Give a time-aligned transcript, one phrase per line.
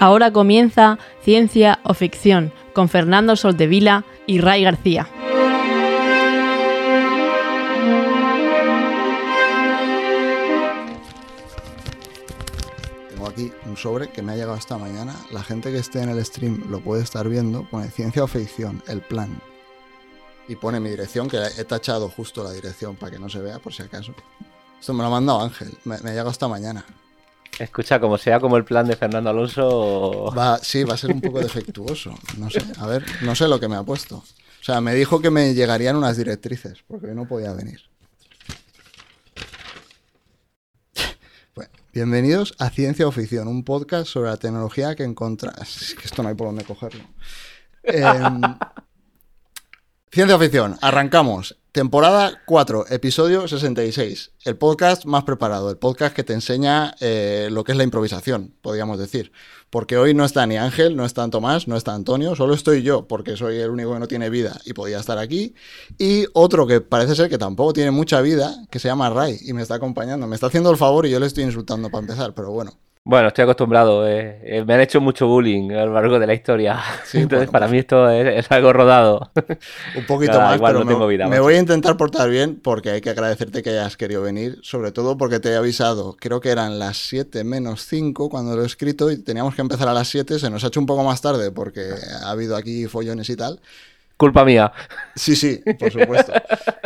[0.00, 5.08] Ahora comienza Ciencia o Ficción con Fernando Soldevila y Ray García.
[13.10, 15.16] Tengo aquí un sobre que me ha llegado esta mañana.
[15.32, 17.64] La gente que esté en el stream lo puede estar viendo.
[17.64, 19.40] Pone Ciencia o Ficción, el plan.
[20.46, 23.58] Y pone mi dirección, que he tachado justo la dirección para que no se vea
[23.58, 24.14] por si acaso.
[24.78, 26.86] Esto me lo ha mandado Ángel, me, me ha llegado esta mañana.
[27.58, 30.32] Escucha, como sea como el plan de Fernando Alonso.
[30.36, 32.14] Va, sí, va a ser un poco defectuoso.
[32.36, 34.16] No sé, a ver, no sé lo que me ha puesto.
[34.16, 37.80] O sea, me dijo que me llegarían unas directrices, porque no podía venir.
[41.54, 45.04] Bueno, bienvenidos a Ciencia o Ficción, un podcast sobre la tecnología que.
[45.60, 47.04] Es que esto no hay por dónde cogerlo.
[47.82, 48.42] Em,
[50.10, 51.58] Ciencia Ficción, arrancamos.
[51.70, 54.32] Temporada 4, episodio 66.
[54.46, 58.54] El podcast más preparado, el podcast que te enseña eh, lo que es la improvisación,
[58.62, 59.32] podríamos decir.
[59.68, 63.06] Porque hoy no está ni Ángel, no está Tomás, no está Antonio, solo estoy yo,
[63.06, 65.54] porque soy el único que no tiene vida y podía estar aquí.
[65.98, 69.52] Y otro que parece ser que tampoco tiene mucha vida, que se llama Ray y
[69.52, 70.26] me está acompañando.
[70.26, 72.78] Me está haciendo el favor y yo le estoy insultando para empezar, pero bueno.
[73.08, 74.06] Bueno, estoy acostumbrado.
[74.06, 76.78] eh, eh, me han hecho mucho bullying a lo largo de la historia.
[77.06, 79.30] Sí, Entonces, bueno, para pues- mí esto es, es algo rodado.
[79.96, 82.28] Un poquito Nada, más, igual pero no me, tengo vida, me voy a intentar portar
[82.28, 86.16] bien porque hay que agradecerte que hayas querido venir, sobre todo porque te he avisado,
[86.20, 89.88] creo que eran las 7 menos 5 cuando lo he escrito y teníamos que empezar
[89.88, 91.80] a las 7, se nos ha hecho un poco más tarde porque
[92.22, 93.58] ha habido aquí follones y tal.
[94.18, 94.72] Culpa mía.
[95.14, 96.32] Sí, sí, por supuesto.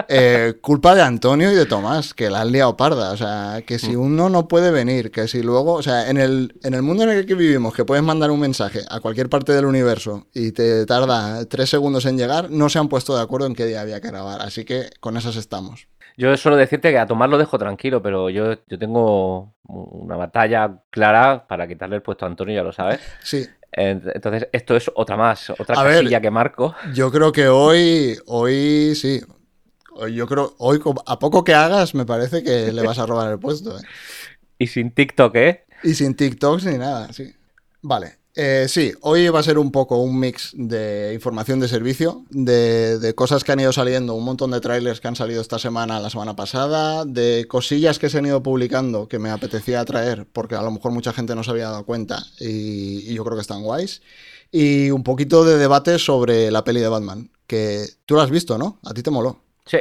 [0.06, 3.12] Eh, culpa de Antonio y de Tomás, que la han liado parda.
[3.12, 6.54] O sea, que si uno no puede venir, que si luego, o sea, en el,
[6.62, 9.52] en el mundo en el que vivimos, que puedes mandar un mensaje a cualquier parte
[9.52, 13.46] del universo y te tarda tres segundos en llegar, no se han puesto de acuerdo
[13.46, 14.42] en qué día había que grabar.
[14.42, 15.88] Así que con esas estamos.
[16.18, 20.82] Yo suelo decirte que a Tomás lo dejo tranquilo, pero yo, yo tengo una batalla
[20.90, 23.00] clara para quitarle el puesto a Antonio, ya lo sabes.
[23.22, 26.00] Sí, Entonces, esto es otra más, otra A ver.
[26.00, 26.74] casilla que marco.
[26.92, 29.20] yo creo que hoy, hoy sí.
[30.12, 33.38] Yo creo, hoy a poco que hagas, me parece que le vas a robar el
[33.38, 33.78] puesto.
[33.78, 33.82] ¿eh?
[34.58, 35.64] Y sin TikTok, ¿eh?
[35.82, 37.34] Y sin TikToks ni nada, sí.
[37.80, 38.18] Vale.
[38.34, 42.98] Eh, sí, hoy va a ser un poco un mix de información de servicio, de,
[42.98, 46.00] de cosas que han ido saliendo, un montón de trailers que han salido esta semana,
[46.00, 50.54] la semana pasada, de cosillas que se han ido publicando que me apetecía traer, porque
[50.54, 53.42] a lo mejor mucha gente no se había dado cuenta y, y yo creo que
[53.42, 54.02] están guays.
[54.50, 58.58] Y un poquito de debate sobre la peli de Batman, que tú la has visto,
[58.58, 58.78] ¿no?
[58.84, 59.40] A ti te moló.
[59.66, 59.78] Sí,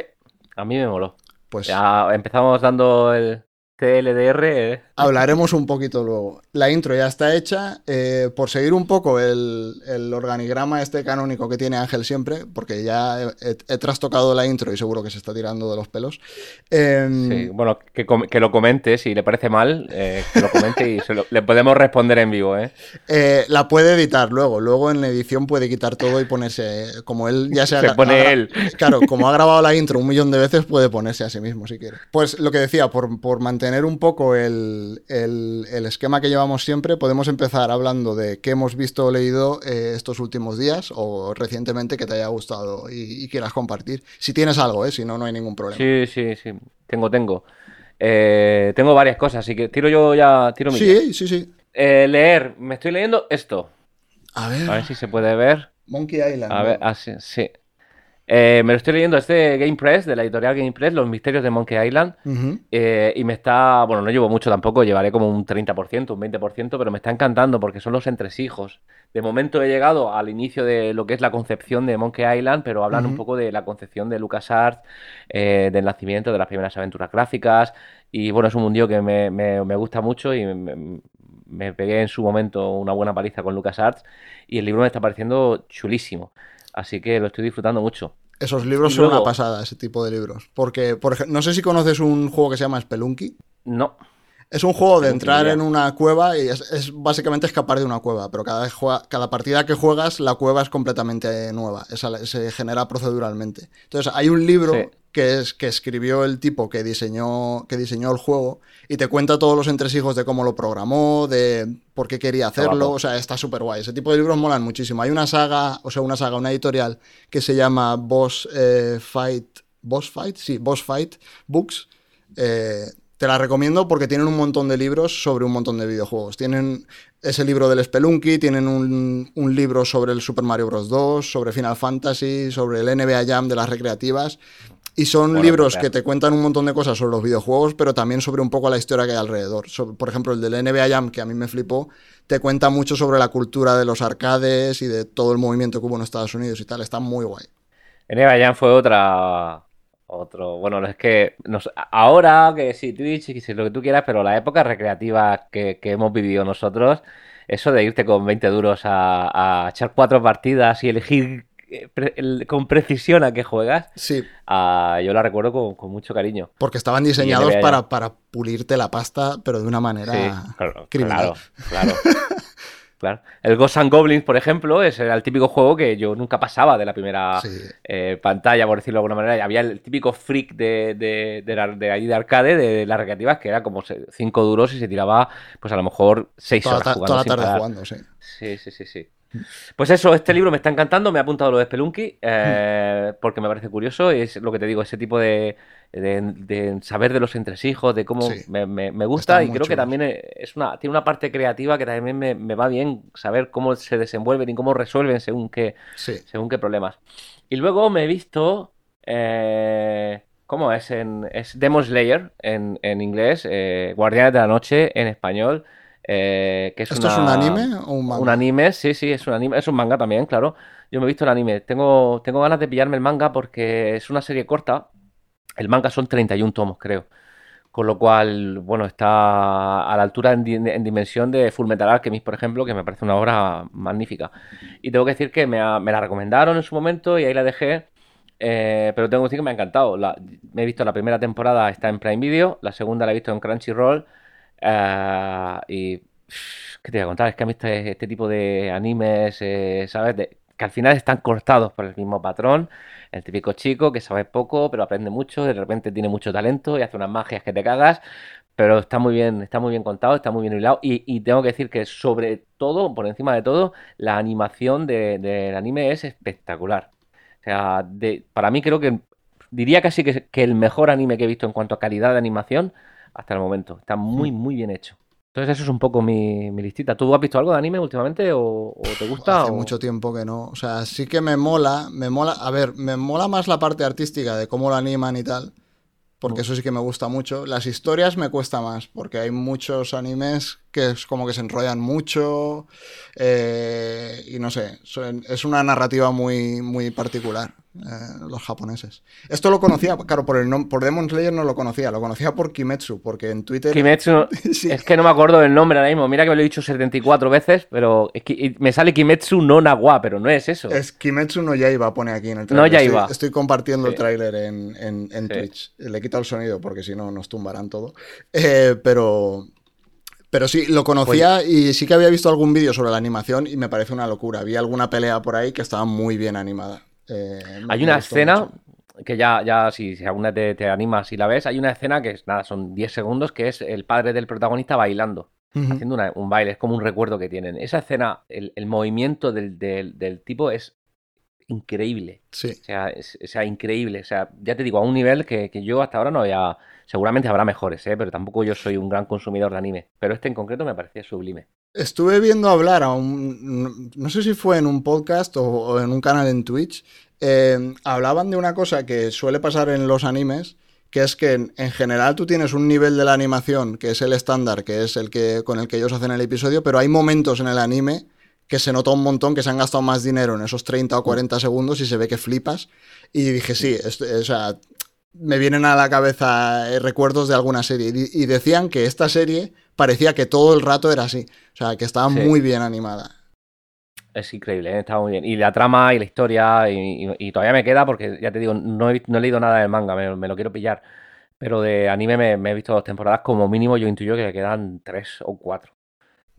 [0.56, 1.16] a mí me moló.
[1.48, 3.44] Pues Ya empezamos dando el
[3.76, 4.44] TLDR.
[4.44, 4.82] ¿eh?
[4.96, 6.40] Hablaremos un poquito luego.
[6.52, 7.80] La intro ya está hecha.
[7.86, 12.84] eh, por seguir un poco el, el organigrama este canónico que tiene Ángel siempre, porque
[12.84, 15.88] ya he, he- he trastocado la intro y seguro que se está tirando de los
[15.88, 16.20] pelos.
[16.70, 18.04] em, Sí, bueno, que,
[18.40, 21.76] lo comente, si le parece mal, eh, que lo comente y se lo- le podemos
[21.76, 22.56] responder en vivo,
[23.48, 24.60] la puede editar luego.
[24.60, 26.86] Luego en la edición puede quitar todo y ponerse.
[27.04, 28.50] Como él ya se, ha- Se pone ha él.
[28.76, 31.66] Claro, como ha grabado la intro un millón de veces, puede ponerse a sí mismo
[31.66, 31.96] si quiere.
[32.12, 36.64] Pues lo que decía, por, por mantener un poco el, el- el esquema que llevamos
[36.64, 41.32] siempre, podemos empezar hablando de qué hemos visto o leído eh, estos últimos días o
[41.34, 44.02] recientemente que te haya gustado y, y quieras compartir.
[44.18, 44.90] Si tienes algo, ¿eh?
[44.90, 45.78] si no, no hay ningún problema.
[45.78, 46.50] Sí, sí, sí.
[46.86, 47.44] Tengo, tengo.
[48.00, 50.78] Eh, tengo varias cosas, así que tiro yo ya, tiro mi.
[50.78, 51.52] sí, sí, sí.
[51.72, 53.70] Eh, leer, me estoy leyendo esto.
[54.34, 55.70] A ver, A ver si se puede ver.
[55.86, 56.52] Monkey Island.
[56.52, 56.86] A ver, ¿no?
[56.86, 57.48] así, sí.
[58.26, 61.08] Eh, me lo estoy leyendo, es de Game Press, de la editorial Game Press, Los
[61.08, 62.14] Misterios de Monkey Island.
[62.70, 66.78] Eh, y me está, bueno, no llevo mucho tampoco, llevaré como un 30%, un 20%,
[66.78, 68.80] pero me está encantando porque son los entresijos.
[69.12, 72.62] De momento he llegado al inicio de lo que es la concepción de Monkey Island,
[72.64, 74.80] pero hablan un poco de la concepción de LucasArts,
[75.28, 77.74] eh, del nacimiento de las primeras aventuras gráficas.
[78.10, 81.00] Y bueno, es un mundillo que me, me- me gusta mucho y me,
[81.46, 84.04] me pegué en su momento una buena paliza con LucasArts.
[84.46, 86.32] Y el libro me está pareciendo chulísimo.
[86.72, 88.14] Así que lo estoy disfrutando mucho.
[88.42, 90.50] Esos libros son una pasada, ese tipo de libros.
[90.52, 93.36] Porque, por ejemplo, no sé si conoces un juego que se llama Spelunky.
[93.64, 93.96] No,
[94.52, 98.00] Es un juego de entrar en una cueva y es, es básicamente escapar de una
[98.00, 98.68] cueva, pero cada,
[99.08, 103.70] cada partida que juegas la cueva es completamente nueva, esa- se genera proceduralmente.
[103.84, 104.88] Entonces hay un libro Sí.
[105.10, 109.38] que es que escribió el tipo que diseñó, que diseñó el juego y te cuenta
[109.38, 113.38] todos los entresijos de cómo lo programó, de por qué quería hacerlo, o sea, está
[113.38, 113.80] súper guay.
[113.80, 115.00] Ese tipo de libros molan muchísimo.
[115.02, 116.98] Hay una saga, o sea, una saga, una editorial
[117.30, 121.16] que se llama Boss eh, Fight, Boss Fight, sí, Boss Fight
[121.46, 121.88] Books.
[122.36, 122.86] Eh,
[123.22, 126.36] te la recomiendo porque tienen un montón de libros sobre un montón de videojuegos.
[126.36, 126.88] Tienen
[127.22, 130.88] ese libro del Spelunky, tienen un, un libro sobre el Super Mario Bros.
[130.88, 134.40] 2, sobre Final Fantasy, sobre el NBA Jam de las recreativas.
[134.96, 135.82] Y son Bueno, libros claro.
[135.84, 138.68] que te cuentan un montón de cosas sobre los videojuegos, pero también sobre un poco
[138.68, 139.66] la historia que hay alrededor.
[139.96, 141.90] Por ejemplo, el del NBA Jam, que a mí me flipó,
[142.26, 145.86] te cuenta mucho sobre la cultura de los arcades y de todo el movimiento que
[145.86, 146.80] hubo en Estados Unidos y tal.
[146.80, 147.46] Está muy guay.
[148.08, 149.64] NBA Jam fue otra.
[150.06, 150.58] Otro.
[150.58, 154.22] Bueno, es que nos- ahora que sí, Twitch y sí, lo que tú quieras, pero
[154.22, 157.02] la época recreativa que, que hemos vivido nosotros,
[157.48, 162.12] eso de irte con 20 duros a, a echar cuatro partidas y elegir eh, pre-
[162.16, 166.50] el- con precisión a qué juegas, Sí, ah, yo la recuerdo con, con mucho cariño.
[166.58, 171.32] porque estaban diseñados para, para pulirte la pasta, pero de una manera Sí, claro, criminal.
[171.70, 171.92] claro, claro.
[173.02, 173.20] Claro.
[173.42, 176.84] El Ghosts and Goblins, por ejemplo, era el típico juego que yo nunca pasaba de
[176.84, 177.48] la primera Sí.
[177.82, 179.36] eh, pantalla, por decirlo de alguna manera.
[179.36, 182.98] Y había el típico freak de, de, de, la- de ahí de arcade, de, las
[182.98, 183.82] recreativas, que era como
[184.12, 185.28] 5 duros y se tiraba,
[185.58, 187.56] pues a lo mejor 6 Toda, horas jugando toda la tarde parar.
[187.58, 187.96] jugando, sí.
[188.20, 189.08] Sí, sí, sí, sí.
[189.74, 193.40] Pues eso, este libro me está encantando, me ha apuntado lo de Spelunky, eh, porque
[193.40, 195.56] me parece curioso, y es lo que te digo, ese tipo de,
[195.92, 198.44] de- de saber de los entresijos, de cómo Sí.
[198.48, 199.76] me, me- me gusta, y creo que chulos.
[199.76, 203.76] también es una, tiene una parte creativa que también me, me va bien saber cómo
[203.76, 206.12] se desenvuelven y cómo resuelven según qué, Sí.
[206.24, 206.98] según qué problemas.
[207.48, 208.74] Y luego me he visto,
[209.06, 210.90] eh, ¿cómo es?
[210.90, 215.64] En, es Demon Slayer en, en inglés, eh, Guardianes de la Noche en español,
[216.08, 218.22] eh, que es ¿Esto es un una- anime o un manga?
[218.22, 220.54] un anime, sí, sí, es un anime, es un manga también, claro.
[220.90, 221.60] Yo me he visto el anime.
[221.60, 224.88] Tengo, tengo ganas de pillarme el manga porque es una serie corta.
[225.56, 227.06] El manga son 31 tomos, creo.
[227.70, 232.24] Con lo cual, bueno, está a la altura en, di- en dimensión de Fullmetal Alchemist,
[232.24, 234.30] por ejemplo, que me parece una obra magnífica.
[234.82, 237.88] Y tengo que decir que me, la recomendaron en su momento y ahí la dejé.
[238.40, 239.96] eh, pero tengo que decir que me ha encantado.
[239.96, 240.16] La-
[240.52, 242.58] me he visto la primera temporada, está en Prime Video.
[242.62, 244.06] La segunda la he visto en Crunchyroll.
[244.60, 246.02] eh, y
[246.82, 247.28] ¿Qué te voy a contar?
[247.28, 250.16] Es que a mí este, este tipo de animes, eh, ¿sabes?
[250.56, 252.68] Que al final están cortados por el mismo patrón.
[253.12, 256.82] El típico chico que sabe poco, pero aprende mucho, de repente tiene mucho talento y
[256.82, 258.00] hace unas magias que te cagas.
[258.56, 260.78] Pero está muy bien, está muy bien contado, está muy bien hilado.
[260.82, 265.18] Y, y tengo que decir que sobre todo, por encima de todo, la animación de-
[265.18, 266.90] del anime es espectacular.
[267.40, 269.00] O sea, de- para mí creo que
[269.50, 272.18] diría casi que, que el mejor anime que he visto en cuanto a calidad de
[272.18, 272.72] animación
[273.14, 273.78] hasta el momento.
[273.80, 274.96] Está muy, muy bien hecho.
[275.34, 276.94] Entonces eso es un poco mi, mi listita.
[276.94, 279.40] ¿Tú has visto algo de anime últimamente o, o te gusta?
[279.40, 280.44] Hace o- mucho tiempo que no.
[280.48, 283.82] O sea, sí que me mola, me mola, a ver, me mola más la parte
[283.84, 285.52] artística de cómo lo animan y tal,
[286.22, 287.44] porque eso sí que me gusta mucho.
[287.46, 291.78] Las historias me cuesta más, porque hay muchos animes que es como que se enrollan
[291.80, 292.66] mucho
[293.16, 294.78] eh, y no sé,
[295.28, 297.80] es una narrativa muy, muy particular, eh,
[298.28, 299.02] los japoneses.
[299.28, 302.34] Esto lo conocía, claro, por, el nom- por Demon Slayer no lo conocía, lo conocía
[302.34, 303.72] por Kimetsu, porque en Twitter...
[303.72, 304.70] Kimetsu, Sí.
[304.70, 306.08] es que no me acuerdo del nombre ahora mismo.
[306.08, 309.42] Mira que me lo he dicho 74 veces, pero es que- y me sale Kimetsu
[309.42, 310.70] no Nawa, pero no es eso.
[310.70, 312.72] Es Kimetsu no Yaiba, pone aquí en el No trailer.
[312.72, 313.00] Yaiba.
[313.02, 315.34] Estoy, estoy compartiendo el tráiler en, en- en Sí.
[315.34, 315.72] Twitch.
[315.76, 317.94] Le quitado el sonido porque si no nos tumbarán todo.
[318.32, 319.46] Eh, pero,
[320.30, 323.46] pero sí, lo conocía Pues y sí que había visto algún vídeo sobre la animación
[323.46, 324.40] y me parece una locura.
[324.40, 326.82] Había alguna pelea por ahí que estaba muy bien animada.
[327.08, 328.52] Eh, Hay una escena mucho.
[329.04, 332.00] que ya, ya si, si alguna te, te animas y la ves, hay una escena
[332.02, 335.30] que es nada, son 10 segundos, que es el padre del protagonista bailando,
[335.70, 337.56] haciendo una- un baile, es como un recuerdo que tienen.
[337.56, 340.76] Esa escena, el, el movimiento del, del- del tipo es
[341.48, 342.22] increíble.
[342.30, 342.48] Sí.
[342.60, 344.00] O sea, es- o sea, increíble.
[344.00, 346.56] O sea, ya te digo, a un nivel que, que yo hasta ahora no había.
[346.86, 347.96] Seguramente habrá mejores, ¿eh?
[347.96, 349.88] pero tampoco yo soy un gran consumidor de anime.
[349.98, 351.46] Pero este en concreto me parecía sublime.
[351.72, 353.90] Estuve viendo hablar a un.
[353.96, 356.84] No sé si fue en un podcast o, o en un canal en Twitch.
[357.20, 360.56] eh, hablaban de una cosa que suele pasar en los animes,
[360.90, 364.02] que es que en, en general tú tienes un nivel de la animación que es
[364.02, 366.88] el estándar, que es el que con el que ellos hacen el episodio, pero hay
[366.88, 368.06] momentos en el anime
[368.48, 371.02] que se nota un montón que se han gastado más dinero en esos 30 o
[371.02, 372.68] 40 segundos y se ve que flipas.
[373.12, 374.56] Y dije, sí, esto- o sea,
[375.14, 377.88] me vienen a la cabeza eh, recuerdos de alguna serie.
[377.94, 381.26] Y, decían que esta serie parecía que todo el rato era así.
[381.52, 382.20] O sea, que estaba Sí.
[382.20, 383.10] muy bien animada.
[384.14, 384.78] Es increíble, ¿eh?
[384.80, 385.24] Estaba muy bien.
[385.24, 388.38] Y la trama y la historia, y, y- y todavía me queda porque, ya te
[388.38, 390.82] digo, no he, no he leído nada del manga, me, me lo quiero pillar.
[391.38, 394.80] Pero de anime me, me he visto dos temporadas, como mínimo yo intuyo que quedan
[394.84, 395.72] tres o cuatro.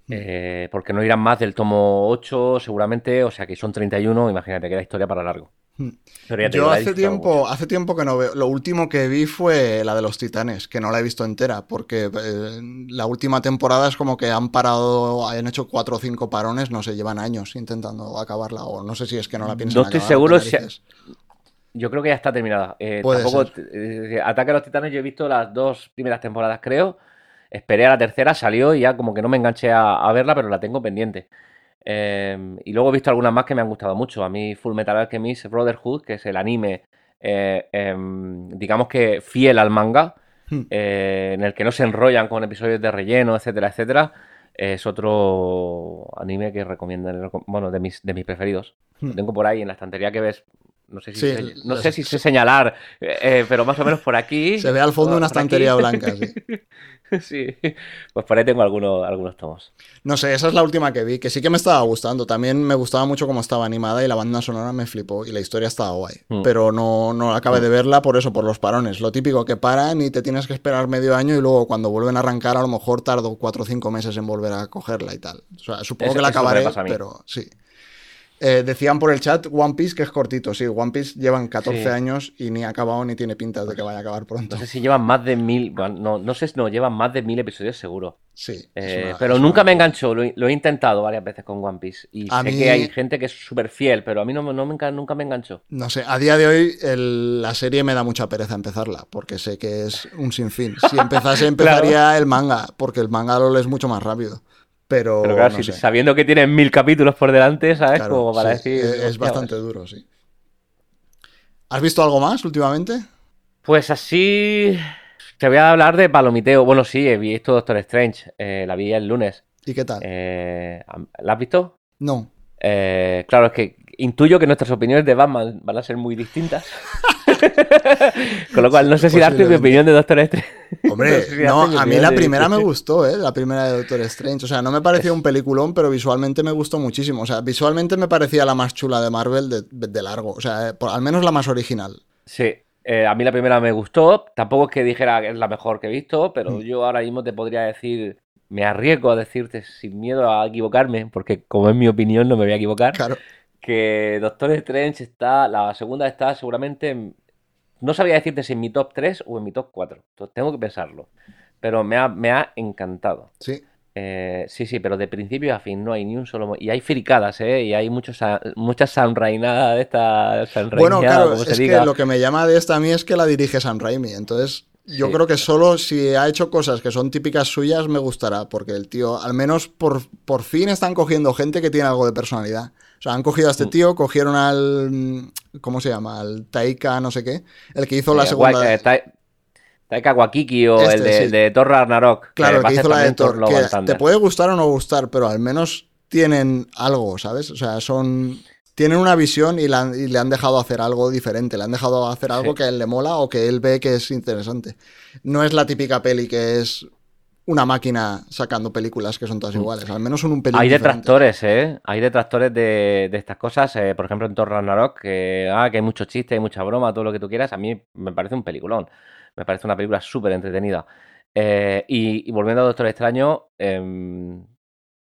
[0.09, 4.67] Eh, porque no irán más del tomo 8 seguramente, o sea que son 31, imagínate
[4.69, 5.51] que la historia para largo.
[5.77, 5.89] Mm.
[6.27, 7.47] Pero ya te Yo hace tiempo, mucho.
[7.47, 8.35] hace tiempo que no veo.
[8.35, 11.67] Lo último que vi fue la de los titanes, que no la he visto entera,
[11.67, 16.29] porque eh, la última temporada es como que han parado, han hecho cuatro o cinco
[16.29, 19.55] parones, no sé, llevan años intentando acabarla, o no sé si es que no la
[19.55, 20.57] piensan No estoy acabar, seguro si-.
[21.75, 22.75] Yo creo que ya está terminada.
[22.77, 26.99] Eh, tampoco, eh, Ataque a los Titanes, yo he visto las dos primeras temporadas, creo.
[27.53, 30.35] Esperé a la tercera, salió y ya como que no me enganché a, a verla,
[30.35, 31.29] pero la tengo pendiente.
[31.85, 34.23] Eh, y luego he visto algunas más que me han gustado mucho.
[34.23, 36.83] A mí Full Metal Alchemist Brotherhood, que es el anime
[37.21, 40.15] eh, em, digamos que fiel al manga,
[40.49, 40.63] Hmm.
[40.69, 44.11] eh, en el que no se enrollan con episodios de relleno, etcétera, etcétera,
[44.53, 48.75] es otro anime que recomiendo, bueno, de mis, de mis preferidos.
[48.99, 49.07] Hmm.
[49.09, 50.43] Lo tengo por ahí en la estantería que ves.
[50.93, 53.77] No sé si, Sí, sé, no las- sé, si sé señalar, eh, eh, pero más
[53.79, 54.59] o menos por aquí.
[54.61, 55.31] Se ve al fondo una aquí.
[55.33, 56.33] estantería blanca, sí.
[57.21, 57.47] sí,
[58.13, 59.71] pues por ahí tengo algunos, algunos tomos.
[60.03, 62.25] No sé, esa es la última que vi, que sí que me estaba gustando.
[62.25, 65.39] También me gustaba mucho cómo estaba animada y la banda sonora me flipó y la
[65.39, 66.15] historia estaba guay.
[66.29, 66.41] Mm.
[66.43, 68.99] Pero no, no acabé de verla por eso, por los parones.
[68.99, 72.17] Lo típico que paran y te tienes que esperar medio año y luego cuando vuelven
[72.17, 75.19] a arrancar a lo mejor tardo cuatro o cinco meses en volver a cogerla y
[75.19, 75.43] tal.
[75.55, 77.47] O sea, supongo que la acabaré, pero sí.
[78.45, 80.65] Eh, decían por el chat One Piece que es cortito, sí.
[80.65, 81.87] One Piece llevan 14 Sí.
[81.87, 84.57] años y ni ha acabado ni tiene pinta de que vaya a acabar pronto.
[84.57, 87.13] No sé si llevan más de mil, bueno, no, no sé si no, llevan más
[87.13, 88.17] de mil episodios seguro.
[88.33, 88.67] Sí.
[88.75, 91.63] Eh, una- pero nunca una- me enganchó, lo, he- lo he intentado varias veces con
[91.63, 92.09] One Piece.
[92.11, 94.43] Y A sé mí- que hay gente que es súper fiel, pero a mí no,
[94.43, 95.61] me- no me, nunca me enganchó.
[95.69, 99.37] No sé, a día de hoy el- la serie me da mucha pereza empezarla, porque
[99.39, 100.75] sé que es un sinfín.
[100.89, 104.41] Si empezase, empezaría el manga, porque el manga lo lees mucho más rápido.
[104.93, 105.79] Pero, Pero claro, no si- sé.
[105.79, 107.99] sabiendo que tienen mil capítulos por delante, ¿sabes?
[107.99, 108.85] Claro, Como para sí, decir.
[108.85, 110.05] es, es hostia, bastante pues- duro, sí.
[111.69, 112.99] ¿Has visto algo más últimamente?
[113.63, 114.77] Pues así.
[115.39, 116.63] Te voy a hablar de Palomiteo.
[116.65, 118.31] Bueno, sí, he visto Doctor Strange.
[118.37, 119.43] eh, la vi el lunes.
[119.65, 119.99] ¿Y qué tal?
[120.03, 120.83] Eh,
[121.19, 121.79] ¿La has visto?
[121.99, 122.29] No.
[122.59, 126.65] Eh, claro, es que intuyo que nuestras opiniones de Batman van a ser muy distintas.
[128.53, 130.47] Con lo cual, no sé si darte mi opinión de Doctor Strange.
[130.89, 133.17] Hombre, No sé si no, hace mi a mí la de- primera me gustó, ¿eh?
[133.17, 134.45] La primera de Doctor Strange.
[134.45, 137.21] O sea, no me pareció un peliculón, pero visualmente me gustó muchísimo.
[137.23, 140.31] O sea, visualmente me parecía la más chula de Marvel de, de largo.
[140.33, 142.01] O sea, eh, por- al menos la más original.
[142.25, 144.25] Sí, eh, a mí la primera me gustó.
[144.35, 146.59] Tampoco es que dijera que es la mejor que he visto, pero Mm.
[146.61, 148.17] yo ahora mismo te podría decir,
[148.49, 152.43] me arriesgo a decirte sin miedo a equivocarme, porque como es mi opinión no me
[152.45, 153.17] voy a equivocar, Claro.
[153.61, 157.15] que Doctor Strange está, la segunda está seguramente, en-
[157.83, 160.01] no sabía decirte si en mi top 3 o en mi top 4.
[160.11, 161.09] Entonces tengo que pensarlo.
[161.59, 163.31] Pero me ha, me ha encantado.
[163.39, 163.61] Sí.
[163.95, 166.53] Eh, sí, sí, pero de principio a fin no hay ni un solo...
[166.59, 167.61] Y hay fricadas, ¿eh?
[167.63, 168.17] Y hay muchos,
[168.55, 171.79] muchas sanrainadas de esta Bueno, claro, como se es diga.
[171.81, 174.13] que lo que me llama de esta a mí es que la dirige Sam Raimi.
[174.13, 175.13] Entonces, yo Sí.
[175.13, 178.89] creo que solo si ha hecho cosas que son típicas suyas me gustará, porque el
[178.89, 182.71] tío, al menos por, por fin están cogiendo gente que tiene algo de personalidad.
[183.03, 183.69] O sea, han cogido a este Mm.
[183.69, 185.33] tío, cogieron al.
[185.59, 186.21] ¿Cómo se llama?
[186.21, 187.43] Al Taika, no sé qué.
[187.75, 188.73] El que hizo la Eh, segunda.
[188.73, 189.03] Eh, Tai-
[189.89, 191.23] Taika Waikiki o Este, el, de, sí.
[191.25, 192.27] el de Thor Ragnarok.
[192.33, 193.49] Claro, el que hizo la de Thor Thor.
[193.49, 197.51] Que te puede gustar o no gustar, pero al menos tienen algo, ¿sabes?
[197.51, 198.39] O sea, son.
[198.73, 201.57] Tienen una visión y, la han- y le han dejado hacer algo diferente.
[201.57, 202.55] Le han dejado hacer algo Sí.
[202.55, 204.77] que a él le mola o que él ve que es interesante.
[205.23, 206.87] No es la típica peli que es
[207.45, 209.89] una máquina sacando películas que son todas iguales.
[209.89, 210.61] Al menos son un pelín Mm.
[210.61, 211.09] Hay diferente.
[211.09, 211.79] detractores, ¿eh?
[211.83, 213.75] Hay detractores de, de estas cosas.
[213.75, 216.93] eh, por ejemplo, en Thor Ragnarok, que, ah, que hay mucho chiste, hay mucha broma,
[216.93, 217.51] todo lo que tú quieras.
[217.53, 218.87] A mí me parece un peliculón.
[219.35, 220.85] Me parece una película súper entretenida.
[221.35, 224.45] Eh, y, y volviendo a Doctor Extraño, em,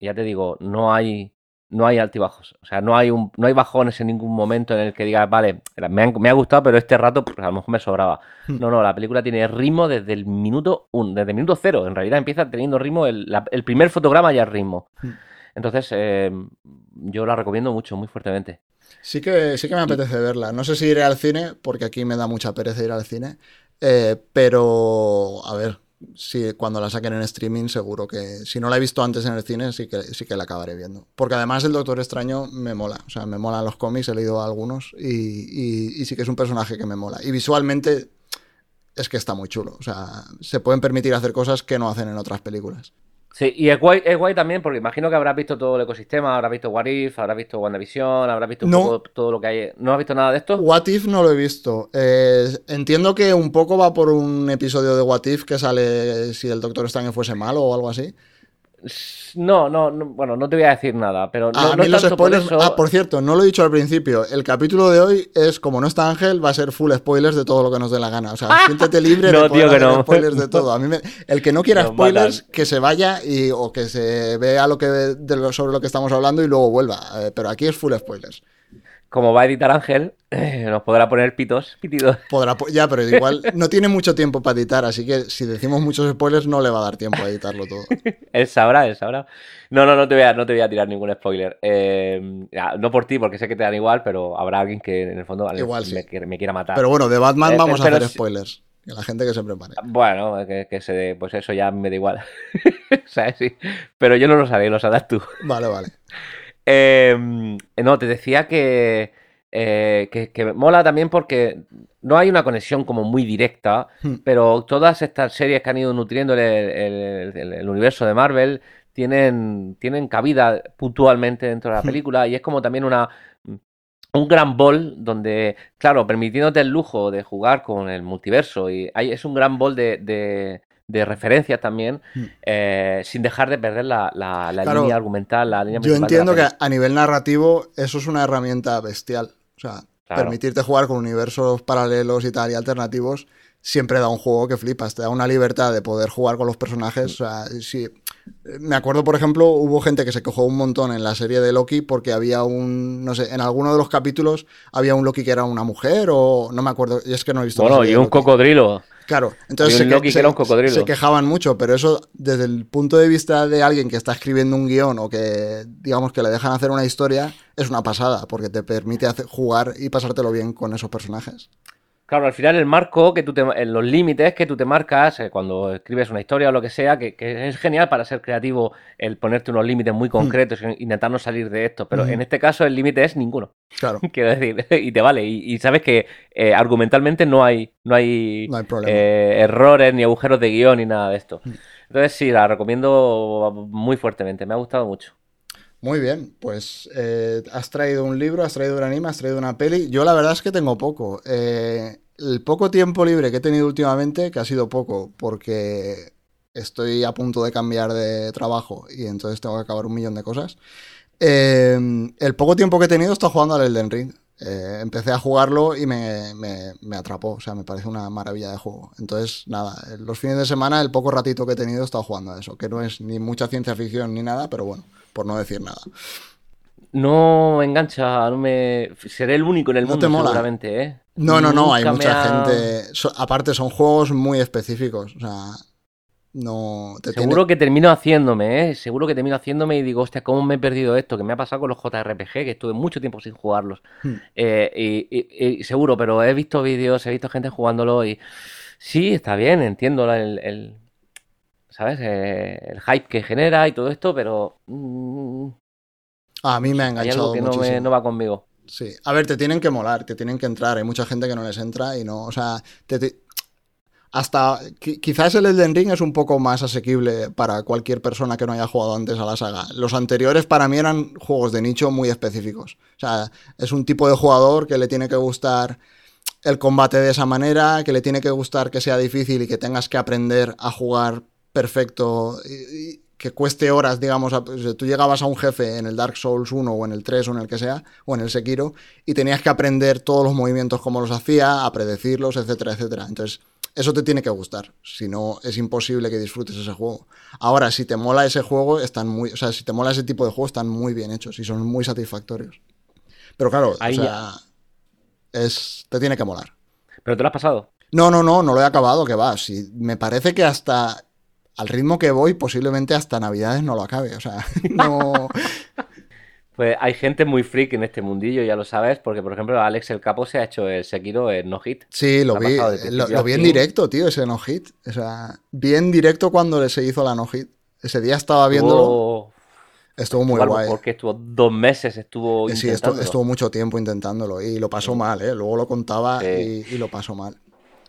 [0.00, 1.32] ya te digo, no hay,
[1.70, 2.54] no hay altibajos.
[2.62, 5.28] O sea, no hay, un, no hay bajones en ningún momento en el que digas,
[5.30, 8.20] vale, me, han- me ha gustado, pero este rato pues, a lo mejor me sobraba.
[8.48, 8.58] Hmm.
[8.58, 11.86] No, no, la película tiene ritmo desde el minuto uno, desde el minuto cero.
[11.86, 14.90] En realidad empieza teniendo ritmo, el, la- el primer fotograma ya es ritmo.
[15.02, 15.10] Hmm.
[15.54, 16.30] Entonces, eh,
[16.94, 18.60] yo la recomiendo mucho, muy fuertemente.
[19.02, 20.52] Sí que, sí que me apetece verla.
[20.52, 23.36] No sé si iré al cine, porque aquí me da mucha pereza ir al cine.
[23.80, 25.78] eh, pero, a ver,
[26.14, 28.44] si cuando la saquen en streaming, seguro que.
[28.46, 30.74] Si no la he visto antes en el cine, sí que, sí que la acabaré
[30.76, 31.06] viendo.
[31.14, 32.98] Porque además el Doctor Extraño me mola.
[33.06, 34.92] O sea, me molan los cómics, he leído algunos.
[34.98, 37.18] Y, y- y sí que es un personaje que me mola.
[37.22, 38.10] Y visualmente
[38.96, 39.76] es que está muy chulo.
[39.78, 42.92] O sea, se pueden permitir hacer cosas que no hacen en otras películas.
[43.32, 46.34] Sí, y es guay, es guay también porque imagino que habrás visto todo el ecosistema,
[46.34, 48.82] habrás visto What If, habrás visto WandaVision, habrás visto un No.
[48.82, 49.70] poco todo lo que hay.
[49.78, 50.56] ¿No has visto nada de esto?
[50.56, 51.90] What If no lo he visto.
[51.92, 56.48] Eh, entiendo que un poco va por un episodio de What If que sale si
[56.48, 58.14] el Doctor Extraño fuese malo o algo así.
[59.34, 61.82] No, no, no, bueno, no te voy a decir nada, pero no, Ah, a no
[61.82, 62.44] mí los por spoilers.
[62.46, 64.24] eso- Ah, por cierto, no lo he dicho al principio.
[64.24, 67.44] El capítulo de hoy es como no está Ángel, va a ser full spoilers de
[67.44, 68.32] todo lo que nos dé la gana.
[68.32, 70.02] O sea, siéntete libre No, de poder tío, que hacer no.
[70.02, 70.72] spoilers de todo.
[70.72, 72.52] A mí me- el que no quiera Nos spoilers, matan.
[72.52, 75.86] que se vaya y, o que se vea lo que de lo- sobre lo que
[75.86, 76.98] estamos hablando y luego vuelva.
[77.16, 78.42] Eh, pero aquí es full spoilers.
[79.10, 80.14] Como va a editar Ángel,
[80.64, 82.16] nos podrá poner pitos, pitidos.
[82.30, 85.80] Podrá, po- ya, pero igual no tiene mucho tiempo para editar, así que si decimos
[85.82, 87.82] muchos spoilers no le va a dar tiempo a editarlo todo.
[88.32, 89.26] Él sabrá, él sabrá.
[89.70, 91.58] No, no, no te voy a, no te voy a tirar ningún spoiler.
[91.60, 95.02] Eh, ya, no por ti, porque sé que te dan igual, pero habrá alguien que
[95.02, 96.06] en el fondo Igual me, sí.
[96.08, 96.76] quiere- me quiera matar.
[96.76, 98.62] Pero bueno, de Batman Eh, vamos a hacer spoilers.
[98.84, 99.74] Que la gente que se prepare.
[99.84, 102.20] Bueno, que, que se dé- pues eso ya me da igual.
[103.06, 103.34] ¿Sabes?
[103.38, 103.56] Sí.
[103.98, 105.20] Pero yo no lo haré, lo sabrás tú.
[105.42, 105.88] Vale, vale.
[106.72, 107.16] Eh,
[107.82, 109.12] no, te decía que,
[109.52, 111.62] eh, que, que mola también porque
[112.02, 114.22] no hay una conexión como muy directa, Hmm.
[114.24, 118.60] pero todas estas series que han ido nutriendo el, el- el- el universo de Marvel
[118.92, 121.86] tienen, tienen cabida puntualmente dentro de la Hmm.
[121.86, 123.08] película y es como también una
[124.12, 129.12] un gran bol donde, claro, permitiéndote el lujo de jugar con el multiverso y hay,
[129.12, 132.24] es un gran bol de, de, de referencias también, Hmm.
[132.42, 136.34] eh, sin dejar de perder la, la- la Claro, línea argumental, la línea Yo entiendo
[136.34, 139.30] que a nivel narrativo eso es una herramienta bestial.
[139.56, 140.22] O sea, Claro.
[140.24, 143.28] permitirte jugar con universos paralelos y tal y alternativos
[143.62, 144.94] siempre da un juego que flipas.
[144.96, 147.12] Te da una libertad de poder jugar con los personajes.
[147.12, 147.88] O sea, sí.
[148.58, 151.52] Me acuerdo, por ejemplo, hubo gente que se quejó un montón en la serie de
[151.52, 155.30] Loki porque había un, no sé, en alguno de los capítulos había un Loki que
[155.30, 157.62] era una mujer o no me acuerdo, y es que no he visto.
[157.62, 158.82] Bueno, y un cocodrilo.
[159.10, 160.08] Claro, entonces se, que-
[160.80, 164.54] que quejaban mucho, pero eso desde el punto de vista de alguien que está escribiendo
[164.54, 168.48] un guion o que digamos que le dejan hacer una historia, es una pasada, porque
[168.50, 171.50] te permite hacer- jugar y pasártelo bien con esos personajes.
[172.10, 175.30] Claro, al final el marco que tú te, los límites que tú te marcas eh,
[175.30, 178.72] cuando escribes una historia o lo que sea, que, que es genial para ser creativo
[178.98, 182.10] el ponerte unos límites muy concretos e intentar no salir de esto, pero Ujú.
[182.10, 185.58] en este caso el límite es ninguno, Claro, quiero decir, y te vale, y, y
[185.58, 190.50] sabes que eh, argumentalmente no hay, no hay, no hay eh, errores ni agujeros de
[190.50, 191.40] guion ni nada de esto.
[191.44, 191.50] Mm.
[191.90, 195.19] Entonces sí, la recomiendo muy fuertemente, me ha gustado mucho.
[195.82, 199.56] Muy bien, pues eh, has traído un libro, has traído un anime, has traído una
[199.56, 199.88] peli.
[199.90, 201.22] Yo la verdad es que tengo poco.
[201.24, 206.12] Eh, el poco tiempo libre que he tenido últimamente, que ha sido poco, porque
[206.52, 210.22] estoy a punto de cambiar de trabajo y entonces tengo que acabar un millón de
[210.22, 210.58] cosas.
[211.20, 211.78] Eh,
[212.18, 214.14] el poco tiempo que he tenido está jugando al Elden Ring.
[214.40, 218.56] Empecé a jugarlo y me, me- me atrapó, o sea, me parece una maravilla de
[218.58, 218.90] juego.
[218.98, 222.32] Entonces, nada, los fines de semana, el poco ratito que he tenido, he estado jugando
[222.32, 225.36] a eso, que no es ni mucha ciencia ficción ni nada, pero bueno, por no
[225.38, 225.80] decir nada.
[226.92, 228.90] No engancha, no me...
[229.06, 230.24] Seré el único en el ¿No mundo te mola?
[230.30, 231.00] seguramente, ¿eh?
[231.16, 232.82] No, no, no, hay mucha ha- gente.
[233.16, 235.52] aparte, son juegos muy específicos, o sea,
[236.32, 238.74] no te tiene- Seguro que termino haciéndome, ¿eh?
[238.74, 241.16] Seguro que termino haciéndome y digo, hostia, ¿cómo me he perdido esto?
[241.16, 243.82] Que me ha pasado con los JRPG, que estuve mucho tiempo sin jugarlos.
[244.02, 244.14] Hmm.
[244.34, 244.72] Eh,
[245.10, 248.18] y, y- y seguro, pero he visto vídeos, he visto gente jugándolo y
[248.78, 250.74] sí, está bien, entiendo el-
[251.80, 251.98] ¿sabes?
[252.00, 255.48] Eh, el hype que genera y todo esto, pero mm,
[256.42, 257.80] A mí me ha hay enganchado algo que no, me, muchísimo.
[257.80, 258.44] no va conmigo.
[258.66, 260.78] Sí, a ver, te tienen que molar, te tienen que entrar.
[260.78, 263.20] Hay mucha gente que no les entra y no, o sea, te- te-
[264.12, 268.46] hasta qui- quizás el Elden Ring es un poco más asequible para cualquier persona que
[268.46, 269.66] no haya jugado antes a la saga.
[269.74, 272.78] Los anteriores para mí eran juegos de nicho muy específicos.
[272.96, 275.78] O sea, es un tipo de jugador que le tiene que gustar
[276.44, 279.58] el combate de esa manera, que le tiene que gustar que sea difícil y que
[279.58, 282.38] tengas que aprender a jugar perfecto
[283.16, 286.72] que cueste horas, digamos, a- tú llegabas a un jefe en el Dark Souls 1
[286.72, 288.72] o en el 3 o en el que sea, o en el Sekiro,
[289.04, 293.04] y tenías que aprender todos los movimientos como los hacía, a predecirlos, etcétera, etcétera.
[293.06, 293.40] Entonces,
[293.74, 297.06] eso te tiene que gustar, si no es imposible que disfrutes ese juego.
[297.40, 300.24] Ahora, si te mola ese juego, están muy, o sea, si te mola ese tipo
[300.24, 302.62] de juegos, están muy bien hechos y son muy satisfactorios.
[303.36, 304.32] Pero claro, Ahí o sea,
[305.32, 306.54] es, te tiene que molar.
[307.04, 307.70] ¿Pero te lo has pasado?
[307.92, 309.36] No, no, no, no lo he acabado, que va.
[309.36, 311.04] Sí, me parece que hasta
[311.60, 314.14] al ritmo que voy, posiblemente hasta Navidades no lo acabe.
[314.16, 315.28] O sea, no.
[316.56, 319.90] Pues hay gente muy freak en este mundillo, ya lo sabes, porque por ejemplo Alex
[319.90, 321.84] el Capo se ha hecho el Sekiro en no hit.
[321.88, 322.52] Sí, lo vi.
[322.54, 324.68] de Lo, lo vi en directo, tío, ese no hit.
[324.86, 327.48] O sea, vi en directo cuando se hizo la no hit.
[327.82, 328.82] Ese día estaba viéndolo.
[328.82, 329.32] Estuvo-
[329.96, 330.68] Estuvo muy guay.
[330.68, 333.02] Porque estuvo dos meses, estuvo Eh, Sí, estu- intentándolo.
[333.02, 335.34] estuvo mucho tiempo intentándolo y lo pasó mal, ¿eh?
[335.34, 336.64] Luego lo contaba Sí.
[336.70, 337.36] y, y lo pasó mal.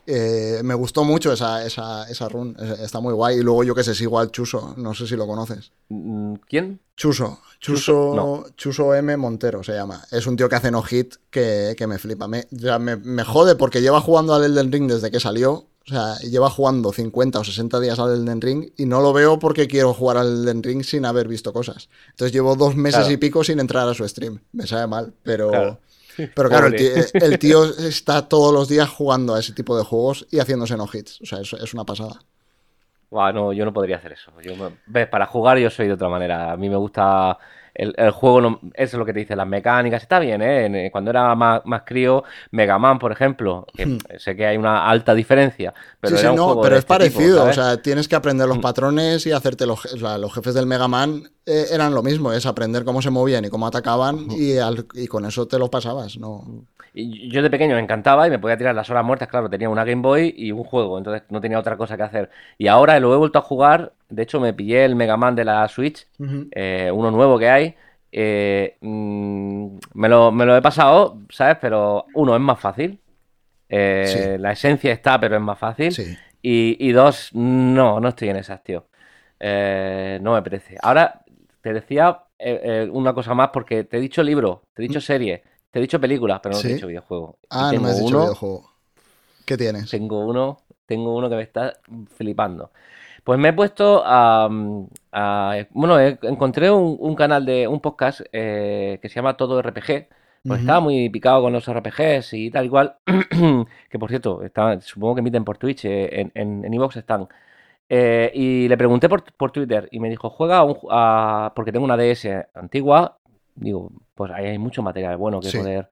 [0.07, 3.37] Eh, me gustó mucho esa, esa, esa run, eh, está muy guay.
[3.37, 5.71] Y luego yo que sé, sigo al Chuso, no sé si lo conoces.
[5.89, 6.79] Mm, ¿Quién?
[6.95, 7.75] Chuso, Chuso,
[8.09, 8.45] Chuso, no.
[8.55, 9.15] Chuso M.
[9.17, 10.01] Montero se llama.
[10.11, 12.27] Es un tío que hace no hit que, que me flipa.
[12.27, 15.67] Me, ya me, me jode porque lleva jugando al Elden Ring desde que salió.
[15.83, 19.39] O sea, lleva jugando 50 o 60 días al Elden Ring y no lo veo
[19.39, 21.89] porque quiero jugar al Elden Ring sin haber visto cosas.
[22.11, 23.13] Entonces llevo dos meses Claro.
[23.13, 24.39] y pico sin entrar a su stream.
[24.51, 25.49] Me sabe mal, pero...
[25.49, 25.79] Claro.
[26.33, 29.83] Pero claro, el tío, el tío está todos los días jugando a ese tipo de
[29.83, 31.21] juegos y haciéndose no hits.
[31.21, 32.21] O sea, es, es una pasada.
[33.09, 34.31] Buah, no, yo no podría hacer eso.
[34.41, 36.51] Yo me- ves, para jugar yo soy de otra manera.
[36.53, 37.37] A mí me gusta
[37.73, 40.01] el, el juego, no- eso es lo que te dice, las mecánicas.
[40.01, 40.85] Está bien, ¿eh?
[40.87, 44.87] Eh, Cuando era más, más crío, Mega Man, por ejemplo, que sé que hay una
[44.89, 46.19] alta diferencia, pero Hmm.
[46.19, 47.45] sí, era sí, un no, juego pero de es este parecido.
[47.45, 48.61] o sea, tienes que aprender los Mm.
[48.61, 52.83] patrones y hacerte los, los jefes del Mega Man eh, eran lo mismo, es aprender
[52.85, 56.43] cómo se movían y cómo atacaban y, al- y con eso te los pasabas, ¿no?
[56.93, 59.85] Yo de pequeño me encantaba y me podía tirar las horas muertas, claro, tenía una
[59.85, 62.29] Game Boy y un juego, entonces no tenía otra cosa que hacer.
[62.57, 65.45] Y ahora lo he vuelto a jugar, de hecho me pillé el Mega Man de
[65.45, 66.07] la Switch,
[66.51, 67.75] eh, uno nuevo que hay,
[68.13, 71.57] Eh, mm, me, lo, me lo he pasado, ¿sabes?
[71.61, 72.99] Pero uno, es más fácil.
[73.69, 74.37] Eh, Sí.
[74.37, 75.93] La esencia está, pero es más fácil.
[75.93, 76.17] Sí.
[76.41, 78.87] Y, y dos, no, no estoy en esas, tío.
[79.39, 80.75] Eh, no me apetece.
[80.81, 81.21] Ahora,
[81.61, 85.43] te decía eh, una cosa más, porque te he dicho libro, te he dicho serie,
[85.71, 87.37] te he dicho películas, pero no te he dicho videojuego.
[87.49, 88.71] Ah, no me has dicho uno, videojuego.
[89.45, 89.89] ¿Qué tienes?
[89.89, 91.77] tengo uno, tengo uno que me está
[92.15, 92.71] flipando.
[93.23, 94.49] Pues me he puesto a,
[95.11, 100.07] a- bueno, encontré un, un canal de un podcast eh, que se llama Todo RPG.
[100.43, 102.95] Pues estaba muy picado con los RPGs y tal igual.
[103.89, 107.27] que por cierto, está- supongo que emiten por Twitch, eh, en, en, en iVoox están.
[107.89, 111.71] Eh, y le pregunté por, por Twitter y me dijo, juega a un a- porque
[111.71, 113.17] tengo una DS antigua.
[113.53, 115.57] Digo, pues ahí hay mucho material bueno que Sí.
[115.59, 115.89] poder.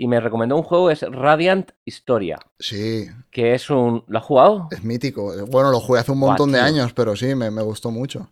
[0.00, 4.04] Y me recomendó un juego, es Radiant Historia, Sí, que es un...
[4.06, 4.68] ¿Lo has jugado?
[4.70, 5.32] es mítico.
[5.46, 8.30] Bueno, lo jugué hace un montón de años, pero sí, me, me gustó mucho.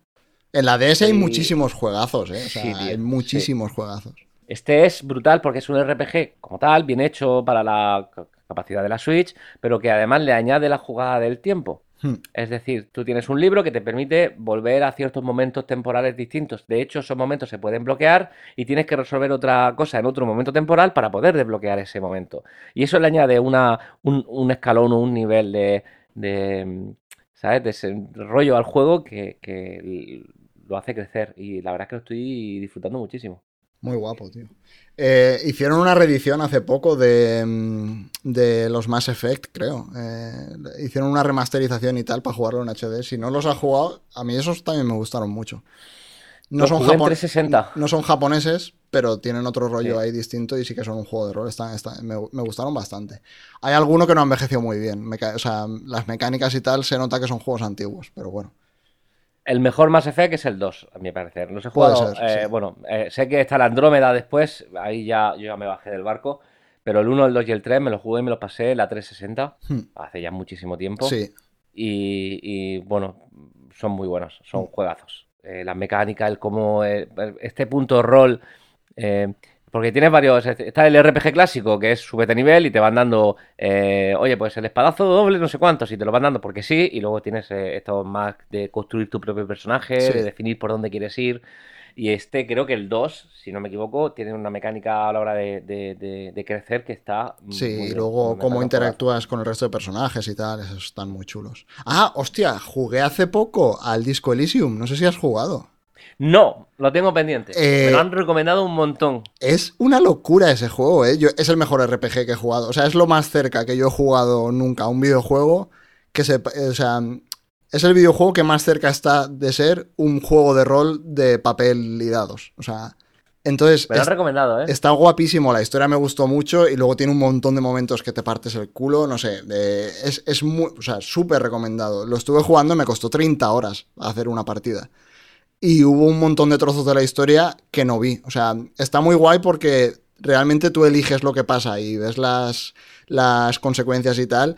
[0.52, 2.44] En la DS hay muchísimos juegazos, ¿eh?
[2.46, 3.02] O sea, Sí, hay sí.
[3.02, 4.14] muchísimos juegazos.
[4.46, 8.82] Este es brutal porque es un RPG como tal, bien hecho para la ca- capacidad
[8.82, 11.82] de la Switch, pero que además le añade la jugada del tiempo.
[12.02, 12.14] Hmm.
[12.34, 16.66] Es decir, tú tienes un libro que te permite volver a ciertos momentos temporales distintos.
[16.66, 20.26] De hecho, esos momentos se pueden bloquear y tienes que resolver otra cosa en otro
[20.26, 22.44] momento temporal para poder desbloquear ese momento.
[22.74, 26.94] Y eso le añade una, un, un escalón o un nivel de, de,
[27.32, 27.64] ¿sabes?
[27.64, 30.22] Desarrollo al juego que, que
[30.68, 31.32] lo hace crecer.
[31.36, 33.42] Y la verdad es que lo estoy disfrutando muchísimo.
[33.80, 34.48] Muy guapo, tío.
[34.98, 39.88] Eh, hicieron una reedición hace poco de, mm, de los Mass Effect, creo.
[39.94, 40.46] Eh,
[40.84, 43.02] hicieron una remasterización y tal para jugarlo en HD.
[43.02, 45.62] Si no los has jugado, a mí esos también me gustaron mucho.
[46.48, 47.72] No Los son, japon- 360.
[47.74, 50.00] no son japoneses, pero tienen otro rollo Sí.
[50.00, 51.48] ahí distinto y sí que son un juego de rol.
[51.48, 53.20] Están, están- me, me gustaron bastante.
[53.60, 55.02] Hay alguno que no envejeció muy bien.
[55.04, 58.52] Meca- o sea, las mecánicas y tal se nota que son juegos antiguos, pero bueno.
[59.46, 61.48] El mejor Mass Effect es el 2, a mi parecer.
[61.50, 62.14] He Puede jugado.
[62.14, 62.48] ser, eh, sí.
[62.50, 64.66] Bueno, eh, sé que está la Andrómeda después.
[64.76, 66.40] Ahí ya yo ya me bajé del barco.
[66.82, 68.72] Pero el 1, el 2 y el 3 me los jugué y me los pasé
[68.72, 69.80] en la 360 Hmm.
[69.94, 71.08] hace ya muchísimo tiempo.
[71.08, 71.32] Sí,
[71.74, 73.28] Y, y, bueno,
[73.74, 74.66] son muy buenos, son Mm.
[74.68, 75.26] juegazos.
[75.42, 77.08] Eh, la mecánica, el cómo eh,
[77.40, 78.40] este punto rol.
[79.70, 80.46] Porque tienes varios.
[80.46, 83.36] Está el RPG clásico, que es subete nivel y te van dando.
[83.58, 86.62] eh, oye, pues el espadazo doble, no sé cuántos, y te lo van dando porque
[86.62, 86.88] sí.
[86.92, 90.12] Y luego tienes eh, esto más de construir tu propio personaje, Sí.
[90.12, 91.42] de definir por dónde quieres ir.
[91.98, 95.20] Y este, creo que el 2, si no me equivoco, tiene una mecánica a la
[95.20, 97.36] hora de, de- de- de crecer que está.
[97.50, 98.64] Sí, muy y luego cómo jugar.
[98.64, 101.66] interactúas con el resto de personajes y tal, esos están muy chulos.
[101.86, 105.68] Ah, hostia, jugué hace poco al Disco Elysium, no sé si has jugado.
[106.18, 107.52] No, lo tengo pendiente.
[107.56, 109.22] Eh, Me lo han recomendado un montón.
[109.40, 111.18] Es una locura ese juego, ¿eh?
[111.18, 112.68] Yo- es el mejor RPG que he jugado.
[112.68, 115.70] O sea, es lo más cerca que yo he jugado nunca a un videojuego
[116.12, 116.36] que se...
[116.36, 117.00] O sea,
[117.72, 122.00] es el videojuego que más cerca está de ser un juego de rol de papel
[122.00, 122.52] y dados.
[122.56, 122.96] O sea,
[123.44, 123.88] entonces...
[123.90, 124.64] Me lo han es- recomendado, ¿eh?
[124.68, 128.12] Está guapísimo, la historia me gustó mucho y luego tiene un montón de momentos que
[128.12, 129.40] te partes el culo, no sé,
[130.04, 132.06] es, es muy, o sea, súper recomendado.
[132.06, 134.88] Lo estuve jugando, me costó 30 horas hacer una partida.
[135.60, 138.20] Y hubo un montón de trozos de la historia que no vi.
[138.24, 142.74] O sea, está muy guay porque realmente tú eliges lo que pasa y ves las,
[143.06, 144.56] las consecuencias y tal.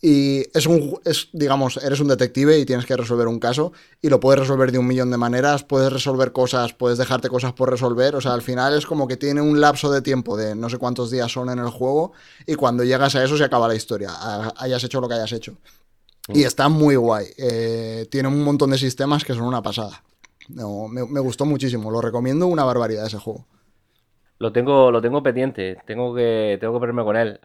[0.00, 4.08] Y es un, es, digamos, eres un detective y tienes que resolver un caso y
[4.08, 7.70] lo puedes resolver de un millón de maneras, puedes resolver cosas, puedes dejarte cosas por
[7.70, 10.68] resolver, o sea, al final es como que tiene un lapso de tiempo de no
[10.68, 12.12] sé cuántos días son en el juego
[12.46, 15.32] y cuando llegas a eso se acaba la historia, ha- hayas hecho lo que hayas
[15.32, 15.56] hecho.
[16.28, 20.02] Y está muy guay, eh, tiene un montón de sistemas que son una pasada.
[20.48, 23.46] No, me, me gustó muchísimo, lo recomiendo una barbaridad ese juego.
[24.38, 27.40] Lo tengo, lo tengo pendiente, tengo que, tengo que ponerme con él.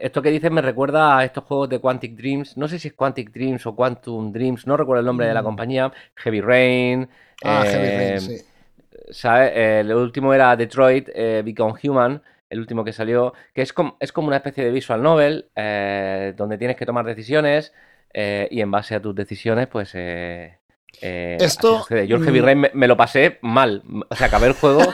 [0.00, 2.94] Esto que dices me recuerda a estos juegos de Quantic Dreams, no sé si es
[2.94, 7.08] Quantic Dreams o Quantum Dreams, no recuerdo el nombre de la compañía, Heavy Rain,
[7.42, 7.48] Mm.
[7.48, 8.36] Ah, Heavy eh, Rain, sí.
[9.10, 9.52] ¿sabes?
[9.54, 13.96] Eh, el último era Detroit eh, Become Human, el último que salió, que es como,
[14.00, 17.72] es como una especie de visual novel, eh, donde tienes que tomar decisiones
[18.12, 19.94] eh, y en base a tus decisiones, pues...
[21.00, 21.86] eh, Esto.
[21.88, 22.44] Yo el Heavy mm.
[22.44, 24.82] Rain me, me lo pasé mal, o sea, acabé el juego...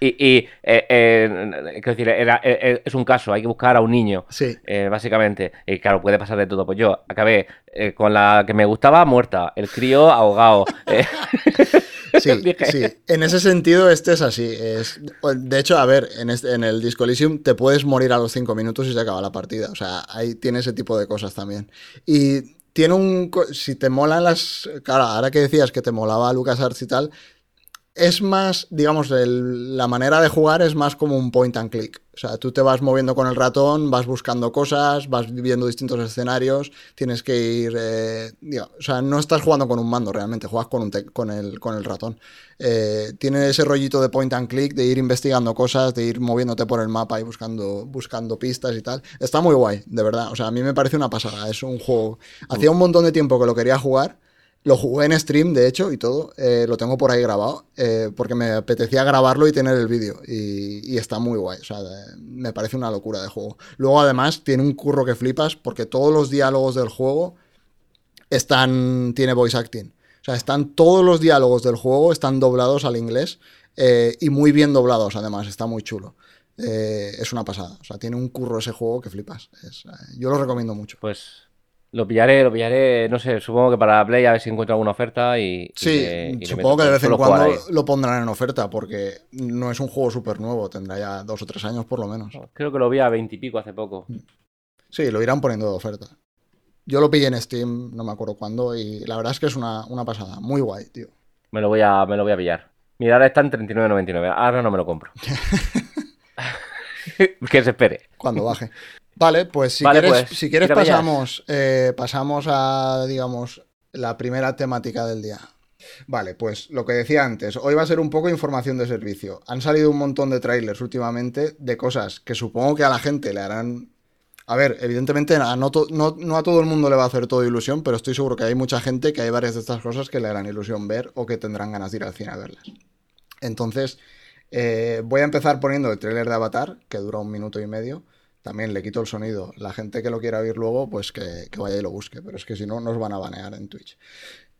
[0.00, 3.90] Y, y, eh, eh, quiero decir, era- es un caso, hay que buscar a un
[3.90, 4.56] niño, Sí,
[4.88, 5.50] básicamente.
[5.66, 6.64] Y claro, puede pasar de todo.
[6.64, 7.48] Pues yo acabé
[7.96, 10.66] con la que me gustaba muerta, el crío ahogado.
[12.20, 12.84] Sí.
[13.06, 14.44] En ese sentido, este es así.
[14.44, 15.00] Es,
[15.36, 18.32] de hecho, a ver, en, este- en el Disco Elysium te puedes morir a los
[18.32, 19.68] 5 minutos y se acaba la partida.
[19.70, 21.70] O sea, ahí tiene ese tipo de cosas también.
[22.06, 23.28] Y tiene un...
[23.50, 24.70] Si te molan las...
[24.84, 27.10] Claro, ahora que decías que te molaba LucasArts y tal,
[27.92, 32.00] es más, digamos, la manera de jugar es más como un point and click.
[32.18, 36.00] O sea, tú te vas moviendo con el ratón, vas buscando cosas, vas viviendo distintos
[36.00, 37.76] escenarios, tienes que ir...
[37.78, 41.60] eh, o sea, no estás jugando con un mando realmente, juegas con, un con, el,
[41.60, 42.18] con el ratón.
[42.58, 46.66] Eh, tiene ese rollito de point and click, de ir investigando cosas, de ir moviéndote
[46.66, 49.00] por el mapa y buscando, buscando pistas y tal.
[49.20, 50.32] Está muy guay, de verdad.
[50.32, 51.48] O sea, a mí me parece una pasada.
[51.48, 52.18] Es un juego...
[52.48, 54.18] Hacía un montón de tiempo que lo quería jugar.
[54.64, 56.32] Lo jugué en stream, de hecho, y todo.
[56.36, 60.20] eh, lo tengo por ahí grabado, eh, porque me apetecía grabarlo y tener el vídeo.
[60.26, 61.58] Y, y está muy guay.
[61.60, 61.78] O sea,
[62.18, 63.56] me parece una locura de juego.
[63.78, 67.36] Luego, además, tiene un curro que flipas, porque todos los diálogos del juego
[68.30, 69.12] están.
[69.14, 69.86] tiene voice acting.
[70.20, 73.38] O sea, están todos los diálogos del juego, están doblados al inglés.
[73.76, 75.46] eh, y muy bien doblados, además.
[75.46, 76.16] Está muy chulo.
[76.58, 77.78] Eh, es una pasada.
[77.80, 79.48] O sea, tiene un curro ese juego que flipas.
[79.62, 79.68] Eh,
[80.18, 80.98] yo lo recomiendo mucho.
[81.00, 81.47] Pues
[81.92, 84.90] lo pillaré, lo pillaré, no sé, supongo que para Play a ver si encuentro alguna
[84.90, 88.22] oferta y, y Sí, le- y le supongo que de vez en cuando lo pondrán
[88.22, 91.86] en oferta, porque no es un juego súper nuevo, tendrá ya dos o tres años
[91.86, 92.32] por lo menos.
[92.52, 94.06] Creo que lo vi a 20 y pico hace poco.
[94.90, 96.06] Sí, lo irán poniendo de oferta.
[96.86, 99.56] Yo lo pillé en Steam, no me acuerdo cuándo, y la verdad es que es
[99.56, 101.08] una, una pasada, muy guay, tío.
[101.50, 102.70] Me lo voy a, me lo voy a pillar.
[102.98, 104.32] Mira, ahora está en 39.99.
[104.34, 105.10] Ahora no me lo compro.
[107.50, 108.02] que se espere.
[108.16, 108.70] Cuando baje.
[109.18, 114.54] Vale, pues si Vale, quieres, pues, si quieres pasamos, eh, pasamos a, digamos, la primera
[114.54, 115.40] temática del día.
[116.06, 119.40] Vale, pues lo que decía antes, hoy va a ser un poco información de servicio.
[119.46, 123.32] Han salido un montón de trailers últimamente de cosas que supongo que a la gente
[123.32, 123.90] le harán...
[124.46, 127.08] A ver, evidentemente a no, to- no, no a todo el mundo le va a
[127.08, 129.82] hacer todo ilusión, pero estoy seguro que hay mucha gente que hay varias de estas
[129.82, 132.36] cosas que le harán ilusión ver o que tendrán ganas de ir al cine a
[132.36, 132.64] verlas.
[133.40, 133.98] Entonces,
[134.50, 138.04] eh, voy a empezar poniendo el tráiler de Avatar, que dura un minuto y medio.
[138.48, 139.52] También le quito el sonido.
[139.58, 142.22] La gente que lo quiera oír luego, pues que, que vaya y lo busque.
[142.22, 143.98] Pero es que si no, nos van a banear en Twitch.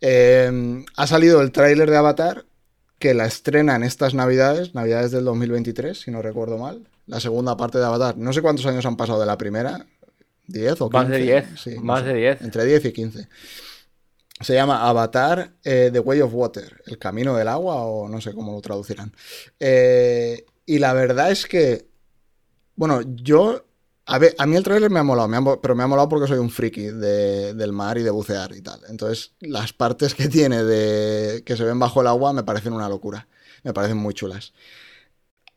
[0.02, 2.44] Eh, ha salido el tráiler de Avatar,
[2.98, 6.86] que la estrenan estas navidades, navidades del 2023, si no recuerdo mal.
[7.06, 8.18] La segunda parte de Avatar.
[8.18, 9.86] No sé cuántos años han pasado de la primera.
[10.48, 10.92] ¿10 o 15?
[10.92, 12.08] Más de 10, Sí, no más sé.
[12.08, 12.42] de 10.
[12.42, 13.28] Entre 10 y 15.
[14.40, 18.34] Se llama Avatar eh, The Way of Water, el camino del agua, o no sé
[18.34, 19.12] cómo lo traducirán.
[19.58, 21.88] Eh, y la verdad es que,
[22.76, 23.64] bueno, yo,
[24.08, 26.86] a, mí el tráiler me ha molado, pero me ha molado porque soy un friki
[26.86, 28.80] de- del mar y de bucear y tal.
[28.88, 32.88] Entonces, las partes que tiene de que se ven bajo el agua me parecen una
[32.88, 33.28] locura,
[33.64, 34.52] me parecen muy chulas.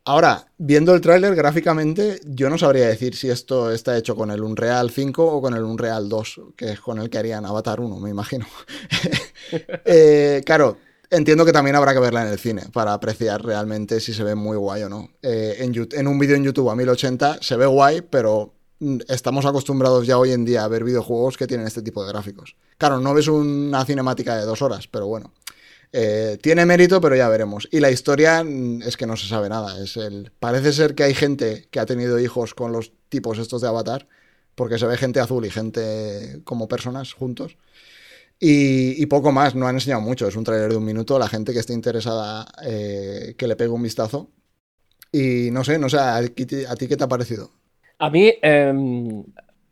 [0.04, 4.42] Ahora, viendo el tráiler gráficamente, yo no sabría decir si esto está hecho con el
[4.42, 8.00] Unreal 5 o con el Unreal 2, que es con el que harían Avatar 1,
[8.00, 8.46] me imagino.
[9.86, 10.78] Eh, claro,
[11.12, 14.34] entiendo que también habrá que verla en el cine para apreciar realmente si se ve
[14.34, 15.10] muy guay o no.
[15.22, 20.08] Eh, en, un vídeo en YouTube a 1080 se ve guay, pero mm, estamos acostumbrados
[20.08, 22.56] ya hoy en día a ver videojuegos que tienen este tipo de gráficos.
[22.78, 25.32] Claro, no ves una cinemática de dos horas, pero bueno.
[25.94, 27.68] Eh, tiene mérito, pero ya veremos.
[27.70, 29.84] Y la historia mm, es que no se sabe nada.
[29.84, 30.32] Es el...
[30.40, 34.08] Parece ser que hay gente que ha tenido hijos con los tipos estos de Avatar,
[34.56, 37.58] porque se ve gente azul y gente como personas juntos.
[38.42, 40.28] Y, y poco más, no han enseñado mucho.
[40.28, 41.20] Es un tráiler de un minuto.
[41.20, 44.32] La gente que esté interesada, eh, que le pegue un vistazo.
[45.12, 47.52] Y no sé, no sé, ¿a, ti- a ti qué te ha parecido?
[48.00, 49.24] A mí em,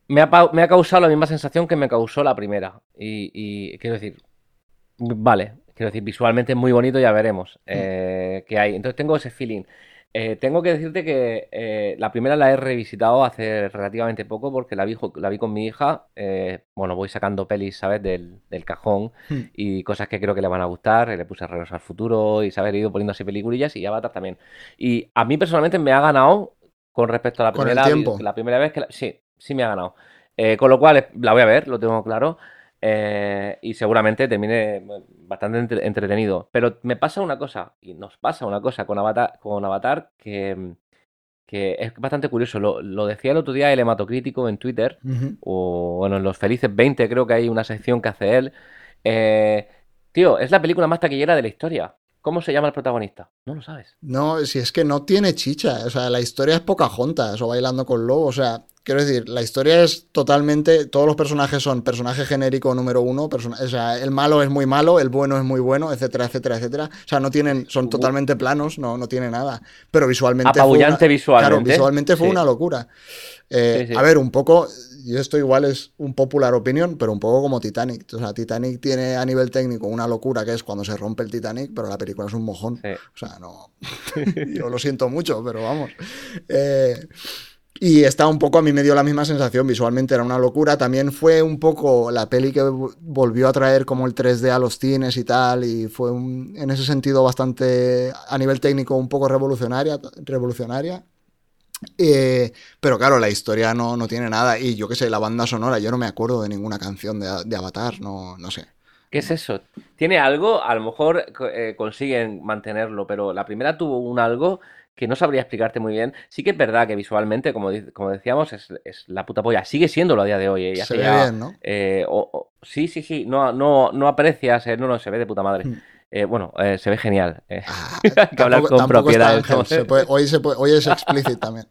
[0.08, 2.82] me, ha, me ha causado la misma sensación que me causó la primera.
[2.97, 3.32] Y,
[3.73, 4.17] y quiero decir,
[4.99, 8.75] vale, quiero decir, visualmente es muy bonito, ya veremos eh, qué hay.
[8.75, 9.63] Entonces tengo ese feeling.
[10.12, 14.76] Eh, tengo que decirte que eh, la primera la he revisitado hace relativamente poco porque
[14.76, 16.08] la vi, la vi con mi hija.
[16.15, 18.02] eh, bueno, voy sacando pelis, ¿sabes?
[18.02, 19.50] Del, del cajón Hmm.
[19.54, 21.10] y cosas que creo que le van a gustar.
[21.10, 22.74] Le puse Regreso al Futuro y, ¿sabes?
[22.74, 24.38] He ido poniendo así peliculillas y Avatar también.
[24.78, 26.56] Y a mí personalmente me ha ganado
[26.91, 29.95] con respecto a la primera, la primera vez que la- sí, sí me ha ganado.
[30.38, 32.38] Eh, con lo cual la voy a ver, lo tengo claro.
[32.81, 36.49] Eh, y seguramente termine bueno, bastante entre- entretenido.
[36.51, 40.73] Pero me pasa una cosa, y nos pasa una cosa con Avatar, con Avatar que,
[41.45, 42.59] que es bastante curioso.
[42.59, 44.99] Lo, lo decía el otro día el hematocrítico en Twitter,
[45.41, 48.53] o bueno, en los Felices 20 creo que hay una sección que hace él.
[49.03, 49.67] Eh,
[50.11, 51.95] tío, es la película más taquillera de la historia.
[52.21, 53.29] ¿Cómo se llama el protagonista?
[53.45, 53.95] No lo sabes.
[54.01, 55.85] No, si es que no tiene chicha.
[55.85, 58.25] O sea, la historia es Pocahontas o Bailando con Lobo.
[58.25, 60.86] O sea, quiero decir, la historia es totalmente.
[60.86, 63.30] Todos los personajes son personaje genérico número uno.
[63.30, 66.58] persona- o sea, el malo es muy malo, el bueno es muy bueno, etcétera, etcétera,
[66.58, 66.86] etcétera.
[66.86, 67.67] O sea, no tienen.
[67.69, 69.62] Son totalmente planos, no, no tiene nada.
[69.91, 70.54] Pero visualmente.
[70.54, 71.49] fue Apabullante una- visualmente.
[71.49, 72.32] Claro, visualmente fue Sí.
[72.32, 72.88] una locura.
[73.52, 73.97] Eh, Sí, sí.
[73.97, 74.67] A ver, un poco.
[75.06, 78.06] Y esto igual es un popular opinión, pero un poco como Titanic.
[78.13, 81.32] O sea, Titanic tiene a nivel técnico una locura que es cuando se rompe el
[81.32, 82.80] Titanic, pero la película es un mojón.
[82.84, 83.71] O sea, no.
[84.56, 85.89] Yo lo siento mucho, pero vamos.
[86.47, 87.08] Eh,
[87.79, 89.65] y está un poco, a mí me dio la misma sensación.
[89.67, 90.77] Visualmente era una locura.
[90.77, 94.59] También fue un poco la peli que vo- volvió a traer como el 3D a
[94.59, 95.63] los cines y tal.
[95.63, 99.99] Y fue en ese sentido bastante, a nivel técnico, un poco revolucionaria.
[100.25, 101.05] revolucionaria.
[101.97, 104.59] Eh, pero claro, la historia no, no tiene nada.
[104.59, 107.27] Y yo qué sé, la banda sonora, yo no me acuerdo de ninguna canción de,
[107.45, 108.67] de Avatar, no, no sé.
[109.09, 109.61] ¿Qué es eso?
[109.95, 114.59] Tiene algo, a lo mejor eh, consiguen mantenerlo, pero la primera tuvo un algo
[114.99, 116.13] que no sabría explicarte muy bien.
[116.27, 119.63] Sí que es verdad que visualmente, como, como decíamos, es, es la puta polla.
[119.63, 120.65] Sigue siéndolo a día de hoy.
[120.65, 121.53] eh, Se ve ya, bien, ¿no?
[121.62, 123.25] eh, o- o- sí, sí, sí.
[123.25, 125.63] No, no, no aprecias, eh, no, no, se ve de puta madre.
[125.63, 125.73] Mm.
[126.12, 127.41] Eh, bueno, eh, se ve genial.
[127.47, 127.63] eh.
[127.65, 129.65] Ah, Hay que hablar con está propiedad.
[129.65, 131.65] Se puede- hoy, se puede- hoy es explícito también.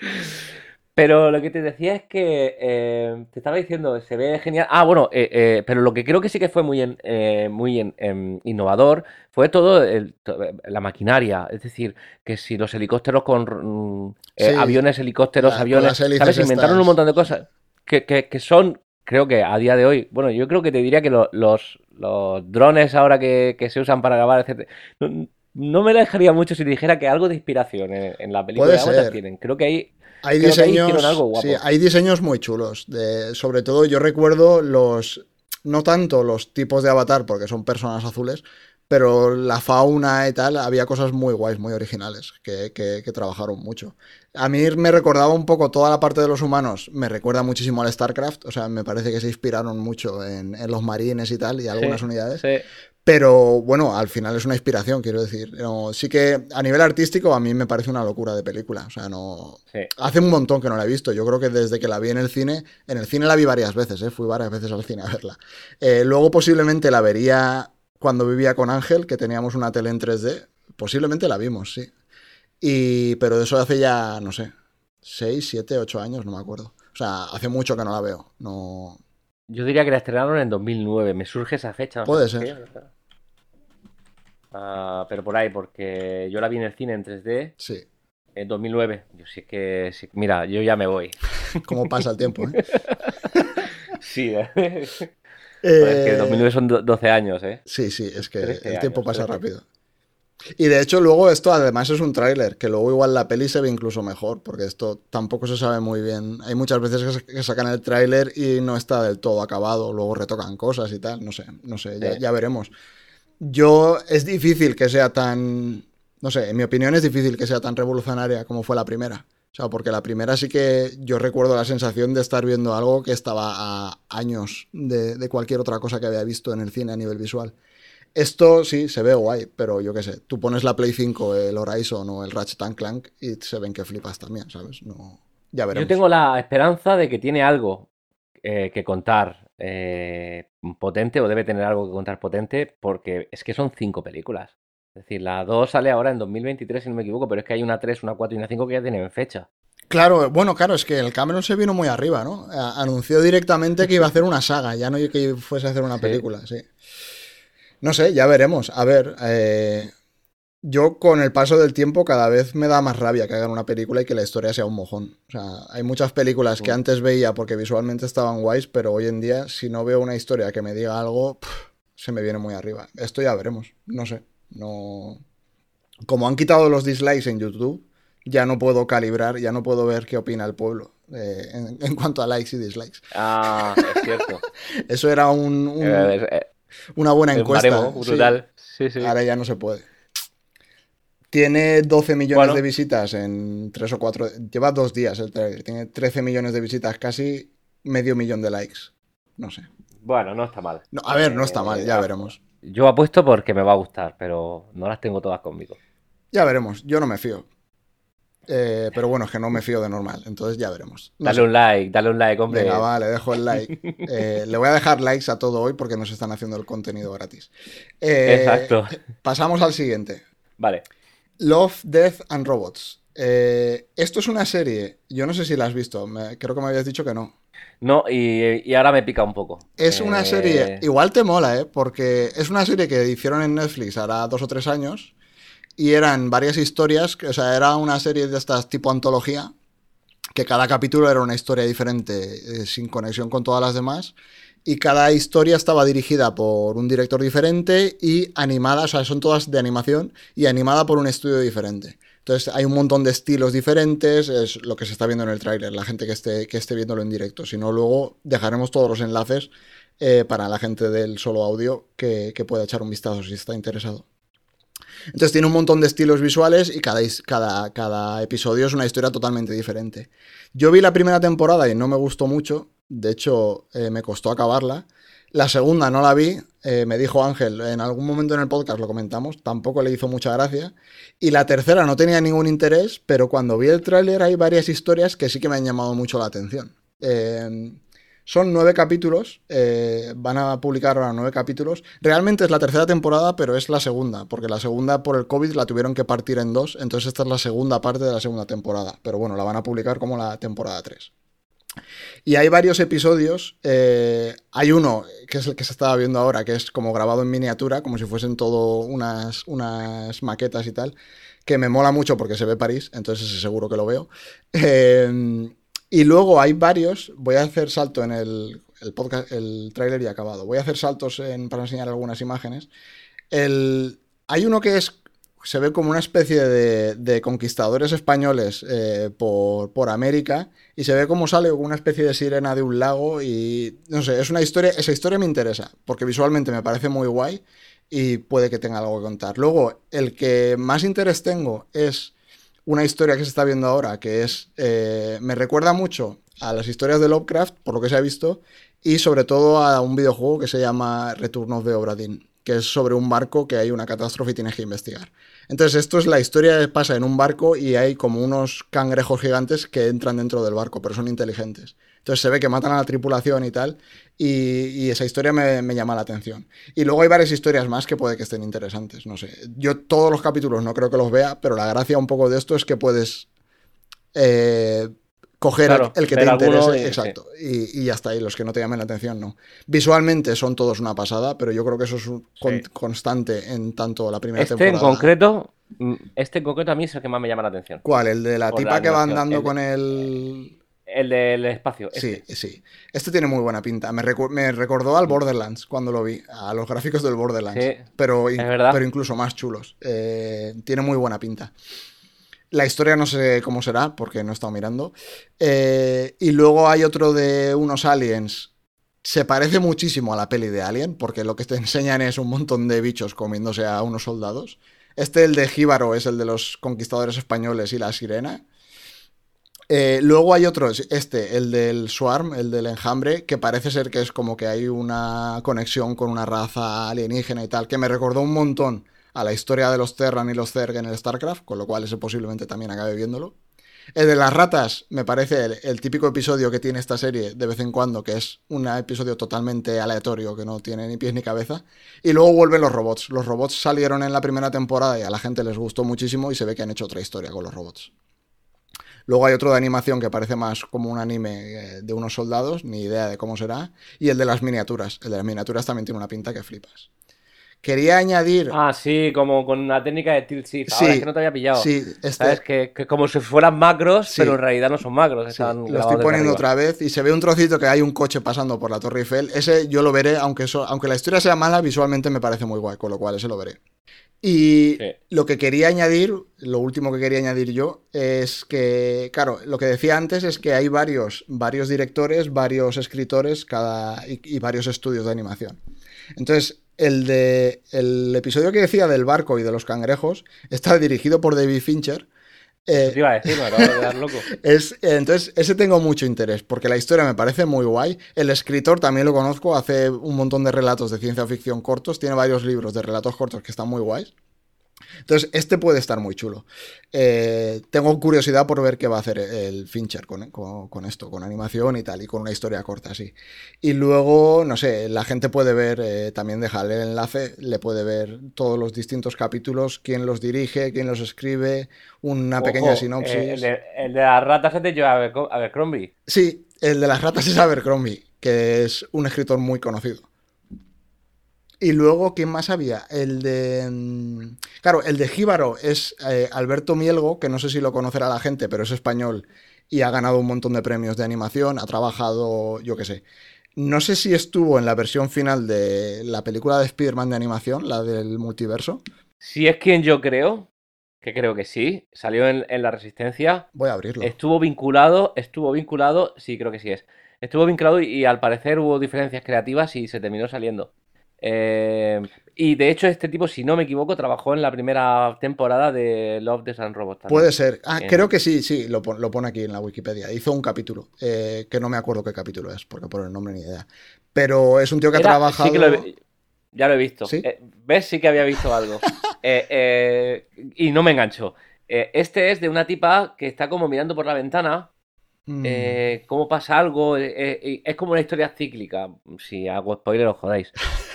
[0.94, 4.68] Pero lo que te decía es que eh, te estaba diciendo, se ve genial.
[4.70, 7.48] Ah, bueno, eh, eh, pero lo que creo que sí que fue muy, en- eh,
[7.50, 9.02] muy en- em, innovador
[9.32, 11.48] fue todo el- to- la maquinaria.
[11.50, 14.54] Es decir, que si los helicópteros con mm, eh, Sí.
[14.56, 16.38] aviones, helicópteros, La- aviones, ¿sabes?
[16.38, 17.48] Inventaron un montón de cosas
[17.84, 20.78] que, que- que son, creo que a día de hoy, bueno, yo creo que te
[20.78, 24.68] diría que lo- los, los drones ahora que, que se usan para grabar, etcétera,
[25.00, 28.66] no, no me dejaría mucho si dijera que algo de inspiración en, en la película
[28.76, 29.12] Puede de ser.
[29.12, 29.36] tienen.
[29.36, 29.90] Creo que ahí
[30.24, 31.48] Hay Creo diseños, hicieron algo guapo.
[31.48, 32.84] sí, hay diseños muy chulos.
[32.88, 35.26] De, sobre todo yo recuerdo los,
[35.64, 38.42] no tanto los tipos de avatar, porque son personas azules,
[38.88, 43.58] pero la fauna y tal, había cosas muy guays, muy originales, que, que- que trabajaron
[43.60, 43.96] mucho.
[44.34, 47.82] A mí me recordaba un poco toda la parte de los humanos, me recuerda muchísimo
[47.82, 51.38] al StarCraft, o sea, me parece que se inspiraron mucho en, en los marines y
[51.38, 52.40] tal, y algunas Sí, unidades.
[52.40, 52.56] sí.
[53.04, 55.52] Pero bueno, al final es una inspiración, quiero decir.
[55.52, 58.86] No, sí que a nivel artístico a mí me parece una locura de película.
[58.86, 59.58] O sea, no.
[59.70, 59.80] Sí.
[59.98, 61.12] Hace un montón que no la he visto.
[61.12, 63.44] Yo creo que desde que la vi en el cine, en el cine la vi
[63.44, 64.10] varias veces, ¿eh?
[64.10, 65.38] fui varias veces al cine a verla.
[65.80, 70.46] Eh, luego posiblemente la vería cuando vivía con Ángel, que teníamos una tele en 3D.
[70.74, 71.86] Posiblemente la vimos, sí.
[72.60, 74.52] Y, pero eso hace ya, no sé,
[75.00, 76.74] 6, 7, 8 años, no me acuerdo.
[76.92, 78.32] O sea, hace mucho que no la veo.
[78.38, 78.96] No.
[79.48, 81.12] Yo diría que la estrenaron en 2009.
[81.12, 82.00] Me surge esa fecha.
[82.00, 82.42] no Puede ser.
[82.44, 82.80] qué.
[84.52, 87.82] Ah, pero por ahí, porque yo la vi en el cine en 3D Sí.
[88.34, 89.04] en 2009.
[89.18, 91.10] Yo sí que, mira, yo ya me voy.
[91.66, 92.46] ¿Cómo pasa el tiempo?
[92.48, 92.64] ¿eh?
[94.00, 94.50] Sí, ¿eh?
[94.54, 97.62] Joder, es que Eh, 2009 son do- 12 años, ¿eh?
[97.64, 99.32] Sí, sí, es que 13 el tiempo años, pasa 13.
[99.32, 99.62] rápido.
[100.58, 103.60] Y de hecho luego esto además es un tráiler, que luego igual la peli se
[103.60, 106.38] ve incluso mejor, porque esto tampoco se sabe muy bien.
[106.44, 109.92] Hay muchas veces que, sa- que sacan el tráiler y no está del todo acabado,
[109.92, 112.70] luego retocan cosas y tal, no sé, no sé, ya, veremos.
[113.38, 115.84] Yo es difícil que sea tan,
[116.20, 119.26] no sé, en mi opinión es difícil que sea tan revolucionaria como fue la primera.
[119.52, 123.02] O sea, porque la primera sí que yo recuerdo la sensación de estar viendo algo
[123.04, 123.52] que estaba
[123.90, 127.18] a años de, de cualquier otra cosa que había visto en el cine a nivel
[127.18, 127.54] visual.
[128.14, 131.58] Esto sí se ve guay, pero yo qué sé, tú pones la Play 5, el
[131.58, 134.82] Horizon o el Ratchet and Clank y se ven que flipas también, ¿sabes?
[134.84, 135.18] No,
[135.50, 135.88] ya veremos.
[135.88, 137.90] Yo tengo la esperanza de que tiene algo
[138.42, 143.52] eh, que contar eh, potente o debe tener algo que contar potente porque es que
[143.54, 144.50] son cinco películas.
[144.94, 147.54] Es decir, la 2 sale ahora en 2023, si no me equivoco, pero es que
[147.54, 149.48] hay una 3, una 4 y una 5 que ya tienen fecha.
[149.88, 152.46] Claro, bueno, claro, es que el Cameron se vino muy arriba, ¿no?
[152.50, 155.96] Anunció directamente que iba a hacer una saga, ya no que fuese a hacer una
[155.96, 156.00] Sí.
[156.02, 156.56] película, sí.
[157.84, 158.70] No sé, ya veremos.
[158.74, 159.90] A ver, eh,
[160.62, 163.66] yo con el paso del tiempo cada vez me da más rabia que hagan una
[163.66, 165.18] película y que la historia sea un mojón.
[165.28, 166.74] O sea, hay muchas películas que Mm.
[166.74, 170.50] antes veía porque visualmente estaban guays, pero hoy en día si no veo una historia
[170.50, 171.38] que me diga algo,
[171.94, 172.88] se me viene muy arriba.
[172.96, 174.22] Esto ya veremos, no sé.
[174.50, 175.18] No...
[176.06, 177.84] Como han quitado los dislikes en YouTube,
[178.24, 181.94] ya no puedo calibrar, ya no puedo ver qué opina el pueblo eh, en, en
[181.94, 183.00] cuanto a likes y dislikes.
[183.14, 184.40] Ah, es cierto.
[184.88, 186.40] Eso era un- eh,
[186.96, 187.68] una buena encuesta.
[187.70, 188.10] baremo sí.
[188.10, 188.48] brutal.
[188.56, 189.04] Sí, sí.
[189.04, 189.82] Ahora ya no se puede.
[191.30, 192.54] Tiene 12 millones Bueno.
[192.54, 194.28] de visitas en 3 o 4.
[194.50, 195.62] Lleva dos días el trailer.
[195.64, 198.78] Tiene 13 millones de visitas, casi medio millón de likes.
[199.36, 199.62] No sé.
[200.00, 200.82] Bueno, no está mal.
[200.92, 202.40] No, a ver, no está mal, ya Eh, veremos.
[202.62, 205.76] Yo apuesto porque me va a gustar, pero no las tengo todas conmigo.
[206.30, 206.82] Ya veremos.
[206.84, 207.46] Yo no me fío.
[208.48, 210.22] Eh, pero bueno, es que no me fío de normal.
[210.26, 211.12] Entonces ya veremos.
[211.18, 211.42] No Dale sé.
[211.42, 212.62] un like, dale un like, hombre.
[212.62, 213.80] Venga, va, le dejo el like.
[214.08, 217.12] Eh, le voy a dejar likes a todo hoy porque nos están haciendo el contenido
[217.12, 217.50] gratis.
[218.00, 218.86] Eh, Exacto.
[219.22, 220.22] Pasamos al siguiente.
[220.58, 220.82] Vale.
[221.38, 223.00] Love, Death and Robots.
[223.14, 226.66] Esto es una serie, yo no sé si la has visto, me- creo que me
[226.68, 227.40] habías dicho que no.
[227.80, 229.58] No, y, y ahora me pica un poco.
[229.76, 231.64] Es una serie, igual te mola, ¿eh?
[231.64, 235.14] Porque es una serie que hicieron en Netflix hará dos o tres años
[235.76, 239.52] y eran varias historias, o sea, era una serie de estas tipo antología,
[240.34, 244.14] que cada capítulo era una historia diferente, eh, sin conexión con todas las demás,
[244.64, 249.50] y cada historia estaba dirigida por un director diferente y animada, o sea, son todas
[249.50, 251.98] de animación y animada por un estudio diferente.
[252.18, 255.40] Entonces hay un montón de estilos diferentes, es lo que se está viendo en el
[255.40, 257.44] tráiler, la gente que esté, que esté viéndolo en directo.
[257.44, 259.50] Si no, luego dejaremos todos los enlaces
[260.00, 263.54] eh, para la gente del solo audio que, que pueda echar un vistazo si está
[263.54, 264.06] interesado.
[265.06, 270.10] Entonces tiene un montón de estilos visuales y cada, episodio es una historia totalmente diferente.
[270.52, 274.30] Yo vi la primera temporada y no me gustó mucho, de hecho eh, me costó
[274.30, 274.86] acabarla.
[275.30, 278.78] La segunda no la vi, eh, me dijo Ángel, en algún momento en el podcast
[278.78, 280.74] lo comentamos, tampoco le hizo mucha gracia.
[281.18, 285.16] Y la tercera no tenía ningún interés, pero cuando vi el tráiler hay varias historias
[285.16, 286.72] que sí que me han llamado mucho la atención.
[287.00, 287.72] Eh,
[288.24, 291.84] son nueve capítulos, eh, van a publicar ahora nueve capítulos.
[292.00, 295.52] Realmente es la tercera temporada, pero es la segunda, porque la segunda por el COVID
[295.52, 298.46] la tuvieron que partir en dos, entonces esta es la segunda parte de la segunda
[298.46, 298.98] temporada.
[299.02, 301.12] Pero bueno, la van a publicar como la temporada 3.
[302.24, 303.56] Y hay varios episodios.
[303.62, 307.22] Eh, hay uno, que es el que se estaba viendo ahora, que es como grabado
[307.22, 310.94] en miniatura, como si fuesen todo unas, unas maquetas y tal,
[311.44, 314.08] que me mola mucho porque se ve París, entonces seguro que lo veo.
[314.52, 315.50] Eh,
[315.94, 318.62] y luego hay varios, voy a hacer salto en el,
[318.96, 320.44] podcast, el trailer y acabado.
[320.44, 322.68] Voy a hacer saltos para enseñar algunas imágenes.
[323.30, 324.92] hay uno que es
[325.44, 331.28] se ve como una especie de, conquistadores españoles eh, por, América y se ve como
[331.28, 334.90] sale una especie de sirena de un lago y no sé, es una historia, esa
[334.90, 337.40] historia me interesa porque visualmente me parece muy guay
[337.88, 339.38] y puede que tenga algo que contar.
[339.38, 342.13] Luego, el que más interés tengo es
[342.64, 346.66] una historia que se está viendo ahora, que es, eh, me recuerda mucho a las
[346.66, 348.40] historias de Lovecraft, por lo que se ha visto,
[348.82, 352.94] y sobre todo a un videojuego que se llama Return of the que es sobre
[352.94, 355.10] un barco que hay una catástrofe y tienes que investigar.
[355.48, 359.20] Entonces, esto es la historia que pasa en un barco y hay como unos cangrejos
[359.20, 361.76] gigantes que entran dentro del barco, pero son inteligentes.
[361.98, 363.78] Entonces se ve que matan a la tripulación y tal,
[364.18, 366.46] y, esa historia me, llama la atención.
[366.74, 369.30] Y luego hay varias historias más que puede que estén interesantes, no sé.
[369.56, 372.36] Yo todos los capítulos no creo que los vea, pero la gracia un poco de
[372.36, 373.28] esto es que puedes
[374.12, 374.90] eh,
[375.44, 378.78] coger el, que te interese, exacto, y, ya está ahí, los que no te llamen
[378.78, 379.36] la atención, no.
[379.66, 382.26] Visualmente son todos una pasada, pero yo creo que eso es un
[382.72, 384.88] constante en tanto la primera este temporada.
[384.88, 387.48] En concreto, mm, este en concreto a mí es el que más me llama la
[387.48, 387.80] atención.
[387.82, 388.06] ¿Cuál?
[388.06, 391.88] ¿El de la tipa que va andando con el el del espacio.
[391.92, 392.62] Sí, sí.
[392.92, 393.90] Este tiene muy buena pinta.
[393.90, 397.84] Me, recordó al Borderlands cuando lo vi, a los gráficos del Borderlands.
[397.96, 399.76] pero, pero incluso más chulos.
[399.80, 401.52] Eh, tiene muy buena pinta.
[402.54, 404.92] La historia no sé cómo será, porque no he estado mirando.
[405.40, 408.52] Eh, y luego hay otro de unos aliens.
[409.02, 412.28] Se parece muchísimo a la peli de Alien, porque lo que te enseñan es un
[412.28, 414.60] montón de bichos comiéndose a unos soldados.
[414.94, 418.46] Este, el de Jíbaro, es el de los conquistadores españoles y la sirena.
[419.68, 424.00] Eh, luego hay otro, este, el del Swarm, el del enjambre, que parece ser que
[424.00, 428.20] es como que hay una conexión con una raza alienígena y tal, que me recordó
[428.20, 428.84] un montón
[429.14, 431.84] a la historia de los Terran y los Zerg en el StarCraft, con lo cual
[431.84, 433.34] ese posiblemente también acabe viéndolo.
[433.94, 437.60] El de las ratas me parece el, típico episodio que tiene esta serie de vez
[437.60, 441.64] en cuando, que es un episodio totalmente aleatorio, que no tiene ni pies ni cabeza.
[442.02, 443.10] Y luego vuelven los robots.
[443.10, 446.34] Los robots salieron en la primera temporada y a la gente les gustó muchísimo y
[446.34, 447.92] se ve que han hecho otra historia con los robots.
[449.06, 452.64] Luego hay otro de animación que parece más como un anime eh, de unos soldados,
[452.64, 453.72] ni idea de cómo será.
[453.98, 454.98] Y el de las miniaturas.
[455.02, 456.90] El de las miniaturas también tiene una pinta que flipas.
[457.64, 458.50] Quería añadir.
[458.52, 460.70] Ah, sí, como con una técnica de tilt shift.
[460.72, 461.62] Ahora es que no te había pillado.
[461.62, 462.12] Sí, este...
[462.12, 462.40] ¿Sabes?
[462.40, 465.38] Que, como si fueran macros, pero en realidad no son macros.
[465.38, 468.58] lo estoy poniendo otra vez y se ve un trocito que hay un coche pasando
[468.58, 469.30] por la Torre Eiffel.
[469.34, 472.76] Ese yo lo veré, aunque, aunque la historia sea mala, visualmente me parece muy guay,
[472.76, 473.60] con lo cual ese lo veré.
[474.26, 474.78] Y
[475.10, 479.66] lo que quería añadir, lo último que quería añadir yo, es que, claro, lo que
[479.66, 485.12] decía antes es que hay varios, varios directores, varios escritores cada, y, varios estudios de
[485.12, 485.60] animación.
[486.16, 491.20] Entonces, el, de, el episodio que decía del barco y de los cangrejos está dirigido
[491.20, 492.08] por David Fincher,
[492.66, 494.14] eh, iba a decir, me acabo de dar loco.
[494.42, 497.98] Es, entonces, ese tengo mucho interés, porque la historia me parece muy guay.
[498.14, 502.14] El escritor también lo conozco, hace un montón de relatos de ciencia ficción cortos, tiene
[502.14, 504.14] varios libros de relatos cortos que están muy guays.
[505.00, 506.44] Entonces, este puede estar muy chulo.
[506.92, 510.22] Eh, tengo curiosidad por ver qué va a hacer el Fincher con,
[510.86, 513.12] esto, con animación y tal, y con una historia corta así.
[513.60, 517.84] Y luego, no sé, la gente puede ver, eh, también dejarle el enlace, le puede
[517.84, 521.68] ver todos los distintos capítulos, quién los dirige, quién los escribe,
[522.02, 523.42] una pequeña sinopsis.
[523.42, 525.94] el, de, las ratas es de Joe Abercrombie.
[526.06, 530.13] Sí, el de las ratas es Abercrombie, que es un escritor muy conocido.
[531.64, 532.82] Y luego, ¿quién más había?
[532.90, 533.66] El de.
[533.70, 538.10] Mm, claro, el de Jíbaro es eh, Alberto Mielgo, que no sé si lo conocerá
[538.10, 539.26] la gente, pero es español
[539.70, 541.58] y ha ganado un montón de premios de animación.
[541.58, 543.02] Ha trabajado, yo qué sé.
[543.56, 547.66] No sé si estuvo en la versión final de la película de Spider-Man de animación,
[547.66, 548.82] la del multiverso.
[549.18, 550.50] Si es quien yo creo,
[551.00, 553.48] que creo que sí, salió en, en, La Resistencia.
[553.54, 554.02] Voy a abrirlo.
[554.02, 556.84] Estuvo vinculado, estuvo vinculado, sí, creo que sí es.
[557.22, 560.74] Estuvo vinculado y al parecer hubo diferencias creativas y se terminó saliendo.
[561.20, 562.02] Eh,
[562.36, 566.18] y de hecho, este tipo, si no me equivoco, trabajó en la primera temporada de
[566.20, 567.02] Love, Death and Robots.
[567.02, 567.18] también.
[567.20, 567.60] Puede ser.
[567.64, 570.10] Ah, creo que sí, sí, lo, pon- lo pone aquí en la Wikipedia.
[570.12, 573.34] Hizo un capítulo, eh, que no me acuerdo qué capítulo es, porque por el nombre
[573.34, 573.66] ni idea.
[574.12, 575.48] Pero es un tío que ha Era- trabajado...
[575.48, 575.94] sí que lo he-
[576.52, 577.06] ya lo he visto.
[577.06, 577.20] ¿Sí?
[577.24, 577.86] Eh, ¿Ves?
[577.86, 578.80] Sí que había visto algo.
[580.56, 581.34] Y no me enganchó.
[581.66, 584.70] Este es de una tipa que está como mirando por la ventana.
[585.26, 586.96] Mm, eh, cómo pasa algo.
[586.98, 587.12] eh,
[587.42, 588.88] eh, es como una historia cíclica.
[589.18, 590.52] Si hago spoiler, os jodáis.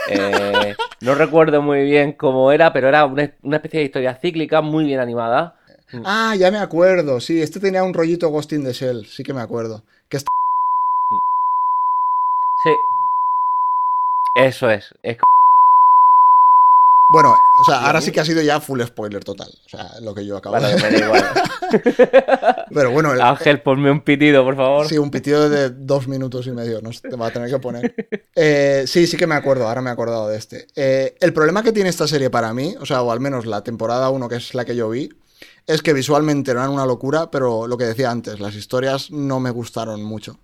[1.02, 4.84] No recuerdo muy bien cómo era, pero era una, una especie de historia cíclica muy
[4.86, 5.56] bien animada.
[6.04, 9.34] Ah, ya me acuerdo, sí, este tenía un rollito Ghost in the Shell, sí que
[9.34, 9.84] me acuerdo.
[10.10, 10.26] Que es-
[12.64, 12.76] Sí.
[14.36, 14.94] Eso es.
[15.04, 15.18] es
[17.12, 17.32] Bueno,
[17.62, 20.26] o sea, ahora sí que ha sido ya full spoiler total, o sea, lo que
[20.26, 21.26] yo acabo de igual.
[22.74, 24.88] Pero bueno, el- Ángel, ponme un pitido, por favor.
[24.88, 27.94] Sí, un pitido de dos minutos y medio, no te va a tener que poner.
[28.42, 30.68] Eh, sí, sí que me acuerdo, ahora me he acordado de este.
[30.74, 33.64] Eh, el problema que tiene esta serie para mí, o sea, o al menos la
[33.66, 35.10] temporada 1, que es la que yo vi,
[35.68, 39.50] es que visualmente eran una locura, pero lo que decía antes, las historias no me
[39.50, 40.40] gustaron mucho.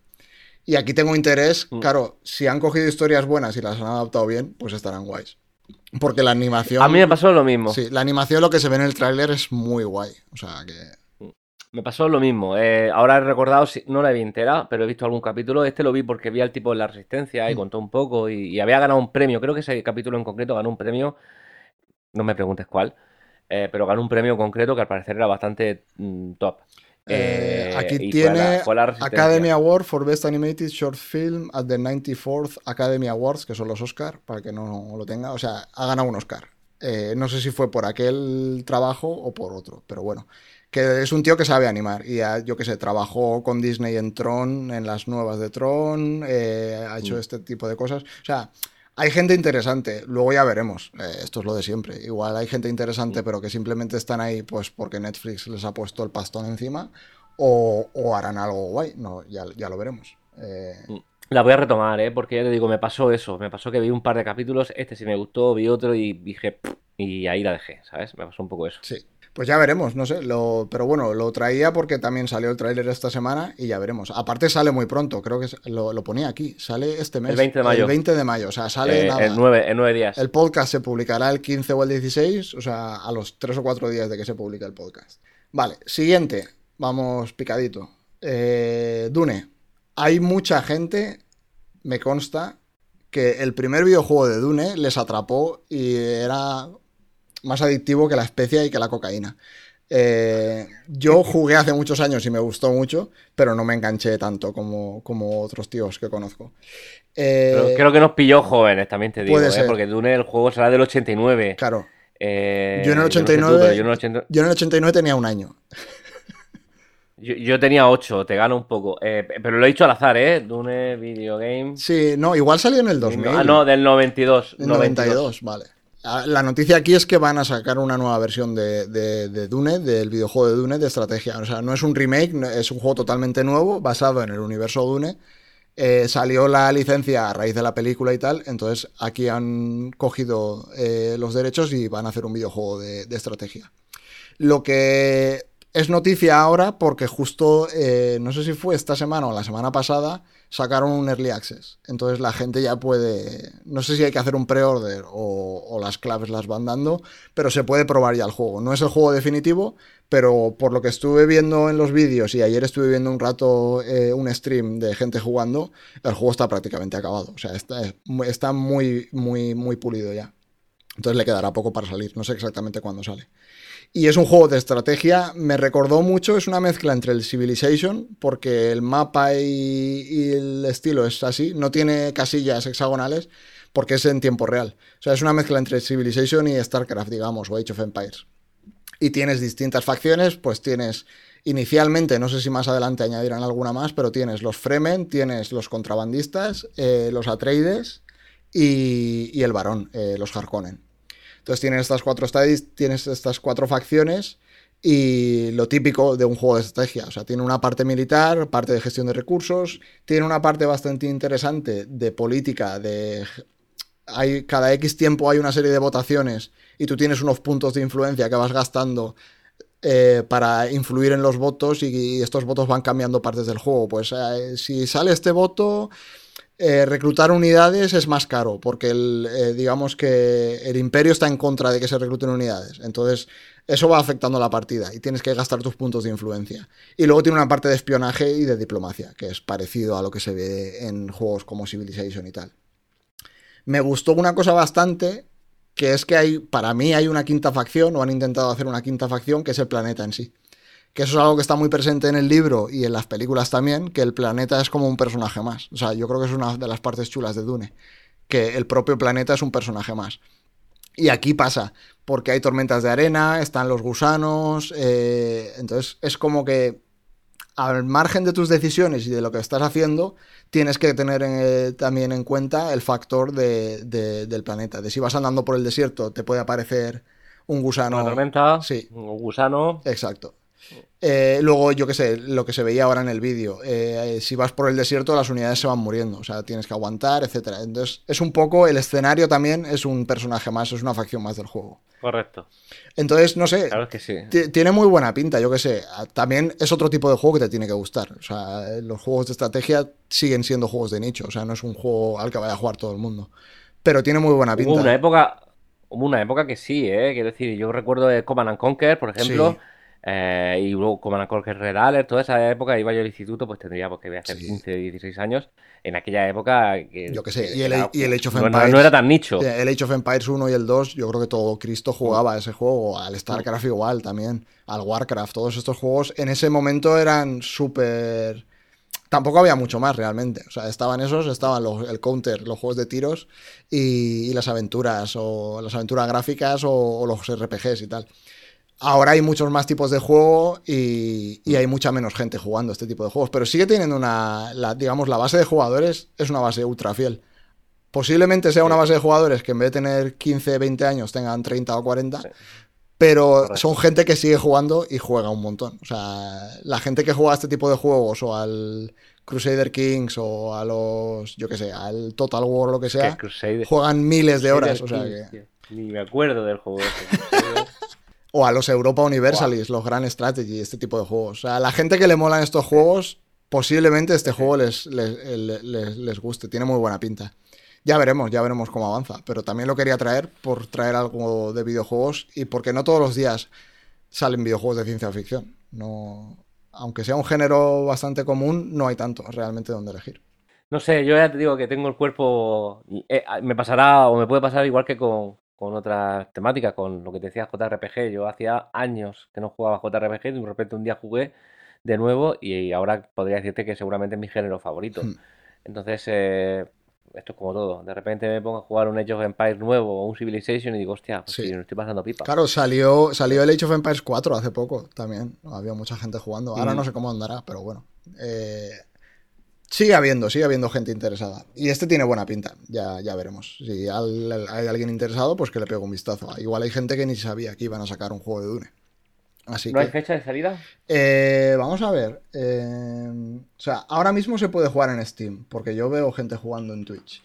[0.66, 1.80] Y aquí tengo interés, Mm.
[1.80, 5.38] claro, si han cogido historias buenas y las han adaptado bien, pues estarán guays.
[5.99, 6.84] Porque la animación...
[6.84, 7.70] A mí me pasó lo mismo.
[7.74, 10.11] Sí, la animación, lo que se ve en el tráiler es muy guay.
[10.34, 10.74] O sea, que...
[11.72, 12.57] Me pasó lo mismo.
[12.57, 15.66] Eh, ahora he recordado, no la vi entera, pero he visto algún capítulo.
[15.66, 17.57] Este lo vi porque vi al tipo de la Resistencia y Mm.
[17.57, 19.41] contó un poco y, y había ganado un premio.
[19.41, 21.18] Creo que ese capítulo en concreto ganó un premio.
[22.13, 22.93] No me preguntes cuál.
[23.49, 26.57] eh, pero ganó un premio concreto que al parecer era bastante mm, top.
[27.08, 28.84] Eh, Eh, aquí fue tiene la- fue la.
[28.99, 33.82] Academy Award for Best Animated Short Film at the 94th Academy Awards, que son los
[33.82, 35.32] Oscar, para que no lo tenga.
[35.32, 36.47] O sea, ha ganado un Oscar.
[36.82, 40.28] Eh, no sé si fue por aquel trabajo o por otro, pero bueno.
[40.72, 42.06] Que es un tío que sabe animar.
[42.06, 46.24] Y ha- yo qué sé, trabajó con Disney en Tron, en las nuevas de Tron,
[46.28, 47.20] eh, ha hecho Mm.
[47.20, 48.03] este tipo de cosas.
[48.03, 48.49] O sea,
[48.98, 50.91] hay gente interesante, luego ya veremos.
[51.00, 51.98] Eh, esto es lo de siempre.
[52.02, 56.04] Igual hay gente interesante, pero que simplemente están ahí pues porque Netflix les ha puesto
[56.04, 56.91] el pastón encima.
[57.38, 58.93] O, o harán algo guay.
[58.96, 60.18] No, ya, ya lo veremos.
[60.38, 60.76] Eh,
[61.30, 62.12] La voy a retomar, ¿eh?
[62.12, 63.38] Porque ya te digo, me pasó eso.
[63.38, 64.72] Me pasó que vi un par de capítulos.
[64.76, 66.60] Este sí me gustó, vi otro y dije.
[66.98, 68.18] Y ahí la dejé, ¿sabes?
[68.18, 68.80] Me pasó un poco eso.
[68.82, 68.96] sí.
[69.36, 70.22] Pues ya veremos, no sé.
[70.22, 74.10] Lo, pero bueno, lo traía porque también salió el tráiler esta semana y ya veremos.
[74.16, 76.56] Aparte sale muy pronto, creo que lo, lo ponía aquí.
[76.58, 77.36] Sale este mes.
[77.36, 77.82] 20 de mayo.
[77.82, 79.26] El 20 de mayo, o sea, sale Eh, nada.
[79.26, 80.18] en, nueve, en nueve días.
[80.18, 83.64] El podcast se publicará el 15 o el 16, o sea, a los 3 o
[83.64, 85.20] 4 días de que se publique el podcast.
[85.52, 86.48] Vale, siguiente.
[86.78, 87.90] Vamos picadito.
[88.22, 89.50] Eh, Dune.
[89.98, 91.20] Hay mucha gente,
[91.84, 92.58] me consta,
[93.12, 96.70] que el primer videojuego de Dune les atrapó y era
[97.46, 99.38] más adictivo que la especia y que la cocaína.
[99.89, 104.52] Eh, yo jugué hace muchos años y me gustó mucho, pero no me enganché tanto
[104.52, 106.54] como, como otros tíos que conozco.
[107.16, 109.52] Eh, Pero creo que nos pilló jóvenes, también te digo, puede ¿eh?
[109.52, 109.68] ser.
[109.68, 111.56] Porque Dune, el juego será del 89.
[111.58, 111.86] Claro,
[112.20, 114.52] Eh, Yo en el no sé tú, 89 yo, en el 89 yo en el
[114.54, 115.56] 89 tenía un año.
[117.18, 118.98] yo- yo tenía 8, te gano un poco.
[119.02, 120.41] Eh, pero lo he dicho al azar, ¿eh?
[120.41, 121.78] Dune Video Game.
[121.78, 123.28] Sí, no, igual salió en el 2000.
[123.28, 124.56] Ah, no, del 92.
[124.60, 125.66] En 92, vale.
[126.08, 130.10] Ah, La noticia aquí es que van a sacar una nueva versión de, Dune, del
[130.12, 131.39] videojuego de Dune de estrategia.
[131.39, 134.84] O sea, no es un remake, es un juego totalmente nuevo, basado en el universo
[134.86, 135.18] Dune.
[135.76, 140.70] Eh, salió la licencia a raíz de la película y tal, entonces aquí han cogido
[140.78, 143.72] eh, los derechos y van a hacer un videojuego de, de estrategia.
[144.38, 145.43] Lo que
[145.74, 149.72] es noticia ahora porque justo, eh, no sé si fue esta semana o la semana
[149.72, 150.24] pasada,
[150.56, 151.80] sacaron un early access.
[151.88, 155.97] Entonces la gente ya puede, no sé si hay que hacer un pre-order o, las
[155.97, 157.01] claves las van dando,
[157.34, 158.62] pero se puede probar ya el juego.
[158.62, 159.76] No es el juego definitivo,
[160.10, 163.82] pero por lo que estuve viendo en los vídeos y ayer estuve viendo un rato
[163.84, 165.72] eh, un stream de gente jugando,
[166.03, 167.34] el juego está prácticamente acabado.
[167.36, 167.82] O sea, está,
[168.26, 170.34] está muy, muy, muy pulido ya.
[170.95, 172.16] Entonces le quedará poco para salir.
[172.16, 173.28] No sé exactamente cuándo sale.
[173.98, 178.10] Y es un juego de estrategia, me recordó mucho, es una mezcla entre el Civilization,
[178.20, 183.30] porque el mapa y, el estilo es así, no tiene casillas hexagonales,
[183.72, 184.76] porque es en tiempo real.
[185.00, 188.26] O sea, es una mezcla entre Civilization y StarCraft, digamos, o Age of Empires.
[189.00, 191.06] Y tienes distintas facciones, pues tienes
[191.46, 195.70] inicialmente, no sé si más adelante añadirán alguna más, pero tienes los Fremen, tienes los
[195.70, 198.02] contrabandistas, eh, los Atreides
[198.52, 200.85] y, y el varón, eh, los Harkonnen.
[201.46, 204.39] Entonces tienes estas cuatro studies, tienes estas cuatro facciones
[204.82, 207.06] y lo típico de un juego de estrategia.
[207.06, 211.06] O sea, tiene una parte militar, parte de gestión de recursos, tiene una parte bastante
[211.06, 213.26] interesante de política, de
[214.08, 217.82] hay, cada X tiempo hay una serie de votaciones y tú tienes unos puntos de
[217.82, 219.16] influencia que vas gastando
[219.84, 223.88] eh, para influir en los votos y, y, estos votos van cambiando partes del juego.
[223.88, 225.91] Pues eh, si sale este voto,
[226.58, 231.36] eh, reclutar unidades es más caro, porque el, eh, digamos que el imperio está en
[231.36, 232.80] contra de que se recluten unidades.
[232.82, 233.28] Entonces,
[233.68, 236.70] eso va afectando la partida y tienes que gastar tus puntos de influencia.
[236.95, 240.12] Y luego tiene una parte de espionaje y de diplomacia, que es parecido a lo
[240.12, 242.53] que se ve en juegos como Civilization y tal.
[243.66, 245.26] Me gustó una cosa bastante,
[245.74, 248.82] que es que hay, para mí hay una quinta facción, o han intentado hacer una
[248.82, 250.32] quinta facción, que es el planeta en sí
[250.96, 253.50] que eso es algo que está muy presente en el libro y en las películas
[253.50, 255.68] también, que el planeta es como un personaje más.
[255.74, 257.74] O sea, yo creo que es una de las partes chulas de Dune,
[258.30, 260.22] que el propio planeta es un personaje más.
[260.96, 261.74] Y aquí pasa,
[262.06, 266.82] porque hay tormentas de arena, están los gusanos, eh, entonces es como que
[267.58, 270.16] al margen de tus decisiones y de lo que estás haciendo,
[270.50, 274.82] tienes que tener eh, también en cuenta el factor del planeta.
[274.82, 277.04] De si vas andando por el desierto, te puede aparecer
[277.48, 277.98] un gusano.
[277.98, 278.88] Una tormenta, sí.
[278.91, 279.82] un gusano.
[279.84, 280.36] Exacto.
[281.01, 284.36] Eh, luego, yo qué sé, lo que se veía ahora en el vídeo, eh, si
[284.36, 287.62] vas por el desierto las unidades se van muriendo, o sea, tienes que aguantar, etcétera.
[287.62, 291.36] Entonces, es un poco, el escenario también es un personaje más, es una facción más
[291.36, 291.80] del juego.
[292.01, 292.47] Correcto.
[292.95, 294.16] Entonces, no sé, Claro que sí.
[294.51, 295.84] tiene muy buena pinta, yo qué sé.
[296.14, 298.12] También es otro tipo de juego que te tiene que gustar.
[298.18, 301.64] O sea, los juegos de estrategia siguen siendo juegos de nicho, o sea, no es
[301.64, 303.30] un juego al que vaya a jugar todo el mundo.
[303.84, 304.72] Pero tiene muy buena pinta.
[304.72, 305.39] Hubo una época,
[305.89, 307.12] hubo una época que sí, ¿eh?
[307.14, 309.51] Quiero decir, yo recuerdo de Command and Conquer, por ejemplo.
[309.51, 309.58] Sí.
[310.08, 313.60] Eh, y luego Command Conquer Red Alert, toda esa época iba yo al instituto, pues
[313.60, 314.45] tendría, porque voy a hacer Sí.
[314.45, 315.49] 15, 16 años.
[315.84, 316.76] En aquella época.
[316.91, 318.72] Que, Yo qué sé, que y el- era- y el Age of no- no- Empires.
[318.72, 319.39] No, era tan nicho.
[319.41, 322.38] El Age of Empires 1 y el 2, yo creo que todo Cristo jugaba a
[322.38, 327.41] ese juego, al StarCraft igual también, al Warcraft, todos estos juegos en ese momento eran
[327.41, 328.45] súper...
[329.10, 332.76] Tampoco había mucho más realmente, o sea, estaban esos, estaban los, el counter, los juegos
[332.76, 333.28] de tiros
[333.70, 338.08] y, y las aventuras, o las aventuras gráficas o, o los RPGs y tal.
[338.80, 342.86] Ahora hay muchos más tipos de juego y, y hay mucha menos gente jugando este
[342.88, 346.39] tipo de juegos, pero sigue teniendo una, la- digamos, la base de jugadores es una
[346.39, 347.21] base ultra fiel.
[347.91, 351.41] Posiblemente sea una base de jugadores que en vez de tener 15, 20 años tengan
[351.41, 352.28] 30 o 40, Sí.
[352.97, 355.80] pero son gente que sigue jugando y juega un montón.
[355.82, 360.17] O sea, la gente que juega a este tipo de juegos o al Crusader Kings
[360.17, 363.17] o a los, yo qué sé, al Total War o lo que sea,
[363.67, 364.82] juegan miles de horas.
[364.82, 365.47] O sea que...
[365.69, 367.65] Ni me acuerdo del juego ese.
[368.38, 371.38] O a los Europa Universalis, los Grand Strategy, este tipo de juegos.
[371.40, 375.64] O sea, la gente que le molan estos juegos, posiblemente este juego les, les, les-
[375.64, 376.50] les- les guste.
[376.50, 377.34] Tiene muy buena pinta.
[377.86, 379.20] Ya veremos, ya veremos cómo avanza.
[379.26, 383.16] Pero también lo quería traer por traer algo de videojuegos y porque no todos los
[383.16, 383.50] días
[384.10, 385.56] salen videojuegos de ciencia ficción.
[385.72, 386.38] No,
[386.74, 390.22] aunque sea un género bastante común, no hay tanto realmente donde elegir.
[390.72, 392.84] No sé, yo ya te digo que tengo el cuerpo.
[393.08, 397.12] eh, me pasará o me puede pasar igual que con, con otras temáticas, con lo
[397.12, 398.12] que te decía JRPG.
[398.12, 401.34] Yo hacía años que no jugaba JRPG y de repente un día jugué
[401.84, 405.01] de nuevo y ahora podría decirte que seguramente es mi género favorito.
[405.03, 405.16] Hmm.
[405.64, 406.66] Entonces, eh,
[407.14, 407.84] esto es como todo.
[407.84, 410.80] De repente me pongo a jugar un Age of Empires nuevo o un Civilization y
[410.80, 411.47] digo, hostia, pues Sí.
[411.47, 412.26] sí, me estoy pasando pipa.
[412.26, 415.38] Claro, salió, salió el Age of Empires 4 hace poco también.
[415.45, 416.58] Había mucha gente jugando.
[416.58, 416.78] Ahora Mm.
[416.78, 417.86] no sé cómo andará, pero bueno.
[418.20, 418.70] Eh,
[419.70, 421.45] sigue habiendo, sigue habiendo gente interesada.
[421.55, 422.55] Y este tiene buena pinta.
[422.68, 423.57] Ya, ya veremos.
[423.57, 426.30] Si al- hay alguien interesado, pues que le pegue un vistazo.
[426.38, 428.70] Igual hay gente que ni sabía que iban a sacar un juego de Dune.
[429.47, 429.91] Así ¿No hay que.
[429.91, 430.59] fecha de salida?
[430.88, 432.22] Eh, vamos a ver.
[432.34, 436.74] eh, o sea, ahora mismo se puede jugar en Steam, porque yo veo gente jugando
[436.74, 437.22] en Twitch.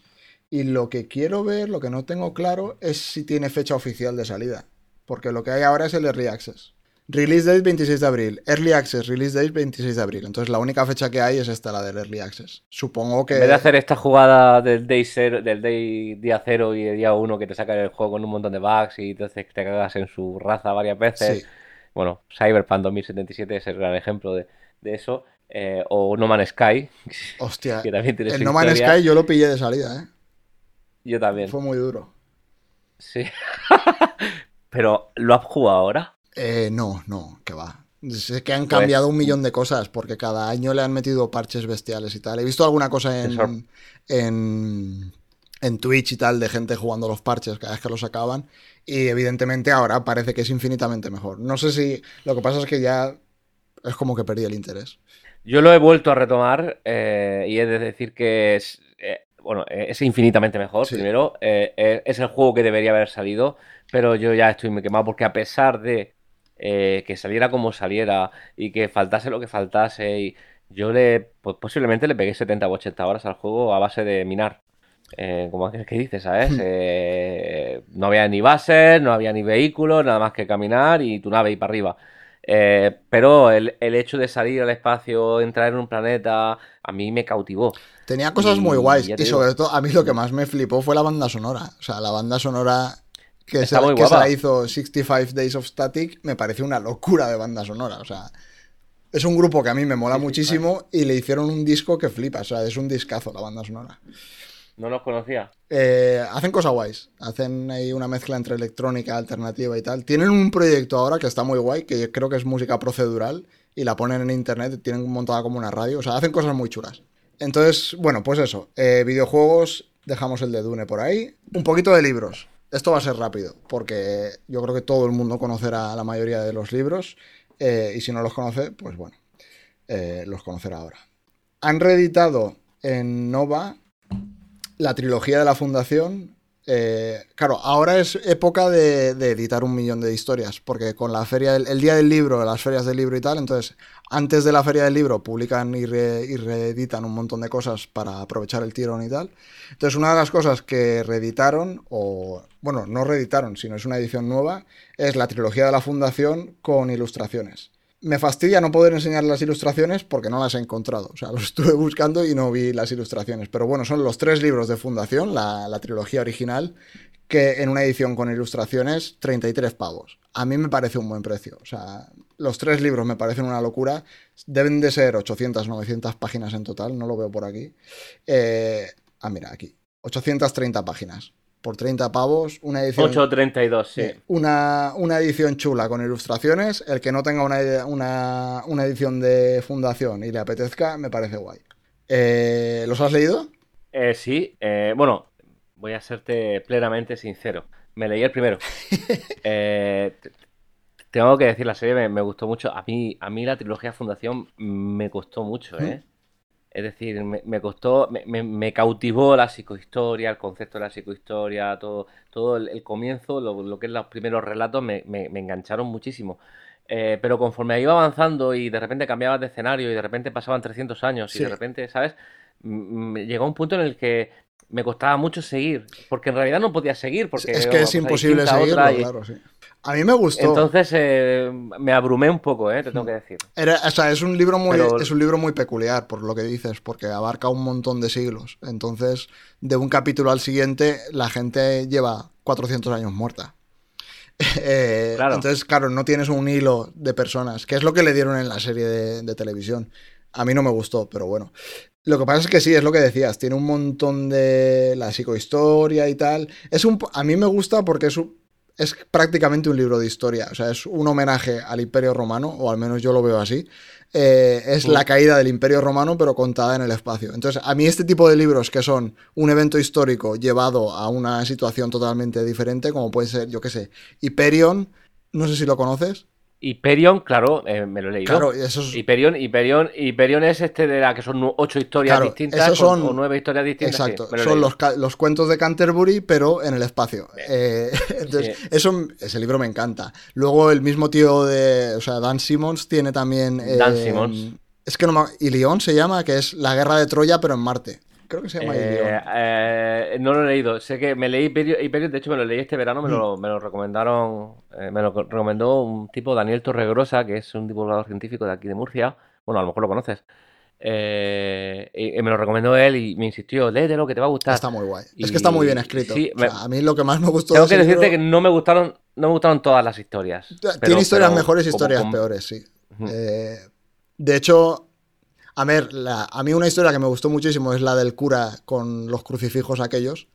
[0.51, 4.15] Y lo que quiero ver, lo que no tengo claro, es si tiene fecha oficial
[4.17, 4.65] de salida.
[5.07, 6.73] Porque lo que hay ahora es el Early Access.
[7.07, 8.41] Release date 26 de abril.
[8.45, 10.25] Early Access, release date 26 de abril.
[10.25, 12.63] Entonces la única fecha que hay es esta, la del Early Access.
[12.69, 13.33] Supongo que...
[13.33, 16.95] En vez de hacer esta jugada del day cero, del day día cero y el
[16.95, 19.63] día uno que te saca el juego con un montón de bugs y entonces te
[19.63, 21.39] cagas en su raza varias veces.
[21.39, 21.45] Sí.
[21.93, 24.47] Bueno, Cyberpunk 2077 es el gran ejemplo de,
[24.79, 25.25] de eso.
[25.53, 26.89] Eh, o No Man's Sky,
[27.39, 28.77] Hostia, que también tiene el No Man's.
[28.77, 30.07] Sky yo lo pillé de salida, ¿eh?
[31.03, 31.49] Yo también.
[31.49, 32.13] Fue muy duro.
[32.97, 33.25] Sí.
[34.69, 36.15] Pero, ¿lo has jugado ahora?
[36.35, 37.85] Eh, no, no, que va.
[38.09, 41.29] Sé que han Pues- cambiado un millón de cosas porque cada año le han metido
[41.29, 42.39] parches bestiales y tal.
[42.39, 43.67] He visto alguna cosa en,
[44.07, 45.13] en,
[45.61, 48.47] en Twitch y tal de gente jugando los parches cada vez que los sacaban
[48.85, 51.39] y evidentemente ahora parece que es infinitamente mejor.
[51.39, 53.15] No sé si lo que pasa es que ya
[53.83, 54.97] es como que perdí el interés.
[55.43, 59.65] Yo lo he vuelto a retomar eh, y he de decir que es, eh, bueno,
[59.67, 60.87] es infinitamente mejor.
[60.87, 60.95] Sí.
[60.95, 63.57] Primero, eh, es el juego que debería haber salido,
[63.91, 66.15] pero yo ya estoy muy quemado porque a pesar de
[66.61, 70.35] eh, que saliera como saliera y que faltase lo que faltase, y
[70.69, 74.23] yo le pues, posiblemente le pegué 70 o 80 horas al juego a base de
[74.25, 74.61] minar.
[75.17, 76.51] Eh, como aquel que dice, ¿sabes?
[76.61, 81.29] Eh, no había ni bases, no había ni vehículos, nada más que caminar y tu
[81.29, 81.97] nave y para arriba.
[82.43, 87.11] Eh, pero el, el hecho de salir al espacio, entrar en un planeta, a mí
[87.11, 87.73] me cautivó.
[88.05, 89.09] Tenía cosas Y muy guays.
[89.09, 91.61] Y sobre todo, a mí lo que más me flipó fue la banda sonora.
[91.79, 92.95] O sea, la banda sonora
[93.45, 97.35] que, se, que se la hizo 65 Days of Static me pareció una locura de
[97.35, 97.97] banda sonora.
[97.97, 98.31] O sea,
[99.11, 100.25] es un grupo que a mí me mola 65.
[100.25, 102.41] muchísimo y le hicieron un disco que flipa.
[102.41, 103.99] O sea, es un discazo la banda sonora.
[104.77, 105.51] No los conocía.
[105.69, 107.09] Eh, hacen cosas guays.
[107.19, 110.05] Hacen ahí una mezcla entre electrónica, alternativa y tal.
[110.05, 113.83] Tienen un proyecto ahora que está muy guay, que creo que es música procedural y
[113.83, 114.81] la ponen en internet.
[114.81, 115.99] Tienen montada como una radio.
[115.99, 117.03] O sea, hacen cosas muy chulas.
[117.37, 118.69] Entonces, bueno, pues eso.
[118.75, 121.35] Eh, videojuegos, dejamos el de Dune por ahí.
[121.53, 122.47] Un poquito de libros.
[122.71, 126.41] Esto va a ser rápido, porque yo creo que todo el mundo conocerá la mayoría
[126.41, 127.17] de los libros.
[127.59, 129.15] eh, y si no los conoce, pues bueno,
[129.87, 130.97] eh, los conocerá ahora.
[131.61, 133.77] Han reeditado en Nova
[134.77, 136.35] la trilogía de la Fundación.
[136.67, 141.53] Eh, claro, ahora es época de, editar un millón de historias, porque con la feria,
[141.53, 143.75] del, el día del libro, las ferias del libro y tal, entonces
[144.11, 148.61] antes de la feria del libro publican y reeditan un montón de cosas para aprovechar
[148.61, 149.31] el tirón y tal.
[149.71, 154.27] Entonces una de las cosas que reeditaron, o bueno, no reeditaron, sino es una edición
[154.27, 154.65] nueva,
[154.97, 157.71] es la trilogía de la Fundación con ilustraciones.
[158.01, 161.09] Me fastidia no poder enseñar las ilustraciones porque no las he encontrado.
[161.13, 163.49] O sea, los estuve buscando y no vi las ilustraciones.
[163.49, 166.75] Pero bueno, son los tres libros de Fundación, la, trilogía original,
[167.27, 170.19] que en una edición con ilustraciones, 33 pavos.
[170.33, 171.57] A mí me parece un buen precio.
[171.61, 174.03] O sea, los tres libros me parecen una locura.
[174.47, 177.73] Deben de ser 800, 900 páginas en total, no lo veo por aquí.
[178.25, 178.87] Eh,
[179.19, 179.75] ah, mira, aquí.
[180.01, 181.33] 830 páginas.
[181.61, 183.11] Por 30 pavos, una edición...
[183.11, 184.01] 8.32, sí.
[184.01, 186.83] Sí, Una, una edición chula con ilustraciones.
[186.87, 191.37] El que no tenga una, una, una edición de fundación y le apetezca, me parece
[191.37, 191.59] guay.
[192.07, 193.47] Eh, ¿Los has leído?
[193.91, 195.27] Eh, sí, eh, bueno,
[195.75, 197.65] voy a serte plenamente sincero.
[197.95, 198.57] Me leí el primero.
[199.43, 200.17] Eh,
[201.09, 202.71] tengo que decir, la serie me, me gustó mucho.
[202.71, 206.03] A mí, a mí la trilogía Fundación me costó mucho, ¿eh?
[206.71, 212.07] Es decir, me, me costó, me, cautivó la psicohistoria, el concepto de la psicohistoria, todo,
[212.29, 216.39] todo el, el comienzo, lo, lo que es los primeros relatos, me, engancharon muchísimo.
[216.87, 220.61] Eh, pero conforme iba avanzando y de repente cambiabas de escenario y de repente pasaban
[220.61, 222.15] 300 años y de repente, ¿sabes?
[222.63, 224.31] Llegó un punto en el que
[224.69, 228.43] me costaba mucho seguir, porque en realidad no podía seguir, porque es que es imposible
[228.43, 229.33] a seguirlo, y- claro, sí.
[229.83, 230.43] A mí me gustó.
[230.43, 232.83] Entonces eh, me abrumé un poco, ¿eh?
[232.83, 233.37] Te tengo que decir.
[233.55, 236.35] Era- o sea, es un libro muy, Pero- es un libro muy peculiar, por lo
[236.35, 238.57] que dices, porque abarca un montón de siglos.
[238.61, 239.27] Entonces,
[239.59, 243.55] de un capítulo al siguiente, la gente lleva 400 años muerta.
[244.61, 245.35] Eh, Claro.
[245.35, 248.49] Entonces, claro, no tienes un hilo de personas, que es lo que le dieron en
[248.49, 249.91] la serie de, de televisión.
[250.33, 251.51] A mí no me gustó, pero bueno.
[252.05, 255.11] Lo que pasa es que sí, es lo que decías, tiene un montón de la
[255.11, 256.47] psicohistoria y tal.
[256.71, 258.35] Es un, a mí me gusta porque es, un-
[258.81, 262.71] es prácticamente un libro de historia, o sea, es un homenaje al Imperio Romano, o
[262.71, 263.67] al menos yo lo veo así.
[264.13, 267.33] Eh, es la caída del Imperio Romano, pero contada en el espacio.
[267.33, 271.45] Entonces, a mí este tipo de libros que son un evento histórico llevado a una
[271.45, 274.89] situación totalmente diferente, como puede ser, yo qué sé, Hyperion,
[275.31, 276.25] no sé si lo conoces.
[276.63, 278.29] Hyperion, claro, eh, me lo he leído.
[278.31, 278.93] Claro, eso es...
[278.95, 283.13] Hyperion, Hyperion, Hyperion es este de la que son ocho historias Claro, distintas son- o
[283.13, 283.99] nueve historias distintas.
[283.99, 287.27] Exacto, lo son los, los cuentos de Canterbury, pero en el espacio.
[287.49, 288.67] Eh, entonces, Sí.
[288.69, 290.13] eso, ese libro me encanta.
[290.35, 291.95] Luego, el mismo tío de.
[291.95, 293.59] O sea, Dan Simmons tiene también.
[293.59, 294.53] eh, Dan Simmons.
[294.85, 295.21] Es que no me.
[295.39, 297.99] Ilión se llama, que es la guerra de Troya, pero en Marte.
[298.31, 300.79] Creo que se llama Eh, eh, no lo he leído.
[300.79, 303.11] Sé que me leí Hyperion, de hecho me lo leí este verano, me Mm.
[303.11, 307.67] lo, me lo recomendaron, eh, me lo recomendó un tipo, Daniel Torregrosa, que es un
[307.67, 309.15] divulgador científico de aquí de Murcia.
[309.45, 310.23] Bueno, a lo mejor lo conoces.
[310.83, 314.29] Eh, y, y me lo recomendó él y me insistió, léetelo que te va a
[314.29, 314.55] gustar.
[314.55, 315.05] Está muy guay.
[315.15, 316.13] y- Es que está muy bien escrito.
[316.13, 318.17] sí, O sea, me- a mí lo que más me gustó Tengo que decirte que
[318.17, 320.47] no me gustaron, no me gustaron todas las historias.
[320.47, 322.63] Tiene pero- historias pero mejores como- historias como- peores, sí.
[323.09, 323.57] Eh,
[324.17, 324.87] de hecho,
[325.55, 328.51] a ver, la- a mí una historia que me gustó muchísimo es la del cura
[328.65, 330.27] con los crucifijos aquellos.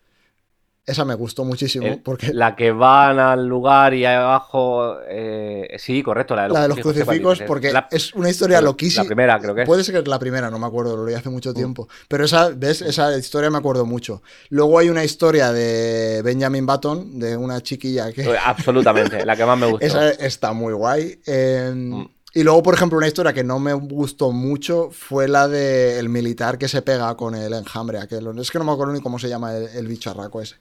[0.85, 4.99] Esa me gustó muchísimo El- porque La que van al lugar y abajo.
[5.09, 8.61] eh, sí, correcto, la de los la de los crucifijos, porque la- es una historia
[8.61, 9.03] loquísima.
[9.03, 9.67] La primera, creo que es.
[9.67, 11.89] Puede ser que es la primera, no me acuerdo, lo leí hace mucho tiempo.
[12.07, 12.83] Pero esa, ¿ves?
[12.83, 14.23] Esa historia me acuerdo mucho.
[14.51, 18.39] Luego hay una historia de Benjamin Button, de una chiquilla que...
[18.45, 19.85] Absolutamente, la que más me gustó.
[19.87, 21.21] Esa está muy guay.
[21.27, 22.07] Eh, Mm.
[22.37, 26.59] Y luego, por ejemplo, una historia que no me gustó mucho fue la del militar
[26.59, 28.27] que se pega con el enjambre aquel.
[28.39, 30.57] Es que no me acuerdo ni cómo se llama el, el bicharraco ese.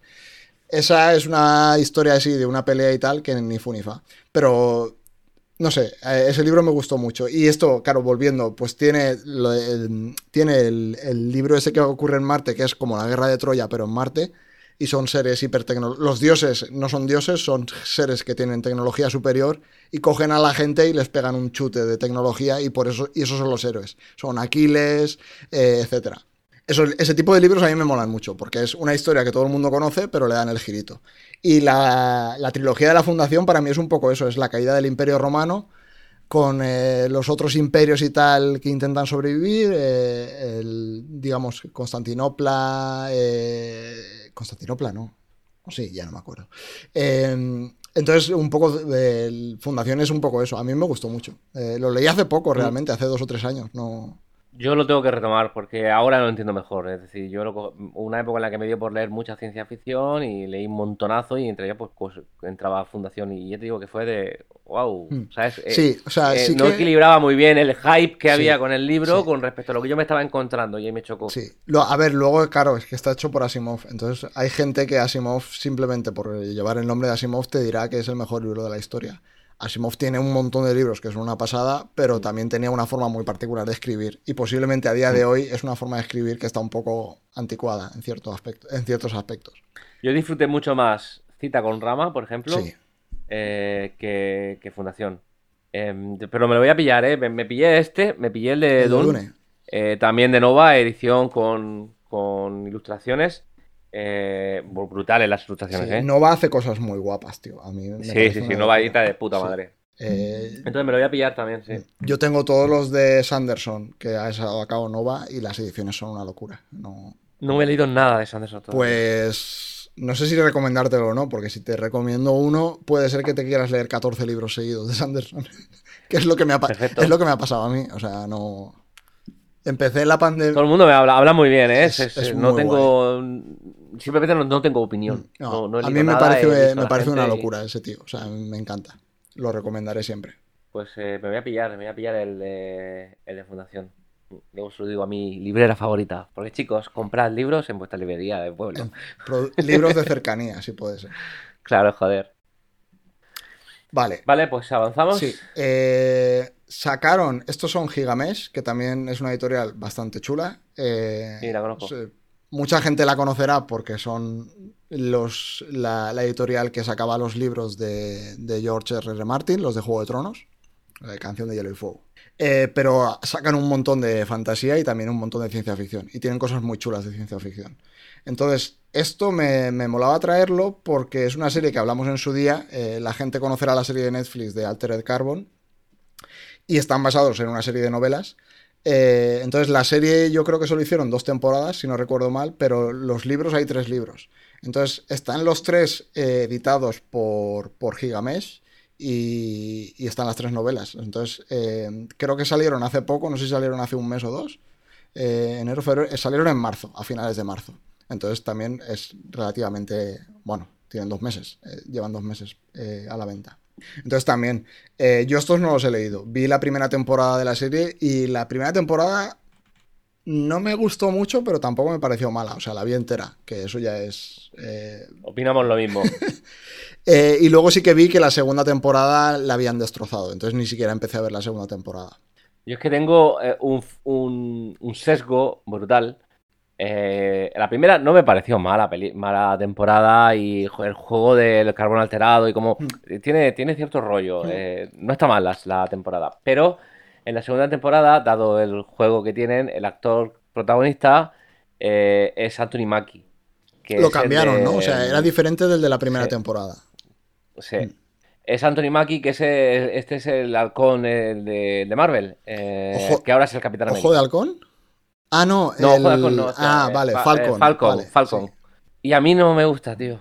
[0.69, 4.03] Esa es una historia así de una pelea y tal que ni fu ni fa.
[4.31, 4.97] Pero
[5.59, 7.29] no sé, eh, ese libro me gustó mucho.
[7.29, 12.17] Y esto, claro, volviendo, pues tiene, lo- el, tiene el, el libro ese que ocurre
[12.17, 14.31] en Marte, que es como la guerra de Troya, pero en Marte.
[14.77, 16.05] Y son seres hipertecnológicos.
[16.05, 19.61] Los dioses no son dioses, son seres que tienen tecnología superior
[19.91, 23.09] y cogen a la gente y les pegan un chute de tecnología y por eso
[23.13, 23.97] y esos son los héroes.
[24.15, 25.19] Son Aquiles,
[25.51, 26.25] eh, etcétera.
[26.67, 29.43] Ese tipo de libros a mí me molan mucho, porque es una historia que todo
[29.43, 31.01] el mundo conoce, pero le dan el girito.
[31.43, 34.49] Y la, la trilogía de la Fundación para mí es un poco eso, es la
[34.49, 35.69] caída del Imperio Romano,
[36.27, 44.31] con eh, los otros imperios y tal que intentan sobrevivir, eh, el, digamos, Constantinopla, eh,
[44.33, 45.13] Constantinopla, ¿no?
[45.67, 46.47] Sí, ya no me acuerdo.
[46.93, 50.57] Em, entonces, un poco, de, Fundación es un poco eso.
[50.57, 51.37] A mí me gustó mucho.
[51.53, 52.53] lo leí hace poco, mm.
[52.53, 53.69] realmente, hace dos o tres años.
[53.73, 54.19] No,
[54.57, 56.89] yo lo tengo que retomar porque ahora lo entiendo mejor.
[56.89, 59.65] Es decir, yo lo, una época en la que me dio por leer mucha ciencia
[59.65, 63.57] ficción y leí un montonazo y entre ellas pues, pues entraba a Fundación y ya
[63.57, 65.29] te digo que fue de wow, hmm.
[65.33, 65.59] ¿sabes?
[65.59, 68.85] Eh, sí, o sea, eh, no equilibraba muy bien el hype que había con el
[68.87, 71.29] libro con respecto a lo que yo me estaba encontrando y ahí me chocó.
[71.29, 73.81] Sí, a ver, luego claro, es que está hecho por Asimov.
[73.89, 77.99] Entonces hay gente que Asimov simplemente por llevar el nombre de Asimov te dirá que
[77.99, 79.21] es el mejor libro de la historia.
[79.59, 83.07] Asimov tiene un montón de libros que son una pasada, pero también tenía una forma
[83.07, 84.19] muy particular de escribir.
[84.25, 87.19] Y posiblemente a día de hoy es una forma de escribir que está un poco
[87.35, 89.53] anticuada en, ciertos aspectos, en ciertos aspectos.
[90.03, 92.57] Yo disfruté mucho más Cita con Rama, por ejemplo,
[93.29, 95.21] eh, que, Fundación.
[95.71, 97.17] Em, pero me lo voy a pillar, ¿eh?
[97.17, 99.33] Me, pillé este, me pillé el de, Dune.
[99.67, 103.43] Eh, también de Nova, edición con, con ilustraciones.
[103.97, 106.01] Eh, brutales las ilustraciones, ¿eh?
[106.01, 107.61] Nova hace cosas muy guapas, tío.
[107.63, 109.71] A mí sí, sí, sí, Nova edita de puta madre.
[109.97, 111.75] Eh, Entonces me lo voy a pillar también, sí.
[112.01, 115.95] Yo tengo todos los de Sanderson que ha sacado a cabo Nova y las ediciones
[115.95, 116.59] son una locura.
[116.71, 118.63] No, no me he leído nada de Sanderson.
[118.63, 123.33] Pues no sé si recomendártelo o no, porque si te recomiendo uno, puede ser que
[123.33, 125.47] te quieras leer 14 libros seguidos de Sanderson.
[126.09, 126.59] que es lo que me ha,
[126.97, 127.87] es lo que me ha pasado a mí.
[127.93, 128.73] O sea, no.
[129.65, 130.53] Empecé la pandemia.
[130.53, 131.89] Todo el mundo me habla, habla muy bien, ¿eh?
[132.35, 133.19] no tengo
[133.99, 135.29] simplemente no, tengo opinión.
[135.39, 137.99] Mm, a mí me parece, me parece una locura ese tío.
[138.03, 138.95] O sea, me encanta.
[139.35, 140.35] Lo recomendaré siempre.
[140.71, 143.91] Pues eh, me voy a pillar, me voy a pillar el de, el de Fundación.
[144.53, 146.29] Luego se lo digo a mi librera favorita.
[146.33, 148.89] Porque chicos, comprad libros en vuestra librería de pueblo.
[149.57, 151.11] libros de cercanía, si puede ser.
[151.63, 152.31] Claro, joder.
[153.91, 154.21] Vale.
[154.23, 155.17] Vale, pues avanzamos.
[155.17, 155.33] Sí.
[155.55, 160.59] Eh, sacaron, estos son Gigamesh, que también es una editorial bastante chula.
[160.75, 161.87] Eh, sí, la conozco
[162.55, 164.49] mucha gente la conocerá porque son
[164.89, 169.11] los, la, editorial que sacaba los libros de, George R.
[169.11, 169.25] R.
[169.25, 170.47] Martin, los de Juego de Tronos,
[171.01, 172.01] la canción de Hielo y Fuego.
[172.37, 176.09] Eh, pero sacan un montón de fantasía y también un montón de ciencia ficción.
[176.13, 177.77] Y tienen cosas muy chulas de ciencia ficción.
[178.25, 182.67] Entonces, esto me, molaba traerlo porque es una serie que hablamos en su día.
[182.71, 185.47] Eh, la gente conocerá la serie de Netflix de Altered Carbon.
[186.67, 188.35] Y están basados en una serie de novelas
[188.87, 192.53] eh, entonces la serie yo creo que solo hicieron dos temporadas, si no recuerdo mal,
[192.53, 194.29] pero los libros hay tres libros.
[194.61, 198.61] Entonces están los tres eh, editados por, por Gigamesh
[198.97, 200.95] y, están las tres novelas.
[200.95, 204.29] Entonces eh, creo que salieron hace poco, no sé si salieron hace un mes o
[204.29, 204.59] dos.
[205.15, 207.73] enero, febrero, salieron en marzo, a finales de marzo.
[208.07, 211.57] Entonces también es relativamente, bueno, tienen dos meses,
[211.89, 212.55] llevan dos meses
[213.09, 213.57] a la venta.
[213.97, 214.65] Entonces también,
[214.97, 216.23] eh, yo estos no los he leído.
[216.25, 219.37] Vi la primera temporada de la serie y la primera temporada
[220.25, 222.53] no me gustó mucho, pero tampoco me pareció mala.
[222.53, 224.51] O sea, la vi entera, que eso ya es...
[224.57, 226.01] Eh, Opinamos lo mismo.
[227.07, 230.65] Eh, y luego sí que vi que la segunda temporada la habían destrozado, entonces ni
[230.65, 232.19] siquiera empecé a ver la segunda temporada.
[232.65, 236.17] Yo es que tengo un, un sesgo brutal
[236.77, 242.49] eh, la primera no me pareció mala, mala temporada y el juego del carbón alterado
[242.49, 243.19] y como mm.
[243.21, 244.43] tiene, tiene cierto rollo.
[244.43, 244.49] Mm.
[244.51, 246.77] Eh, no está mal la, temporada, pero
[247.23, 251.33] en la segunda temporada, dado el juego que tienen, el actor protagonista
[251.79, 253.25] eh, es Anthony Mackie.
[253.89, 254.75] Lo cambiaron, ¿no?
[254.75, 256.75] O sea, era diferente del de la primera temporada.
[257.59, 257.77] Sí.
[257.77, 257.89] Mm.
[258.43, 263.61] Es Anthony Mackie, que es este es el halcón de, Marvel, que ahora es el
[263.61, 264.59] Capitán ¿Ojo de halcón?
[265.31, 265.73] Ah, no.
[265.79, 267.59] No, Ah, vale, Falcon.
[267.59, 268.51] Falcon, Falcon.
[269.01, 270.19] Y a mí no me gusta, tío.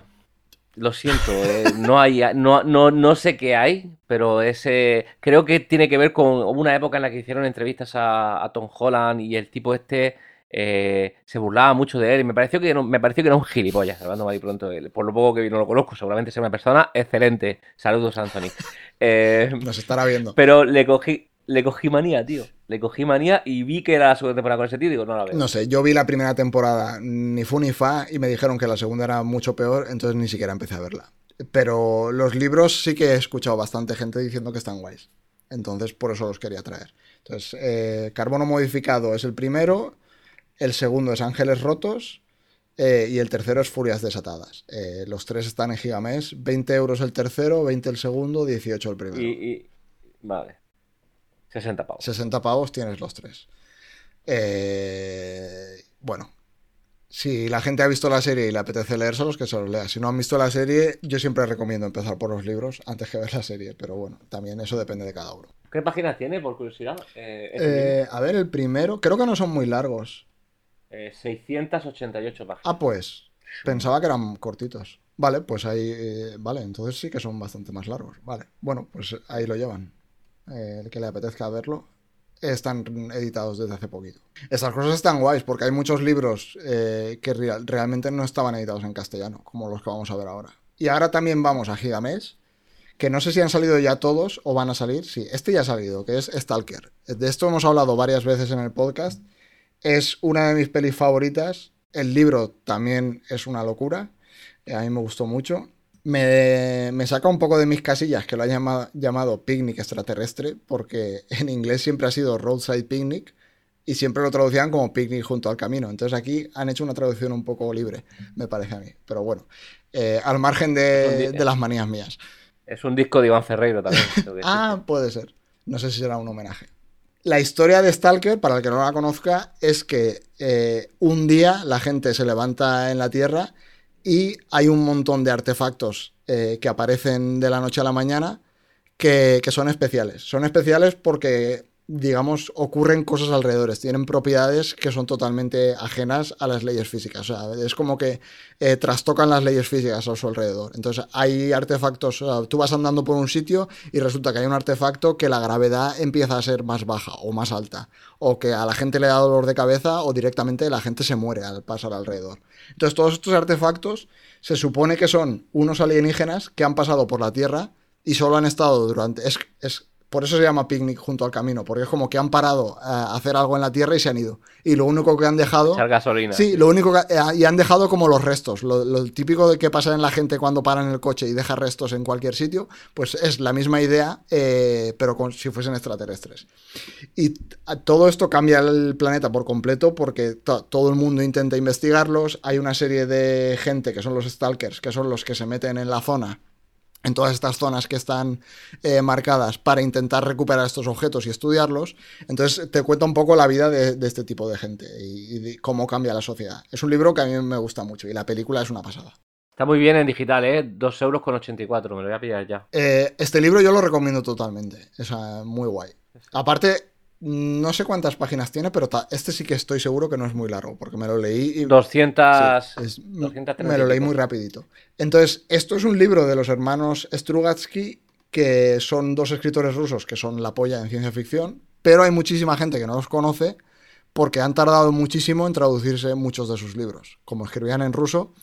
[0.75, 5.61] Lo siento, eh, no hay, no, no, no sé qué hay, pero ese creo que
[5.61, 9.37] tiene que ver con una época en la que hicieron entrevistas a, Tom Holland y
[9.37, 10.17] el tipo este
[10.49, 13.45] eh, se burlaba mucho de él y me pareció que me pareció que era un
[13.45, 14.69] gilipollas, hablando mal y pronto.
[14.93, 17.61] Por lo poco que no lo conozco, seguramente sea una persona excelente.
[17.75, 18.49] Saludos, Anthony.
[18.97, 20.33] Eh, Nos estará viendo.
[20.35, 22.45] Pero le cogí, le cogí manía, tío.
[22.67, 25.15] Le cogí manía y vi que era la segunda temporada con ese tío digo, no
[25.15, 25.35] la veo.
[25.35, 28.67] No sé, yo vi la primera temporada, ni fu ni fa, y me dijeron que
[28.67, 31.11] la segunda era mucho peor, entonces ni siquiera empecé a verla.
[31.51, 35.09] Pero los libros sí que he escuchado bastante gente diciendo que están guays.
[35.49, 36.93] Entonces, por eso los quería traer.
[37.19, 39.95] Entonces, eh, Carbono Modificado es el primero,
[40.57, 42.21] el segundo es Ángeles Rotos,
[42.77, 44.65] eh, y el tercero es Furias Desatadas.
[44.69, 48.97] Eh, los tres están en Gigamés, 20 euros el tercero, 20 el segundo, 18 el
[48.97, 49.21] primero.
[49.21, 49.69] Y, y-
[50.23, 50.57] Vale.
[51.55, 52.03] 60 pavos.
[52.03, 53.47] 60 pavos tienes los tres.
[54.25, 56.29] Eh, bueno,
[57.07, 59.87] si la gente ha visto la serie y le apetece leérselos, que se los lea.
[59.87, 63.17] Si no han visto la serie, yo siempre recomiendo empezar por los libros antes que
[63.17, 65.47] ver la serie, pero bueno, también eso depende de cada uno.
[65.71, 66.97] ¿Qué páginas tiene, por curiosidad?
[67.15, 67.51] Eh?
[67.53, 70.27] Eh, a ver, el primero, creo que no son muy largos.
[70.89, 72.61] Eh, 688 páginas.
[72.65, 73.31] Ah, pues,
[73.63, 74.99] pensaba que eran cortitos.
[75.15, 78.17] Vale, pues ahí, eh, vale, entonces sí que son bastante más largos.
[78.23, 79.94] Vale, bueno, pues ahí lo llevan.
[80.51, 81.87] Eh, el que le apetezca verlo.
[82.41, 84.19] Están editados desde hace poquito.
[84.49, 88.83] Estas cosas están guays porque hay muchos libros eh, que real- realmente no estaban editados
[88.83, 90.49] en castellano, como los que vamos a ver ahora.
[90.77, 92.37] Y ahora también vamos a Gigamés,
[92.97, 95.05] que no sé si han salido ya todos o van a salir.
[95.05, 96.91] Sí, este ya ha salido, que es Stalker.
[97.07, 99.21] De esto hemos hablado varias veces en el podcast.
[99.81, 101.71] Es una de mis pelis favoritas.
[101.93, 104.11] El libro también es una locura.
[104.65, 105.69] Eh, A mí me gustó mucho.
[106.05, 110.55] Me, me saca un poco de mis casillas que lo hayan llamado, llamado picnic extraterrestre,
[110.67, 113.33] porque en inglés siempre ha sido roadside picnic
[113.85, 115.89] y siempre lo traducían como picnic junto al camino.
[115.89, 118.91] Entonces aquí han hecho una traducción un poco libre, me parece a mí.
[119.05, 119.47] Pero bueno,
[119.93, 122.17] eh, al margen de, de las manías mías.
[122.65, 124.03] Es un disco de Iván Ferreiro también.
[124.43, 125.33] Ah, puede ser.
[125.65, 126.67] No sé si será un homenaje.
[127.23, 131.63] La historia de Stalker, para el que no la conozca, es que eh, un día
[131.65, 133.55] la gente se levanta en la Tierra
[134.05, 138.39] y hay un montón de artefactos eh, que aparecen de la noche a la mañana
[138.97, 140.21] que, que son especiales.
[140.21, 146.63] Son especiales porque, digamos, ocurren cosas alrededor, tienen propiedades que son totalmente ajenas a las
[146.63, 147.29] leyes físicas.
[147.29, 148.19] O sea, es como que
[148.59, 150.71] eh, trastocan las leyes físicas a su alrededor.
[150.75, 154.45] Entonces, hay artefactos, o sea, tú vas andando por un sitio y resulta que hay
[154.45, 158.53] un artefacto que la gravedad empieza a ser más baja o más alta, o que
[158.53, 161.63] a la gente le da dolor de cabeza o directamente la gente se muere al
[161.63, 162.39] pasar alrededor.
[162.71, 164.07] Entonces, todos estos artefactos
[164.41, 167.71] se supone que son unos alienígenas que han pasado por la Tierra
[168.03, 169.21] y solo han estado durante...
[169.27, 172.77] Es, por eso se llama picnic junto al camino, porque es como que han parado
[172.81, 174.39] a hacer algo en la Tierra y se han ido.
[174.63, 175.73] Y lo único que han dejado...
[175.73, 176.31] Echar gasolina.
[176.31, 176.99] Sí, lo único que...
[177.13, 178.63] eh, y han dejado como los restos.
[178.63, 181.33] Lo, lo típico de que pasa en la gente cuando para en el coche y
[181.33, 185.73] deja restos en cualquier sitio, pues es la misma idea, eh, pero con, si fuesen
[185.73, 186.47] extraterrestres.
[187.13, 187.31] Y
[187.83, 192.39] todo esto cambia el planeta por completo porque to- todo el mundo intenta investigarlos.
[192.41, 195.77] Hay una serie de gente que son los stalkers, que son los que se meten
[195.77, 196.39] en la zona
[197.05, 198.41] en todas estas zonas que están
[198.83, 201.95] eh, marcadas para intentar recuperar estos objetos y estudiarlos.
[202.27, 205.39] Entonces te cuenta un poco la vida de, de este tipo de gente y, y
[205.39, 206.63] de cómo cambia la sociedad.
[206.71, 209.13] Es un libro que a mí me gusta mucho y la película es una pasada.
[209.55, 210.63] Está muy bien en digital, ¿eh?
[210.69, 212.67] 2 euros con 84, me lo voy a pillar ya.
[212.73, 214.89] Eh, este libro yo lo recomiendo totalmente.
[214.97, 215.11] Es
[215.45, 215.91] muy guay.
[216.33, 216.94] Aparte,
[217.27, 220.47] no sé cuántas páginas tiene, pero este sí que estoy seguro que no es muy
[220.49, 222.65] largo, porque me lo leí y 200...
[222.77, 224.65] Sí, es- 230 me lo leí muy rapidito.
[224.97, 230.15] Entonces, esto es un libro de los hermanos Strugatsky, que son dos escritores rusos que
[230.15, 233.57] son la polla en ciencia ficción, pero hay muchísima gente que no los conoce
[234.13, 237.17] porque han tardado muchísimo en traducirse muchos de sus libros.
[237.25, 238.33] Como escribían en ruso,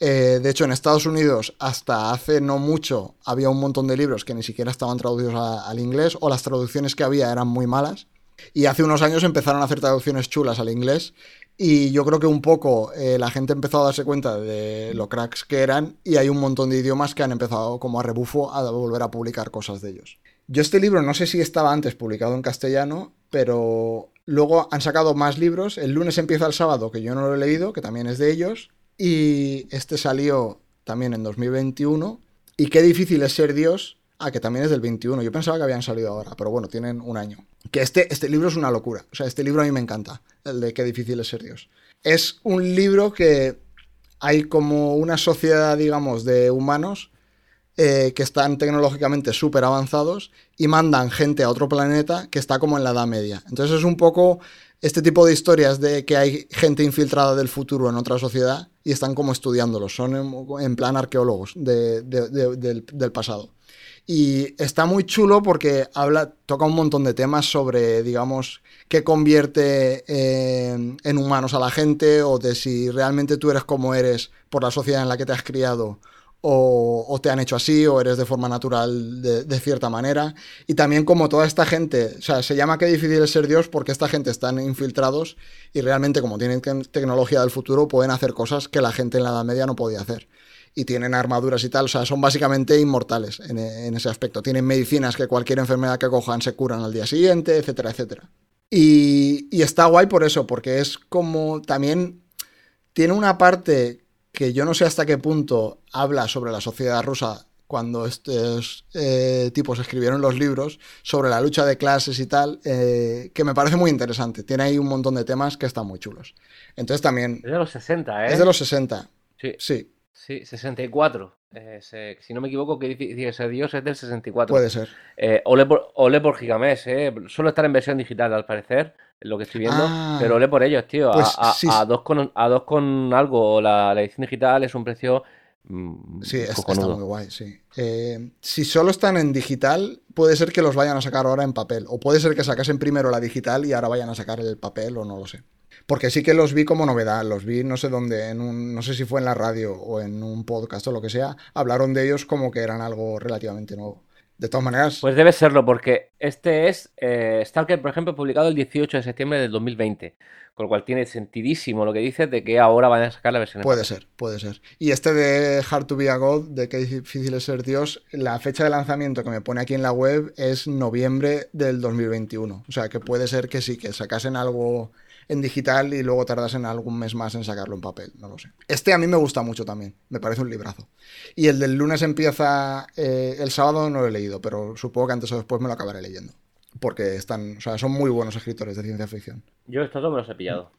[0.00, 4.24] eh, de hecho en Estados Unidos hasta hace no mucho había un montón de libros
[4.24, 7.66] que ni siquiera estaban traducidos a- al inglés o las traducciones que había eran muy
[7.66, 8.06] malas.
[8.54, 11.14] Y hace unos años empezaron a hacer traducciones chulas al inglés
[11.56, 15.08] y yo creo que un poco eh, la gente empezó a darse cuenta de lo
[15.08, 18.52] cracks que eran y hay un montón de idiomas que han empezado como a rebufo
[18.52, 20.18] a volver a publicar cosas de ellos.
[20.48, 25.14] Yo este libro no sé si estaba antes publicado en castellano, pero luego han sacado
[25.14, 25.78] más libros.
[25.78, 28.32] El lunes empieza el sábado, que yo no lo he leído, que también es de
[28.32, 28.70] ellos.
[28.98, 32.20] Y este salió también en 2021.
[32.56, 33.98] Y qué difícil es ser Dios.
[34.24, 35.22] Ah, que también es del 21.
[35.22, 37.38] Yo pensaba que habían salido ahora, pero bueno, tienen un año.
[37.70, 39.04] Que este, este libro es una locura.
[39.12, 40.22] O sea, este libro a mí me encanta.
[40.44, 41.68] El de qué difícil es ser Dios.
[42.02, 43.58] Es un libro que
[44.20, 47.10] hay como una sociedad, digamos, de humanos
[47.76, 52.76] eh, que están tecnológicamente súper avanzados y mandan gente a otro planeta que está como
[52.78, 53.42] en la Edad Media.
[53.48, 54.38] Entonces es un poco
[54.82, 58.92] este tipo de historias de que hay gente infiltrada del futuro en otra sociedad y
[58.92, 60.14] están como estudiándolos, son
[60.60, 63.50] en, plan arqueólogos de- de- de- del, del pasado.
[64.06, 70.04] Y está muy chulo porque habla, toca un montón de temas sobre, digamos, qué convierte
[70.08, 74.64] eh, en humanos a la gente o de si realmente tú eres como eres por
[74.64, 76.00] la sociedad en la que te has criado
[76.40, 80.34] o, o te han hecho así o eres de forma natural de, de cierta manera.
[80.66, 83.68] Y también como toda esta gente, o sea, se llama que difícil es ser Dios
[83.68, 85.36] porque esta gente están infiltrados
[85.72, 89.24] y realmente como tienen te- tecnología del futuro pueden hacer cosas que la gente en
[89.24, 90.28] la Edad Media no podía hacer
[90.74, 94.42] y tienen armaduras y tal, o sea, son básicamente inmortales en, en ese aspecto.
[94.42, 98.30] Tienen medicinas que cualquier enfermedad que cojan se curan al día siguiente, etcétera, etcétera.
[98.70, 102.22] Y, y está guay por eso, porque es como también
[102.94, 104.02] tiene una parte
[104.32, 109.50] que yo no sé hasta qué punto habla sobre la sociedad rusa cuando estos eh,
[109.54, 113.76] tipos escribieron los libros sobre la lucha de clases y tal, eh, que me parece
[113.76, 114.42] muy interesante.
[114.42, 116.34] Tiene ahí un montón de temas que están muy chulos.
[116.76, 117.40] Entonces también...
[117.42, 118.32] Es de los 60, ¿eh?
[118.32, 119.08] Es de los 60.
[119.40, 119.54] Sí.
[119.58, 121.36] Sí, Sí, 64.
[121.54, 124.54] Eh, se- si no me equivoco, que dice ese Dios es del 64.
[124.54, 124.88] puede ser.
[125.16, 127.12] Eh, ole, por, ole por Gigamés, ¿eh?
[127.28, 129.84] Solo estar en versión digital, al parecer, lo que estoy viendo.
[129.86, 130.18] Ah.
[130.20, 131.10] pero ole por ellos, tío.
[131.10, 131.66] A- Pues a, sí.
[131.70, 135.22] a dos con, a dos con algo, la, la edición digital es un precio
[135.64, 137.60] mm, Sí, es- está muy guay, sí.
[137.76, 141.52] Eh, si solo están en digital, puede ser que los vayan a sacar ahora en
[141.52, 141.84] papel.
[141.88, 144.96] O puede ser que sacasen primero la digital y ahora vayan a sacar el papel
[144.98, 145.42] o no lo sé.
[145.86, 148.82] Porque sí que los vi como novedad, los vi no sé dónde, en un, no
[148.82, 151.94] sé si fue en la radio o en un podcast o lo que sea, hablaron
[151.94, 154.02] de ellos como que eran algo relativamente nuevo.
[154.38, 158.56] De todas maneras, Pues debe serlo, porque este es eh, Stalker, por ejemplo, publicado el
[158.56, 160.16] 18 de septiembre del 2020.
[160.54, 163.38] Con lo cual tiene sentidísimo lo que dices de que ahora van a sacar la
[163.38, 164.60] versión Puede ser, puede ser.
[164.78, 168.38] Y este de Hard to be a God, de qué difícil es ser Dios, la
[168.38, 172.64] fecha de lanzamiento que me pone aquí en la web es noviembre del 2021.
[172.68, 174.92] O sea que puede ser que sí, que sacasen algo
[175.32, 178.50] en digital y luego tardasen algún mes más en sacarlo en papel, no lo sé.
[178.68, 180.88] Este a mí me gusta mucho también, me parece un librazo.
[181.34, 185.12] Y el del lunes empieza eh, el sábado, no lo he leído, pero supongo que
[185.14, 186.32] antes o después me lo acabaré leyendo.
[186.80, 189.42] Porque están, o sea, son muy buenos escritores de ciencia ficción.
[189.66, 190.70] Yo estos dos me los he pillado.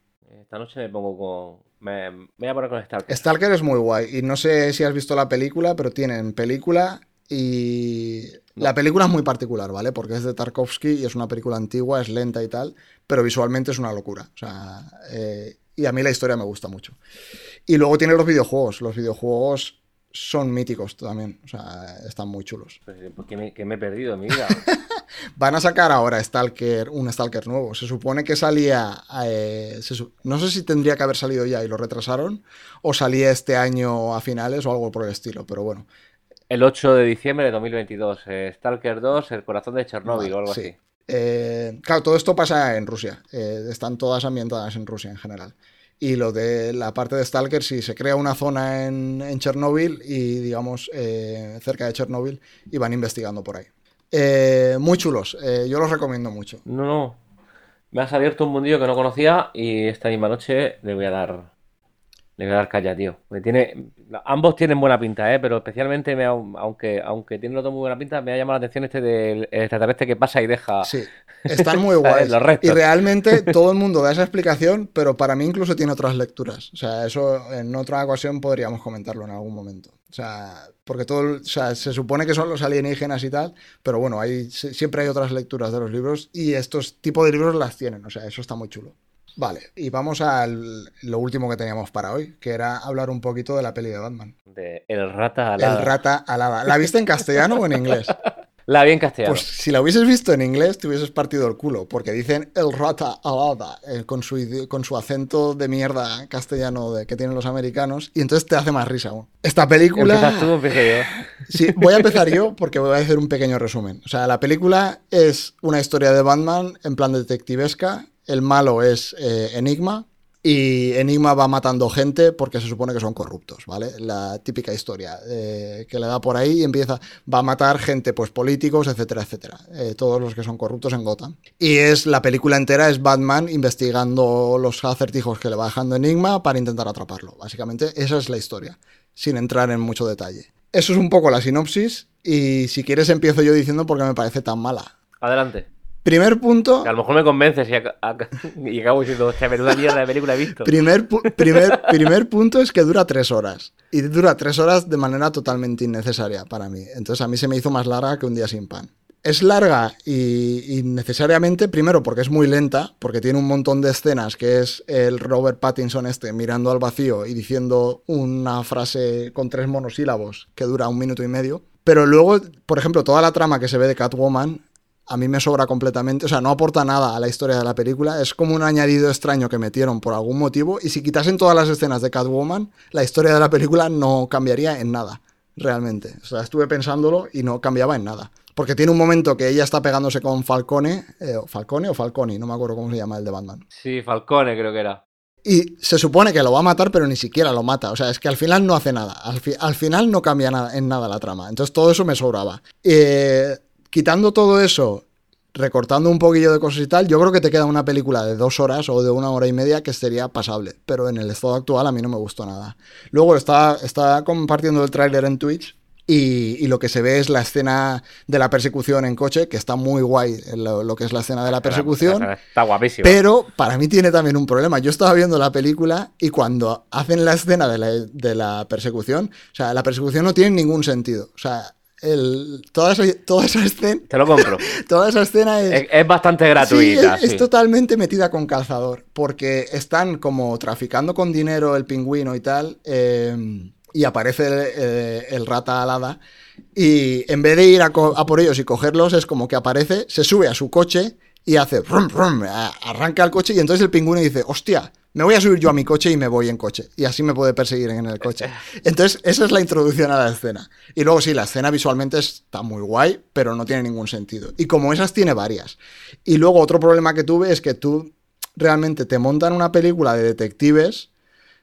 [0.41, 1.74] Esta noche me pongo con.
[1.80, 3.16] Me, me voy a poner con Stalker.
[3.16, 7.01] Stalker es muy guay y no sé si has visto la película, pero tienen película
[7.30, 8.24] y
[8.56, 9.91] la película es muy particular, ¿vale?
[9.91, 12.76] Porque es de Tarkovsky y es una película antigua, es lenta y tal,
[13.08, 14.30] pero visualmente es una locura.
[14.34, 14.82] O sea,
[15.12, 16.93] eh, y a mí la historia me gusta mucho.
[17.66, 18.82] Y luego tiene los videojuegos.
[18.82, 19.82] Los videojuegos
[20.12, 22.80] son míticos también, o sea, están muy chulos.
[23.28, 24.47] Que, me, que me he perdido mi vida.
[25.36, 27.74] Van a sacar ahora Stalker, un Stalker nuevo.
[27.74, 31.68] Se supone que salía, eh, se no sé si tendría que haber salido ya y
[31.68, 32.43] lo retrasaron,
[32.84, 35.88] o salía este año a finales o algo por el estilo, pero bueno.
[36.54, 38.20] El 8 de diciembre de 2022.
[38.28, 40.62] eh, Stalker 2, El corazón de Chernóbil o algo sí.
[40.62, 40.76] así.
[41.08, 43.24] Eh, claro, todo esto pasa en Rusia.
[43.32, 45.56] eh, están todas ambientadas en Rusia en general.
[45.99, 49.99] Y lo de la parte de Stalker, sí, se crea una zona en, en Chernóbil
[50.06, 52.39] y, digamos, eh, cerca de Chernóbil
[52.72, 53.66] y van investigando por ahí.
[54.78, 55.36] Muy chulos,
[55.68, 56.60] yo los recomiendo mucho.
[56.66, 57.16] No, no.
[57.89, 61.10] Me has abierto un mundillo que no conocía y esta misma noche le voy a
[61.10, 61.53] dar.
[62.36, 63.16] Le voy a dar calla, tío.
[63.30, 63.92] Me tiene,
[64.26, 65.40] ambos tienen buena pinta, ¿eh?
[65.40, 68.66] Pero especialmente, me ha- aunque, aunque tienen dos muy buena pinta, me ha llamado la
[68.66, 70.84] atención este del extraterrestre que pasa y deja.
[70.84, 71.04] Sí,
[71.44, 72.30] están muy guays.
[72.64, 76.72] Y realmente todo el mundo da esa explicación, pero para mí incluso tiene otras lecturas.
[76.74, 79.92] O sea, eso en otra ocasión podríamos comentarlo en algún momento.
[80.10, 83.54] O sea, porque todo, o sea, se supone que son los alienígenas y tal,
[83.84, 87.32] pero bueno, hay, si- siempre hay otras lecturas de los libros y estos tipos de
[87.32, 88.04] libros las tienen.
[88.06, 88.94] O sea, eso está muy chulo.
[89.36, 93.56] Vale, y vamos a lo último que teníamos para hoy, que era hablar un poquito
[93.56, 94.36] de la peli de Batman.
[94.46, 95.80] De El rata alada.
[95.80, 96.64] El rata alada.
[96.64, 98.08] ¿La viste en castellano o en inglés?
[98.66, 99.34] La vi en castellano.
[99.34, 102.72] Pues si la hubieses visto en inglés, te hubieses partido el culo, porque dicen el
[102.72, 107.46] rata alada, eh, con, su, con su acento de mierda castellano de, que tienen los
[107.46, 109.28] americanos, y entonces te hace más risa aún.
[109.42, 110.14] Esta película...
[110.14, 111.04] ¿Empiezas tú o empiezo yo?
[111.50, 114.02] Sí, voy a empezar yo porque voy a hacer un pequeño resumen.
[114.06, 118.06] O sea, la película es una historia de Batman en plan detectivesca.
[118.28, 120.06] El malo es eh, Enigma.
[120.46, 123.98] Y Enigma va matando gente porque se supone que son corruptos, ¿vale?
[124.00, 127.00] La típica historia eh, que le da por ahí y empieza,
[127.34, 129.58] va a matar gente, pues políticos, etcétera, etcétera.
[129.72, 131.38] Eh, todos los que son corruptos en Gotham.
[131.58, 136.44] Y es, la película entera es Batman investigando los acertijos que le va dejando Enigma
[136.44, 137.38] para intentar atraparlo.
[137.40, 138.78] Básicamente esa es la historia,
[139.14, 140.52] sin entrar en mucho detalle.
[140.74, 144.14] Eso es un poco la sinopsis y si quieres empiezo yo diciendo por qué me
[144.14, 145.00] parece tan mala.
[145.22, 145.68] Adelante.
[146.04, 150.06] Primer punto, a lo mejor me convences y, y acabo diciendo, hostia, menuda mierda de
[150.06, 150.64] película he visto.
[150.65, 153.73] primer, pu- primer, primer punto es que dura tres horas.
[153.91, 156.84] Y dura tres horas de manera totalmente innecesaria para mí.
[156.95, 158.90] Entonces a mí se me hizo más larga que un día sin pan.
[159.22, 163.91] Es larga y, y necesariamente, primero porque es muy lenta, porque tiene un montón de
[163.91, 169.49] escenas que es el Robert Pattinson este mirando al vacío y diciendo una frase con
[169.49, 171.64] tres monosílabos que dura un minuto y medio.
[171.86, 174.60] Pero luego, por ejemplo, toda la trama que se ve de Catwoman
[175.08, 177.76] a mí me sobra completamente, o sea, no aporta nada a la historia de la
[177.76, 181.56] película, es como un añadido extraño que metieron por algún motivo y si quitasen todas
[181.56, 185.22] las escenas de Catwoman, la historia de la película no cambiaría en nada,
[185.56, 186.16] realmente.
[186.22, 188.32] O sea, estuve pensándolo y no cambiaba en nada.
[188.56, 192.46] Porque tiene un momento que ella está pegándose con Falcone, eh, Falcone o Falconi, no
[192.46, 193.66] me acuerdo cómo se llama el de Batman.
[193.68, 195.06] Sí, Falcone creo que era.
[195.44, 197.92] Y se supone que lo va a matar, pero ni siquiera lo mata.
[197.92, 199.12] O sea, es que al final no hace nada.
[199.12, 201.50] Al, fi- al final no cambia nada, en nada la trama.
[201.50, 202.62] Entonces todo eso me sobraba.
[202.84, 203.58] Eh,
[203.94, 205.03] quitando todo eso,
[205.53, 208.36] recortando un poquillo de cosas y tal, yo creo que te queda una película de
[208.36, 210.74] dos horas o de una hora y media que sería pasable.
[210.88, 212.76] Pero en el estado actual a mí no me gustó nada.
[213.11, 217.41] Luego estaba, estaba compartiendo el tráiler en Twitch y, lo que se ve es la
[217.41, 221.45] escena de la persecución en coche, que está muy guay lo, que es la escena
[221.45, 222.32] de la persecución.
[222.32, 223.03] Está guapísimo.
[223.03, 224.80] Pero para mí tiene también un problema.
[224.80, 229.30] Yo estaba viendo la película y cuando hacen la escena de la, de la persecución,
[229.32, 231.30] o sea, la persecución no tiene ningún sentido.
[231.36, 234.02] O sea, el, toda, esa, toda, esa, escena.
[234.08, 234.58] Te lo compro.
[234.88, 235.88] toda esa escena es.
[235.92, 237.16] Es, bastante gratuita.
[237.16, 239.06] es, totalmente metida con calzador.
[239.14, 242.78] Porque están como traficando con dinero el pingüino y tal.
[242.84, 244.44] Eh, y aparece
[244.76, 246.20] eh, el, rata alada.
[246.76, 250.24] Y en vez de ir a, por ellos y cogerlos, es como que aparece, se
[250.24, 251.16] sube a su coche
[251.46, 251.82] y hace.
[252.84, 255.73] arranca el coche y entonces el pingüino dice: Hostia, me voy a subir yo a
[255.73, 256.90] mi coche y me voy en coche.
[256.95, 258.49] Y así me puede perseguir en el coche.
[258.84, 260.69] Entonces, esa es la introducción a la escena.
[260.95, 264.53] Y luego sí, la escena visualmente está muy guay, pero no tiene ningún sentido.
[264.57, 265.77] Y como esas, tiene varias.
[266.23, 268.11] Y luego otro problema que tuve es que tú
[268.56, 271.12] realmente te montan una película de detectives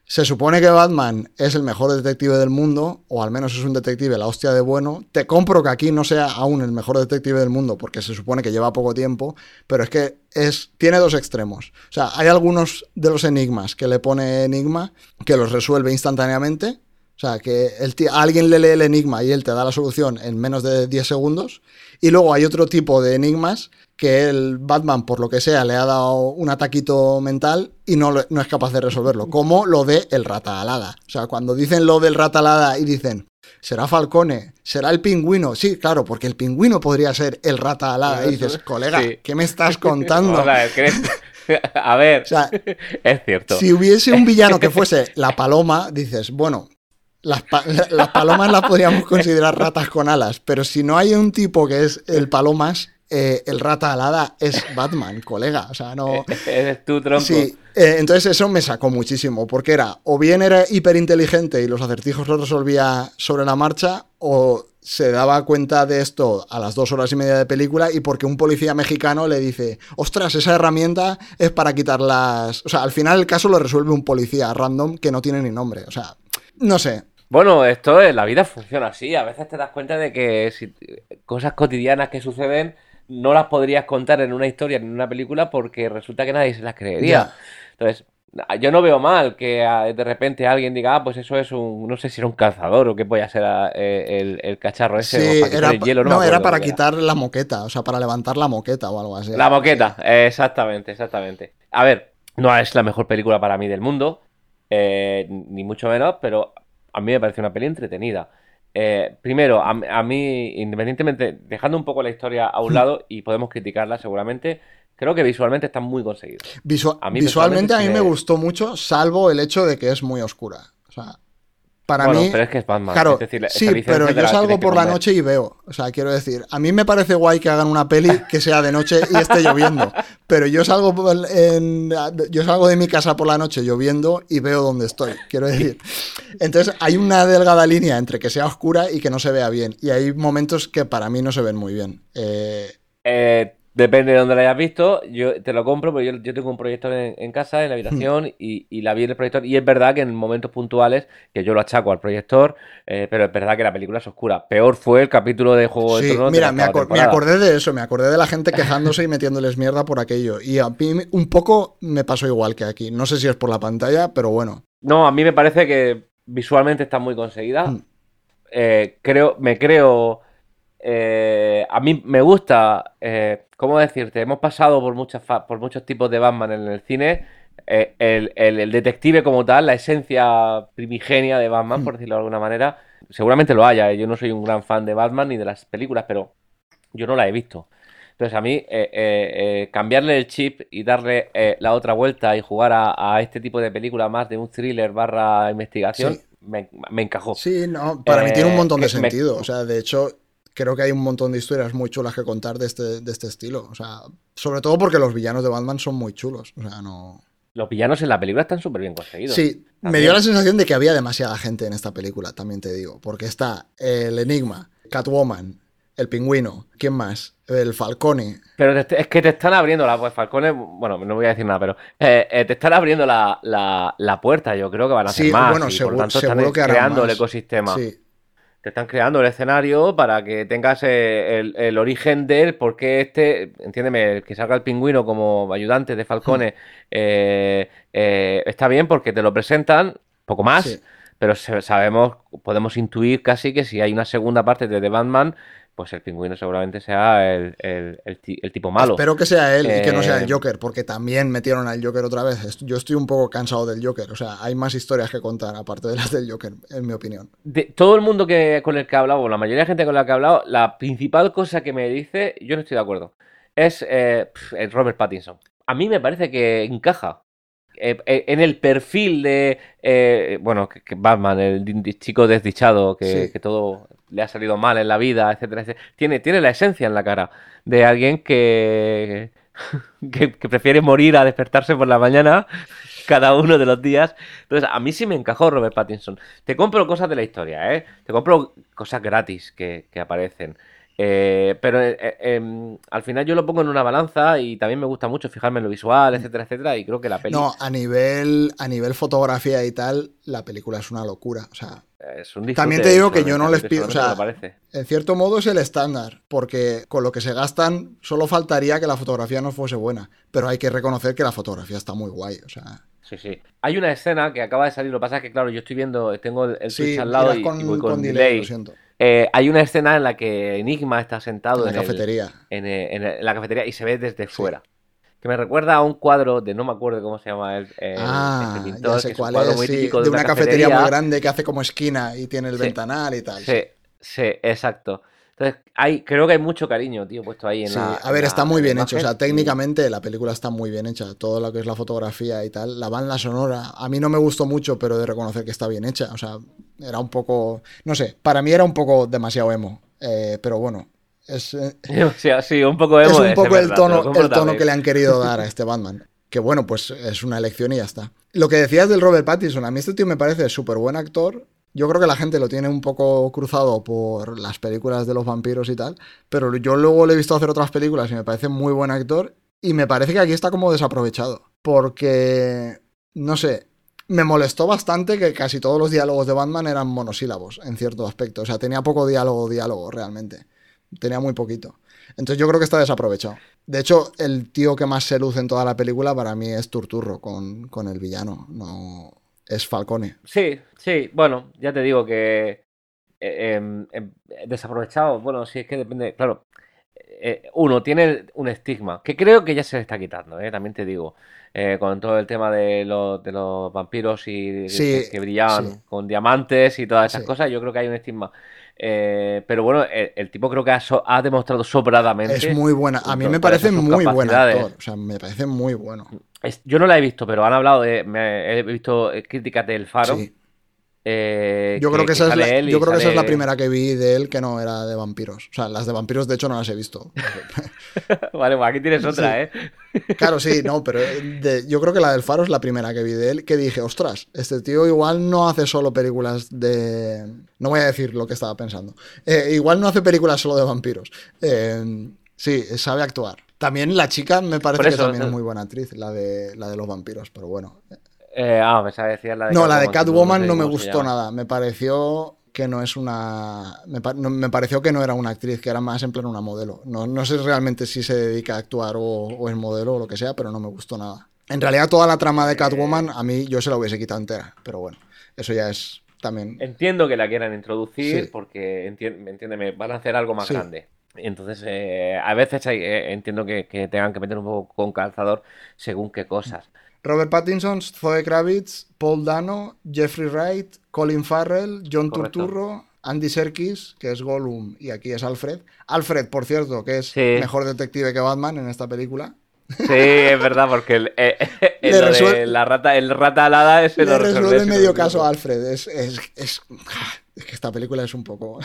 [0.05, 3.73] se supone que Batman es el mejor detective del mundo, o al menos es un
[3.73, 5.05] detective la hostia de bueno.
[5.11, 8.41] Te compro que aquí no sea aún el mejor detective del mundo, porque se supone
[8.41, 9.35] que lleva poco tiempo,
[9.67, 11.71] pero es que es, tiene dos extremos.
[11.89, 14.91] O sea, hay algunos de los enigmas que le pone Enigma
[15.25, 16.79] que los resuelve instantáneamente.
[17.21, 20.17] O sea, que el alguien le lee el enigma y él te da la solución
[20.23, 21.61] en menos de 10 segundos.
[21.99, 25.75] Y luego hay otro tipo de enigmas que el Batman, por lo que sea, le
[25.75, 30.07] ha dado un ataquito mental y no, no es capaz de resolverlo, como lo de
[30.09, 30.95] el rata alada.
[31.05, 33.27] O sea, cuando dicen lo del rata alada y dicen,
[33.59, 38.25] será Falcone, será el pingüino, sí, claro, porque el pingüino podría ser el rata alada.
[38.25, 40.43] Y dices, colega, ¿qué me estás contando?
[41.75, 42.23] A ver,
[43.03, 43.59] es cierto.
[43.59, 46.69] Si hubiese un villano que fuese la paloma, dices, bueno,
[47.21, 47.43] las,
[47.91, 51.83] las, palomas las podríamos considerar ratas con alas, pero si no hay un tipo que
[51.83, 55.67] es el palomas, eh, el rata alada es Batman, colega.
[55.69, 56.25] O sea, no.
[56.47, 57.25] Eres tú, tronco.
[57.25, 61.81] Sí, eh, entonces eso me sacó muchísimo, porque era o bien era hiperinteligente y los
[61.81, 66.91] acertijos los resolvía sobre la marcha, o se daba cuenta de esto a las dos
[66.91, 71.19] horas y media de película y porque un policía mexicano le dice, ostras, esa herramienta
[71.37, 72.65] es para quitar las...
[72.65, 75.51] O sea, al final el caso lo resuelve un policía random que no tiene ni
[75.51, 75.83] nombre.
[75.87, 76.17] O sea,
[76.57, 79.15] no sé, bueno, esto es, la vida funciona así.
[79.15, 80.75] A veces te das cuenta de que si,
[81.23, 82.75] cosas cotidianas que suceden
[83.07, 86.61] no las podrías contar en una historia, en una película, porque resulta que nadie se
[86.61, 87.31] las creería.
[87.71, 88.05] Entonces,
[88.59, 91.87] yo no veo mal que ah, de repente alguien diga, ah, pues eso es un,
[91.87, 95.41] no sé si era un cazador o qué puede ser ah, eh, el, cacharro ese.
[95.41, 98.49] Sí, era, el hielo, no, era para quitar la moqueta, o sea, para levantar la
[98.49, 99.31] moqueta o algo así.
[99.31, 101.53] La moqueta, exactamente, exactamente.
[101.71, 104.19] A ver, no es la mejor película para mí del mundo,
[104.69, 106.53] eh, ni mucho menos, pero
[106.93, 108.29] a mí me parece una peli entretenida.
[108.73, 112.75] Eh, primero, a, mí, independientemente, dejando un poco la historia a un hmm.
[112.75, 114.61] lado y podemos criticarla seguramente,
[114.95, 116.39] creo que visualmente está muy conseguido.
[116.63, 120.59] visualmente a mí me gustó mucho, salvo el hecho de que es muy oscura.
[120.87, 121.19] O sea,
[121.91, 122.29] para bueno, mí.
[122.31, 122.93] Pero es que es Batman.
[122.93, 123.19] Claro,
[123.49, 125.57] sí, pero yo salgo por la noche y veo.
[125.67, 128.61] O sea, quiero decir, a mí me parece guay que hagan una peli que sea
[128.61, 129.91] de noche y esté lloviendo.
[130.27, 130.95] Pero yo salgo,
[131.29, 131.91] en,
[132.29, 135.11] yo salgo de mi casa por la noche lloviendo y veo dónde estoy.
[135.29, 135.77] Quiero decir.
[136.39, 139.75] Entonces, hay una delgada línea entre que sea oscura y que no se vea bien.
[139.81, 142.01] Y hay momentos que para mí no se ven muy bien.
[142.15, 142.71] Eh,
[143.03, 146.57] eh Depende de dónde la hayas visto, yo te lo compro, pero yo, tengo un
[146.57, 148.35] proyector en, casa, en la habitación, hmm.
[148.37, 149.45] y, la vi en el proyector.
[149.45, 153.25] Y es verdad que en momentos puntuales, que yo lo achaco al proyector, eh, pero
[153.25, 154.45] es verdad que la película es oscura.
[154.49, 156.33] Peor fue el capítulo de Juego de Tronos.
[156.33, 159.99] Mira, me, acordé de eso, me acordé de la gente quejándose y metiéndoles mierda por
[159.99, 160.41] aquello.
[160.41, 162.91] Y a mí un poco me pasó igual que aquí.
[162.91, 164.65] No sé si es por la pantalla, pero bueno.
[164.81, 167.67] No, a mí me parece que visualmente está muy conseguida.
[167.67, 167.83] Hmm.
[168.51, 170.21] Eh, creo, me creo.
[170.83, 172.95] Eh, a mí me gusta
[173.61, 174.21] ¿cómo decirte?
[174.21, 177.27] Hemos pasado por, muchas por muchos tipos de Batman en el cine.
[177.67, 177.93] Eh,
[178.35, 182.79] el, detective como tal, la esencia primigenia de Batman, por decirlo de alguna manera,
[183.11, 183.91] seguramente lo haya.
[183.91, 183.99] ¿eh?
[183.99, 186.33] Yo no soy un gran fan de Batman ni de las películas, pero
[186.93, 187.67] yo no la he visto.
[188.13, 191.29] Entonces a mí eh, cambiarle el chip y darle
[191.59, 195.51] la otra vuelta y jugar a, este tipo de película más de un thriller barra
[195.51, 196.67] investigación, me,
[196.97, 197.35] encajó.
[197.35, 199.37] Sí, no, para mí tiene un montón de sentido.
[199.37, 200.20] O sea, de hecho,
[200.53, 203.27] creo que hay un montón de historias muy chulas que contar de este, de este
[203.27, 203.67] estilo.
[203.69, 204.01] O sea,
[204.35, 206.53] sobre todo porque los villanos de Batman son muy chulos.
[206.57, 207.23] O sea, no.
[207.53, 209.35] Los villanos en la película están súper bien conseguidos.
[209.35, 212.73] Sí, me dio la sensación de que había demasiada gente en esta película, también te
[212.73, 212.99] digo.
[213.01, 215.59] Porque está el Enigma, Catwoman,
[215.97, 217.35] el Pingüino, ¿quién más?
[217.47, 218.39] El Falcone.
[218.55, 221.59] Pero es que te están abriendo la pues Falcone, bueno, no voy a decir nada,
[221.59, 224.55] pero eh, eh, te están abriendo la, puerta.
[224.55, 225.51] Yo creo que van a hacer más.
[225.51, 227.75] Bueno, y seguro, por tanto están creando el ecosistema.
[227.75, 228.00] Sí.
[228.61, 233.01] Te están creando el escenario para que tengas eh, el, el origen de él, porque
[233.01, 236.53] este, entiéndeme, que salga el pingüino como ayudante de Falcone,
[236.91, 240.79] eh, eh, está bien porque te lo presentan, poco más, Sí.
[241.17, 245.35] pero sabemos, podemos intuir casi que si hay una segunda parte de The Batman,
[245.75, 248.93] pues el pingüino seguramente sea el, el- el ti- el tipo malo.
[248.93, 251.83] Espero que sea él y que no sea el Eh, Joker, porque también metieron al
[251.83, 252.57] Joker otra vez.
[252.61, 254.11] Yo estoy un poco cansado del Joker.
[254.11, 257.29] O sea, hay más historias que contar aparte de las del Joker, en mi opinión.
[257.43, 259.85] de todo el mundo que, con el que he hablado, o la mayoría de gente
[259.85, 262.81] con la que he hablado, la principal cosa que me dice, yo no estoy de
[262.81, 263.13] acuerdo,
[263.55, 264.29] es eh,
[264.71, 265.37] Robert Pattinson.
[265.67, 267.20] A mí me parece que encaja.
[267.83, 273.25] Eh, eh, en el perfil de, eh, bueno, que, que Batman, el chico desdichado, que,
[273.25, 273.31] Sí.
[273.33, 275.83] que todo le ha salido mal en la vida, etcétera, etcétera.
[275.95, 277.31] Tiene, tiene la esencia en la cara
[277.65, 279.31] de alguien que,
[280.11, 282.45] que, que prefiere morir a despertarse por la mañana
[283.07, 284.15] cada uno de los días.
[284.43, 286.19] Entonces, a mí sí me encajó Robert Pattinson.
[286.43, 287.85] Te compro cosas de la historia, ¿eh?
[288.05, 290.55] Te compro cosas gratis que, que aparecen.
[291.03, 294.79] Eh, pero eh, eh, em, al final yo lo pongo en una balanza y también
[294.79, 296.77] me gusta mucho fijarme en lo visual, etcétera, etcétera.
[296.77, 300.77] Y creo que la peli No, a nivel, a nivel fotografía y tal, la película
[300.77, 301.47] es una locura.
[301.51, 301.83] O sea,
[302.17, 304.15] es un También te digo que yo no les pido- o sea,
[304.73, 308.85] en cierto modo es el estándar, porque con lo que se gastan solo faltaría que
[308.85, 310.11] la fotografía no fuese buena.
[310.29, 312.37] Pero hay que reconocer que la fotografía está muy guay.
[312.45, 313.41] O sea, Sí, sí.
[313.61, 315.75] Hay una escena que acaba de salir, lo que pasa es que, claro, yo estoy
[315.75, 318.13] viendo, tengo el, el sí, Twitch al lado y, con, y voy con, con delay,
[318.13, 318.37] delay.
[318.37, 318.73] lo siento.
[319.03, 322.29] Eh, hay una escena en la que Enigma está sentado En la en, cafetería.
[322.51, 324.61] en, en el- en la cafetería y se ve desde fuera.
[325.19, 327.95] Que me recuerda a un cuadro de, no me acuerdo cómo se llama el, el-
[327.97, 330.85] ah, este pintor, ya que sé cuál cuadro es, muy sí, de una cafetería, muy
[330.87, 332.61] grande que hace como esquina y tiene el Sí.
[332.61, 333.41] ventanal y tal.
[333.43, 333.63] Sí,
[333.99, 335.01] sí, exacto.
[335.41, 337.95] Entonces, hay, creo que hay mucho cariño, tío, puesto ahí en Sí, la.
[337.95, 338.97] a en ver, la- está muy bien hecho.
[338.97, 341.15] O sea, técnicamente la película está muy bien hecha.
[341.15, 342.79] Todo lo que es la fotografía y tal.
[342.79, 345.83] La banda sonora, a mí no me gustó mucho, pero de reconocer que está bien
[345.85, 346.09] hecha.
[346.13, 346.37] O sea,
[346.79, 347.63] era un poco.
[347.85, 349.81] No sé, para mí era un poco demasiado emo.
[349.99, 350.87] Eh, pero bueno,
[351.27, 354.29] es, eh, O sea, sí, un poco emo, es un poco el verdad, tono, el
[354.29, 356.07] tono que le han querido dar a este Batman.
[356.29, 358.11] Que bueno, pues es una elección y ya está.
[358.33, 361.45] Lo que decías del Robert Pattinson, a mí este tío me parece súper buen actor.
[361.73, 365.25] Yo creo que la gente lo tiene un poco cruzado por las películas de los
[365.25, 365.97] vampiros y tal,
[366.29, 369.35] pero yo luego le he visto hacer otras películas y me parece muy buen actor
[369.61, 371.51] y me parece que aquí está como desaprovechado.
[371.61, 372.81] Porque,
[373.13, 373.67] no sé,
[374.07, 378.41] me molestó bastante que casi todos los diálogos de Batman eran monosílabos en cierto aspecto.
[378.41, 380.47] O sea, tenía poco diálogo, diálogo realmente.
[380.99, 381.75] Tenía muy poquito.
[382.17, 383.37] Entonces yo creo que está desaprovechado.
[383.65, 386.69] De hecho, el tío que más se luce en toda la película para mí es
[386.69, 388.47] Turturro con, con el villano.
[388.49, 389.20] No
[389.51, 390.15] es Falcone.
[390.23, 392.63] Sí, sí, bueno, ya te digo que
[393.19, 394.11] eh, em, em,
[394.47, 396.45] desaprovechado, bueno, sí, es que depende, claro,
[396.95, 400.73] eh, uno tiene un estigma, que creo que ya se le está quitando, eh, también
[400.73, 401.15] te digo,
[401.53, 405.79] eh, con todo el tema de los, de los vampiros y Sí, que, brillaban sí.
[405.85, 407.27] con diamantes y todas esas Sí.
[407.27, 408.31] cosas, yo creo que hay un estigma.
[408.77, 412.33] Eh, pero bueno, el, el tipo creo que ha, so- ha demostrado sobradamente.
[412.51, 412.99] Es muy buena.
[413.05, 414.71] A mí me parece muy buen actor.
[414.77, 416.07] O sea, me parece muy bueno.
[416.41, 418.03] Es- yo no la he visto, pero han hablado de.
[418.03, 420.15] me- he visto eh, críticas del Faro.
[420.17, 420.33] Sí.
[421.03, 423.67] eh, Yo creo que, esa, es la, yo creo que esa es la primera que
[423.69, 425.49] vi de él que no era de vampiros.
[425.51, 427.11] O sea, las de vampiros, de hecho, no las he visto.
[428.33, 429.59] Vale, pues aquí tienes otra, Sí.
[429.93, 430.15] ¿eh?
[430.15, 433.03] Claro, sí, no, pero de- yo creo que la del Faro es la primera que
[433.03, 437.25] vi de él, que dije, ostras, este tío igual no hace solo películas de...
[437.59, 438.95] No voy a decir lo que estaba pensando.
[439.25, 441.11] Eh, igual no hace películas solo de vampiros.
[441.41, 441.83] Eh,
[442.41, 443.37] sí, sabe actuar.
[443.57, 445.25] También la chica me parece que también eh.
[445.25, 447.81] es muy buena actriz, la de, la de los vampiros, pero bueno.
[448.35, 451.31] Eh, ah, decir la de No, la de Catwoman no me gustó nada.
[451.31, 453.75] Me pareció que no es una.
[453.87, 456.25] Me, pa- no- me pareció que no era una actriz, que era más en plan
[456.25, 456.81] una modelo.
[456.85, 460.07] No, no sé realmente si se dedica a actuar o, o es modelo o lo
[460.07, 461.27] que sea, pero no me gustó nada.
[461.49, 464.55] En realidad, toda la trama de Catwoman, a mí yo se la hubiese quitado entera.
[464.63, 464.97] Pero bueno,
[465.35, 466.57] eso ya es también.
[466.61, 468.29] Entiendo que la quieran introducir Sí.
[468.31, 470.53] porque, enti- entiéndeme, van a hacer algo más Sí.
[470.53, 470.87] grande.
[471.15, 474.91] Entonces, eh, a veces hay- eh, entiendo que, que tengan que meter un poco con
[474.91, 475.43] calzador
[475.75, 476.69] según qué cosas.
[477.03, 482.39] Robert Pattinson, Zoe Kravitz, Paul Dano, Jeffrey Wright, Colin Farrell, John Correcto.
[482.41, 485.59] Turturro, Andy Serkis, que es Gollum y aquí es Alfred.
[485.87, 487.37] Alfred, por cierto, que es Sí.
[487.39, 489.33] mejor detective que Batman en esta película.
[489.75, 493.83] Sí, es verdad, porque el, eh, eh, Le lo de la rata, el rata alada
[493.85, 495.63] es Le resuelve medio caso a Alfred.
[495.71, 496.61] Es, es, es,
[497.35, 498.59] es que esta película es un poco.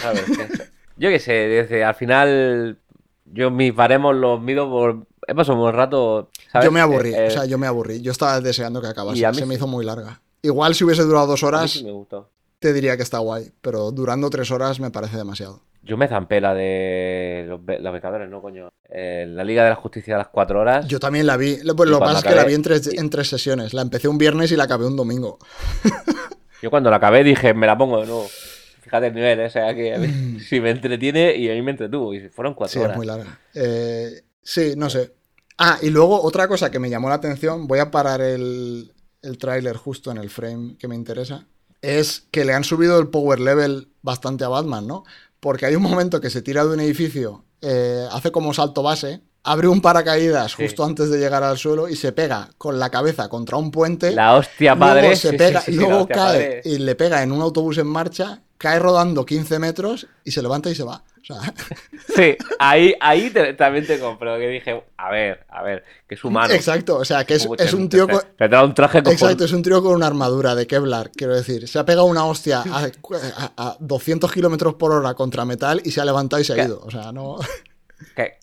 [0.97, 2.79] Yo qué sé, desde al final
[3.27, 5.07] yo mis baremos los mido por...
[5.29, 6.67] He pasado un rato, ¿sabes?
[6.67, 8.01] Yo me aburrí, Eh, eh, o sea, yo me aburrí.
[8.01, 9.19] Yo estaba deseando que acabase.
[9.35, 10.21] Se me hizo muy larga.
[10.43, 12.31] Igual si hubiese durado dos horas, sí me gustó.
[12.61, 13.51] te diría que está guay.
[13.61, 15.63] Pero durando tres horas me parece demasiado.
[15.83, 18.69] Yo me zampé la de los, be- los becadores, ¿no, coño?
[18.89, 20.87] Eh, la Liga de la Justicia a las cuatro horas.
[20.89, 21.59] Yo también la vi.
[21.63, 23.75] Lo, pues lo que pasa es que la vi en tres, y- en tres sesiones.
[23.75, 25.39] La empecé un viernes y la acabé un domingo.
[26.63, 28.27] Yo cuando la acabé dije, me la pongo de nuevo.
[28.87, 29.47] Fíjate el nivel, ¿eh?
[29.47, 32.15] o sea, que mí- si me entretiene y a mí me entretuvo.
[32.15, 32.97] Y fueron cuatro Sí, es horas.
[32.97, 33.39] muy larga.
[33.55, 35.13] Eh, sí, no sé.
[35.59, 38.93] Ah, y luego otra cosa que me llamó la atención, voy a parar el,
[39.23, 41.47] el tráiler justo en el frame que me interesa,
[41.83, 45.05] es que le han subido el power level bastante a Batman, ¿no?
[45.41, 49.21] Porque hay un momento que se tira de un edificio, eh, hace como salto base,
[49.45, 50.65] abre un paracaídas Sí.
[50.65, 54.11] justo antes de llegar al suelo y se pega con la cabeza contra un puente.
[54.11, 55.17] La hostia Luego padre.
[55.17, 56.61] se sí, pega, sí, luego cae padre.
[56.65, 60.71] y le pega en un autobús en marcha, cae rodando 15 metros y se levanta
[60.71, 61.03] y se va.
[61.21, 61.53] O sea,
[62.15, 64.39] Sí, ahí, ahí te- también te compro.
[64.39, 66.55] Que dije, a ver, a ver, que es humano.
[66.55, 69.45] exacto, o sea, que es, es un tío con, Te da un traje con Exacto,
[69.45, 71.67] es un tío con una armadura de Kevlar, quiero decir.
[71.67, 75.91] Se ha pegado una hostia a, a- a 200 kilómetros por hora contra metal y
[75.91, 76.81] se ha levantado y se ha ido.
[76.85, 77.37] O sea, no.
[78.15, 78.35] Que,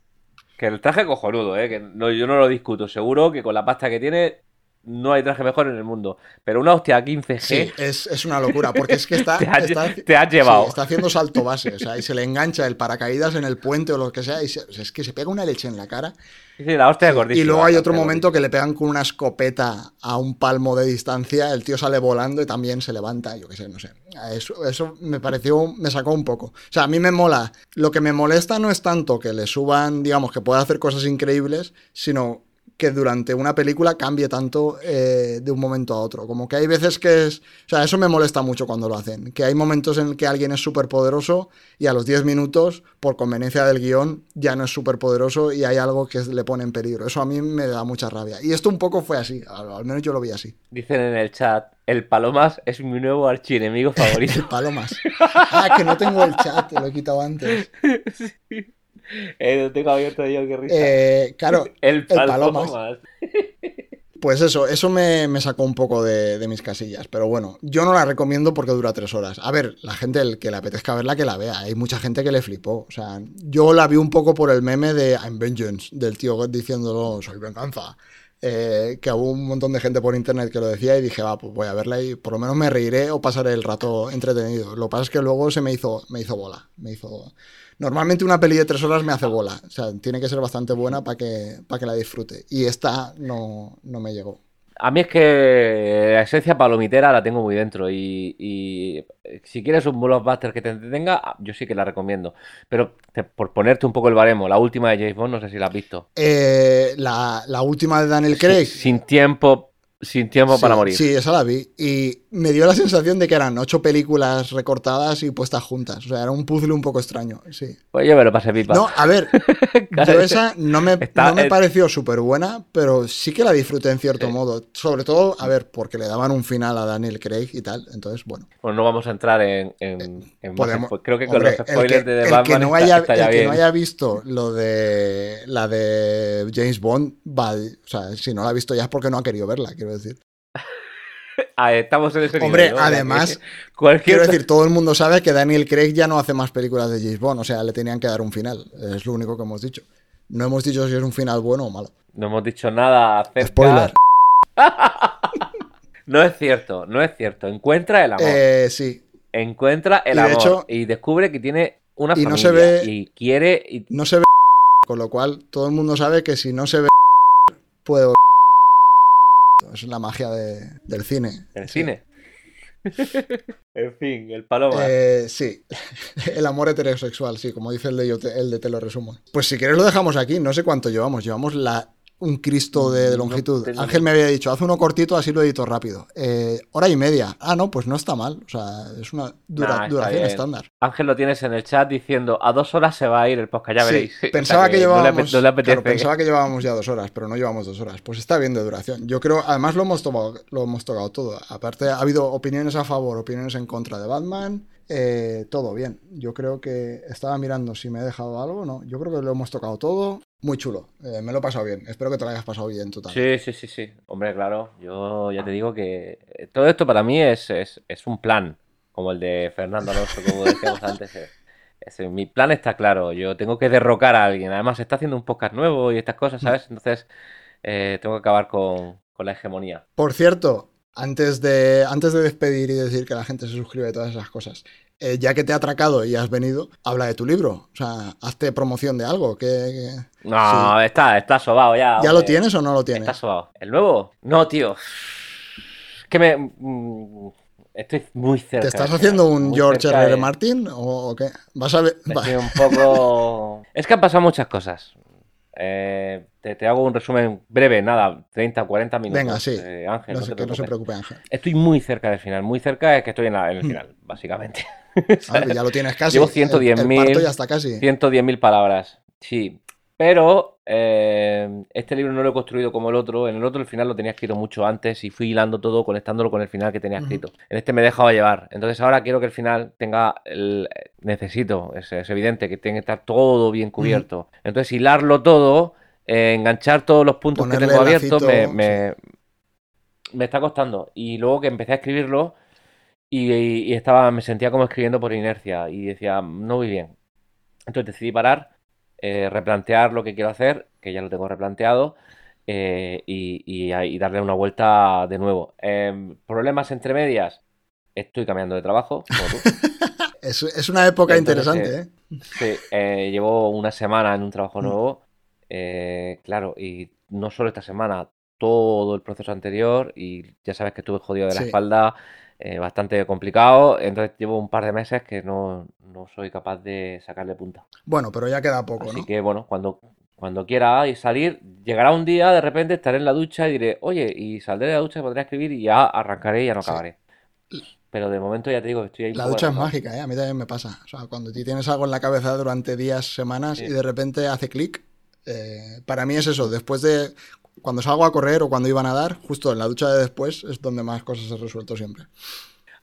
[0.58, 1.70] que el traje cojonudo, ¿eh?
[1.70, 2.88] Que no, yo no lo discuto.
[2.90, 4.42] Seguro que con la pasta que tiene
[4.86, 6.18] no hay traje mejor en el mundo.
[6.44, 9.38] Pero una hostia a 15G Sí, es, es una locura, porque es que está.
[9.40, 10.64] te, has, está- te has llevado.
[10.64, 13.58] sí, está haciendo salto base, o sea, y se le engancha el paracaídas en el
[13.58, 15.68] puente o lo que sea, y se- o sea, es que se pega una leche
[15.68, 16.14] en la cara.
[16.58, 17.44] Sí, la hostia es gordísima.
[17.44, 20.86] Y luego hay otro momento que le pegan con una escopeta a un palmo de
[20.86, 23.92] distancia, el tío sale volando y también se levanta, yo qué sé, no sé.
[24.34, 26.48] Eso, eso me pareció, me sacó un poco.
[26.48, 27.52] O sea, a mí me mola.
[27.74, 31.06] Lo que me molesta no es tanto que le suban, digamos, que pueda hacer cosas
[31.06, 32.44] increíbles, sino
[32.78, 36.26] que durante una película cambie tanto eh, de un momento a otro.
[36.28, 37.40] Como que hay veces que es...
[37.40, 39.32] O sea, eso me molesta mucho cuando lo hacen.
[39.32, 43.16] Que hay momentos en que alguien es súper poderoso y a los 10 minutos, por
[43.16, 46.72] conveniencia del guion, ya no es súper poderoso y hay algo que le pone en
[46.72, 47.06] peligro.
[47.08, 48.38] Eso a mí me da mucha rabia.
[48.42, 49.42] Y esto un poco fue así.
[49.48, 50.56] Al, menos yo lo vi así.
[50.72, 54.34] Dicen en el chat, el Palomas es mi nuevo archienemigo favorito.
[54.40, 54.96] El palomas.
[55.20, 57.72] Ah, que no tengo el chat, te lo he quitado antes.
[59.40, 60.76] eh, lo tengo abierto yo, qué risa.
[60.78, 62.72] Eh, claro, el Palomas.
[62.72, 63.00] Palomas.
[64.24, 67.10] Pues eso, eso me, me sacó un poco de, de mis casillas.
[67.10, 69.38] Pero bueno, yo no la recomiendo porque dura tres horas.
[69.44, 71.60] A ver, la gente el que le apetezca verla, que la vea.
[71.60, 72.86] Hay mucha gente que le flipó.
[72.88, 76.48] O sea, yo la vi un poco por el meme de I'm Vengeance, del tío
[76.48, 77.98] diciéndolo, soy venganza.
[78.42, 81.38] Eh, que hubo un montón de gente por internet que lo decía y dije, va,
[81.38, 84.76] pues voy a verla y por lo menos me reiré o pasaré el rato entretenido.
[84.76, 86.70] Lo que pasa es que luego se me hizo, me hizo bola.
[86.78, 87.34] Me hizo...
[87.84, 89.60] Normalmente una peli de tres horas me hace bola.
[89.66, 92.46] O sea, tiene que ser bastante buena para que, para que la disfrute.
[92.50, 94.40] Y esta no, no me llegó.
[94.80, 99.06] A mí es que la esencia palomitera la tengo muy dentro y, y
[99.44, 102.34] si quieres un blockbuster que te entretenga, yo sí que la recomiendo.
[102.68, 105.50] Pero te- por ponerte un poco el baremo, la última de James Bond, no sé
[105.50, 106.08] si la has visto.
[106.16, 108.66] Eh, la, la última de Daniel Craig.
[108.66, 110.96] Sin, sin tiempo, sin tiempo Sí, para morir.
[110.96, 111.72] Sí, esa la vi.
[111.78, 115.98] Y me dio la sensación de que eran ocho películas recortadas y puestas juntas.
[116.06, 117.42] O sea, era un puzzle un poco extraño.
[117.52, 117.78] Sí.
[117.92, 118.74] Pues yo me lo pasé pipa.
[118.74, 119.28] No, a ver,
[120.08, 123.52] yo esa no me, está- no me eh, pareció súper buena, pero sí que la
[123.52, 124.32] disfruté en cierto Sí.
[124.34, 124.64] modo.
[124.74, 127.86] Sobre todo, a ver, porque le daban un final a Daniel Craig y tal.
[127.94, 128.48] Entonces, bueno.
[128.62, 130.02] Pues no vamos a entrar en, en,
[130.42, 132.76] en más podemos- Creo que con Hombre, los spoilers que, de The Batman que no
[132.76, 133.46] haya, está el que bien.
[133.46, 137.58] no haya visto lo de la de James Bond, va, o
[137.88, 140.18] sea, si no la ha visto ya es porque no ha querido verla, quiero decir.
[141.56, 142.80] Ah, estamos en ese nivel, Hombre, ¿no?
[142.80, 143.40] Además,
[143.76, 146.90] cualquier Quiero decir, todo el mundo sabe que Daniel Craig ya no hace más películas
[146.90, 148.66] de James Bond, o sea, le tenían que dar un final.
[148.96, 149.82] Es lo único que hemos dicho.
[150.30, 151.90] No hemos dicho si es un final bueno o malo.
[152.16, 153.48] no hemos dicho nada acerca.
[153.48, 153.94] Spoiler.
[156.06, 157.48] No es cierto, no es cierto.
[157.48, 158.26] Encuentra el amor.
[158.28, 159.02] Eh, sí,
[159.32, 160.34] Encuentra el y de amor.
[160.34, 162.50] hecho- y descubre que tiene una y no familia.
[162.50, 163.64] se ve- Y quiere.
[163.70, 164.24] y- no se ve,
[164.86, 166.90] con lo cual todo el mundo sabe que si no se ve,
[167.86, 168.14] puede.
[169.74, 171.48] Es la magia de- del cine.
[171.56, 171.80] El Sí.
[171.82, 172.04] cine.
[173.74, 174.84] en fin, el paloma.
[174.88, 175.66] Eh, sí,
[176.36, 179.18] el amor heterosexual, sí, como dice el de, yo te, el de Te lo resumo.
[179.32, 183.18] Pues si quieres lo dejamos aquí, no sé cuánto llevamos, llevamos la, un Cristo de,
[183.18, 183.68] longitud.
[183.78, 186.08] Ángel me había dicho, haz uno cortito, así lo edito rápido.
[186.16, 187.36] Eh, hora y media.
[187.40, 190.66] Ah, no, pues no está mal, o sea, es una dura- Nah, duración estándar.
[190.80, 193.50] Ángel lo tienes en el chat diciendo a dos horas se va a ir el
[193.50, 194.14] podcast, ya Sí, veréis.
[194.32, 195.76] Pensaba que, no le ape- llevábamos, no le apetece.
[195.76, 198.02] claro, pensaba que llevábamos ya dos horas, pero no llevamos dos horas.
[198.02, 199.06] Pues está bien de duración.
[199.06, 201.38] Yo creo, además lo hemos tomado, lo hemos tocado todo.
[201.50, 206.00] Aparte ha habido opiniones a favor, opiniones en contra de Batman, eh, todo bien.
[206.12, 208.82] Yo creo que estaba mirando si me he dejado algo, no.
[208.86, 210.22] Yo creo que lo hemos tocado todo.
[210.44, 210.90] Muy chulo.
[211.04, 211.84] Eh, me lo he pasado bien.
[211.88, 213.40] Espero que te lo hayas pasado bien tú también.
[213.40, 213.94] Sí, sí, sí, sí.
[214.06, 218.06] Hombre, claro, yo ya te digo que eh, todo esto para mí es, es, es
[218.06, 218.58] un plan,
[218.92, 221.16] como el de Fernando Alonso, como decíamos antes.
[221.16, 221.28] eh.
[221.80, 224.52] Es- mi plan está claro, yo tengo que derrocar a alguien.
[224.52, 226.64] Además, está haciendo un podcast nuevo y estas cosas, ¿sabes?
[226.70, 227.08] Entonces,
[227.64, 229.86] eh, tengo que acabar con, con la hegemonía.
[229.96, 233.94] Por cierto, antes de, antes de despedir y decir que la gente se suscribe y
[233.94, 234.64] todas esas cosas,
[235.00, 237.52] eh, ya que te ha atracado y has venido, habla de tu libro.
[237.52, 239.36] O sea, hazte promoción de algo.
[239.38, 242.00] Que, que- No, está, está sobado ya.
[242.04, 243.04] ¿Ya lo tienes o no lo tienes?
[243.04, 243.52] Está sobado.
[243.60, 244.12] ¿El nuevo?
[244.22, 244.76] No, tío.
[244.76, 246.38] Es que me.
[246.38, 247.30] mm,
[247.74, 248.62] estoy muy cerca.
[248.62, 250.04] ¿Te estás haciendo un George R.
[250.06, 250.16] R.
[250.18, 251.30] Martin o, qué?
[251.56, 251.98] Vas a ver.
[252.16, 253.64] va- un poco.
[253.74, 254.94] Es que han pasado muchas cosas.
[255.56, 259.24] Eh, te, te hago un resumen breve, nada, 30, 40 minutos.
[259.24, 259.56] Venga, sí.
[259.60, 261.18] eh, Ángel, No no te que no se preocupe, Ángel.
[261.30, 262.42] Estoy muy cerca del final.
[262.44, 264.66] Muy cerca es que estoy en, la- en el final, básicamente.
[265.30, 266.14] Ah, ya lo tienes casi.
[266.18, 266.96] Llevo El- el 110.000.
[267.06, 267.80] parto ya está casi.
[267.80, 269.00] 110.000 palabras.
[269.20, 269.60] Sí.
[270.06, 273.30] Pero eh, este libro no lo he construido como el otro.
[273.30, 276.30] En el otro el final lo tenía escrito mucho antes y fui hilando todo, conectándolo
[276.30, 277.32] con el final que tenía escrito.
[277.50, 278.50] En este me he dejado llevar.
[278.52, 280.68] Entonces ahora quiero que el final tenga el...
[281.00, 284.28] Necesito, es, es evidente que tiene que estar todo bien cubierto.
[284.44, 285.76] Entonces hilarlo todo,
[286.06, 288.94] eh, enganchar todos los puntos Ponerle que tengo abiertos, me,
[290.12, 290.92] me está costando.
[290.96, 292.36] Y luego que empecé a escribirlo
[293.10, 296.98] y, y estaba, me sentía como escribiendo por inercia y decía, no voy bien.
[297.66, 298.53] Entonces decidí parar,
[299.04, 301.96] eh, replantear lo que quiero hacer, que ya lo tengo replanteado,
[302.48, 305.56] eh, y, y darle una vuelta de nuevo.
[305.60, 307.42] Em, problemas entre medias,
[307.96, 309.46] estoy cambiando de trabajo, como tú.
[310.22, 311.90] Es, es una época Entonces, interesante, ¿eh?
[312.32, 315.04] Sí, eh, llevo una semana en un trabajo nuevo,
[315.50, 318.10] eh, claro, y no solo esta semana,
[318.40, 321.44] todo el proceso anterior, y ya sabes que estuve jodido de la Sí.
[321.44, 321.96] espalda,
[322.40, 327.02] eh, bastante complicado, entonces llevo un par de meses que no, no soy capaz de
[327.06, 327.66] sacarle punta.
[327.86, 329.06] Bueno, pero ya queda poco, Así ¿no?
[329.06, 329.80] que bueno, cuando,
[330.16, 333.78] cuando quiera y salir, llegará un día, de repente estaré en la ducha y diré,
[333.82, 336.70] oye, y saldré de la ducha, podré escribir y ya arrancaré y ya no Sí.
[336.70, 336.98] acabaré.
[337.90, 340.00] Pero de momento ya te digo estoy ahí La ducha es mágica, ¿eh?
[340.02, 340.80] A mí también me pasa.
[340.84, 343.66] O sea, cuando ti tienes algo en la cabeza durante días, semanas Sí.
[343.66, 344.84] y de repente hace clic,
[345.28, 346.50] eh, para mí es eso.
[346.50, 347.10] Después de
[347.62, 350.44] cuando salgo a correr o cuando iba a nadar, justo en la ducha de después
[350.44, 352.06] es donde más cosas he resuelto siempre.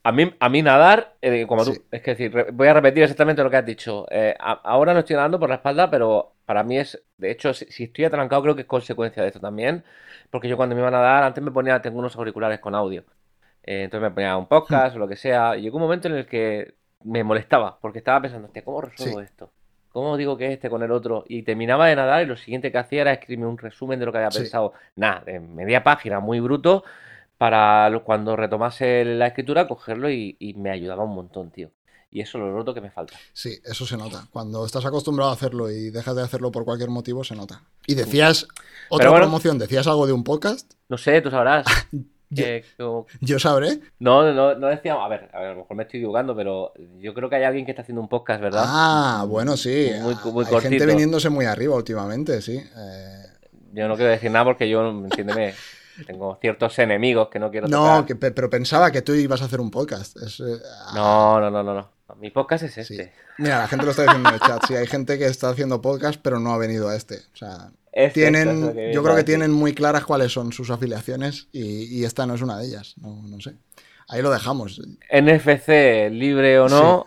[0.03, 3.43] A mí, a mí nadar, eh, como tú, es que decir, voy a repetir exactamente
[3.43, 4.07] lo que has dicho.
[4.11, 7.53] Eh, a- ahora no estoy nadando por la espalda, pero para mí es, de hecho,
[7.53, 9.85] si, si estoy atrancado creo que es consecuencia de esto también,
[10.31, 13.05] porque yo cuando me iba a nadar, antes me ponía, tengo unos auriculares con audio,
[13.63, 16.15] Eh, entonces me ponía un podcast o lo que sea, y llegó un momento en
[16.15, 16.75] el que
[17.05, 19.25] me molestaba, porque estaba pensando, hostia, ¿cómo resuelvo Sí.
[19.27, 19.53] esto?
[19.93, 21.25] ¿Cómo digo que este con el otro?
[21.29, 24.13] Y terminaba de nadar y lo siguiente que hacía era escribirme un resumen de lo
[24.13, 24.39] que había Sí.
[24.41, 24.73] pensado.
[24.97, 26.85] Nada, de media página, muy bruto,
[27.39, 31.71] para cuando retomase la escritura, cogerlo y, y me ayudaba un montón, tío.
[32.13, 33.17] Y eso lo noto que me falta.
[33.33, 34.27] Sí, eso se nota.
[34.33, 37.63] Cuando estás acostumbrado a hacerlo y dejas de hacerlo por cualquier motivo, se nota.
[37.87, 38.49] Y decías,
[38.89, 39.25] otra bueno.
[39.27, 41.65] promoción, decías algo de un podcast, No sé, tú sabrás.
[42.31, 42.45] Yo-
[42.77, 43.81] como- yo sabré.
[43.99, 46.73] No, no, no decíamos, a ver, a ver, a lo mejor me estoy equivocando, pero
[46.99, 48.65] yo creo que hay alguien que está haciendo un podcast, ¿verdad?
[48.67, 49.91] Ah, bueno, sí.
[50.01, 52.57] Muy- muy Hay gente viniéndose muy arriba últimamente, sí.
[52.57, 53.23] Eh,
[53.73, 55.55] Yo no quiero decir nada porque yo, entiéndeme,
[56.07, 59.45] tengo ciertos enemigos que no quiero no, que pe- pero pensaba que tú ibas a
[59.45, 60.17] hacer un podcast.
[60.17, 62.17] Es, eh, ah, No, no, no, no, no.
[62.17, 62.81] Mi podcast es sí.
[62.81, 63.13] este.
[63.39, 64.65] Mira, la gente lo está diciendo en el chat.
[64.67, 67.17] Sí, hay gente que está haciendo podcast, pero no ha venido a este.
[67.33, 67.71] O sea,
[68.13, 69.25] Tienen, yo creo que decir.
[69.25, 72.95] tienen muy claras cuáles son sus afiliaciones y, y esta no es una de ellas.
[73.01, 73.57] No, no sé.
[74.09, 74.81] Ahí lo dejamos.
[75.13, 77.05] NFC, libre o no,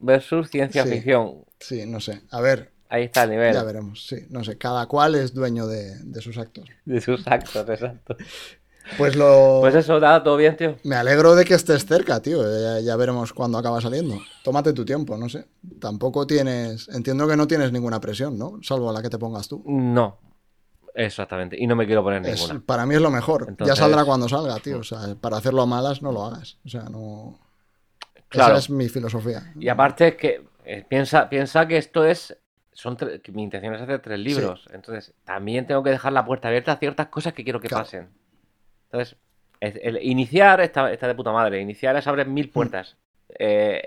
[0.00, 0.90] versus ciencia Sí.
[0.90, 1.44] ficción.
[1.60, 2.22] Sí, no sé.
[2.30, 4.06] A ver, Ahí está el nivel ya veremos.
[4.06, 4.58] Sí, no sé.
[4.58, 6.68] Cada cual es dueño de, de sus actos.
[6.84, 8.16] de sus actos, exacto.
[8.98, 9.58] Pues lo.
[9.60, 10.76] Pues eso, nada, todo bien, tío.
[10.84, 12.42] Me alegro de que estés cerca, tío.
[12.42, 14.16] Ya, ya veremos cuándo acaba saliendo.
[14.44, 15.46] Tómate tu tiempo, no sé.
[15.80, 16.88] Tampoco tienes.
[16.88, 18.58] Entiendo que no tienes ninguna presión, ¿no?
[18.62, 19.62] Salvo la que te pongas tú.
[19.66, 20.18] No,
[20.94, 21.56] exactamente.
[21.58, 22.62] Y no me quiero poner Es- ninguna.
[22.66, 23.46] para mí es lo mejor.
[23.48, 24.78] Entonces- Ya saldrá cuando salga, tío.
[24.80, 26.58] O sea, para hacerlo a malas no lo hagas.
[26.64, 27.38] O sea, no.
[28.28, 28.54] Claro.
[28.54, 29.52] Esa es mi filosofía.
[29.58, 32.36] Y aparte es que eh, piensa, piensa que esto es.
[32.74, 34.66] Son tre- mi intención es hacer tres libros.
[34.72, 37.84] Entonces, también tengo que dejar la puerta abierta a ciertas cosas que quiero que Claro.
[37.84, 38.08] pasen.
[38.92, 39.16] Entonces,
[39.60, 41.60] es- el iniciar está, está de puta madre.
[41.60, 42.96] Iniciar es abrir mil puertas.
[43.38, 43.80] Eh,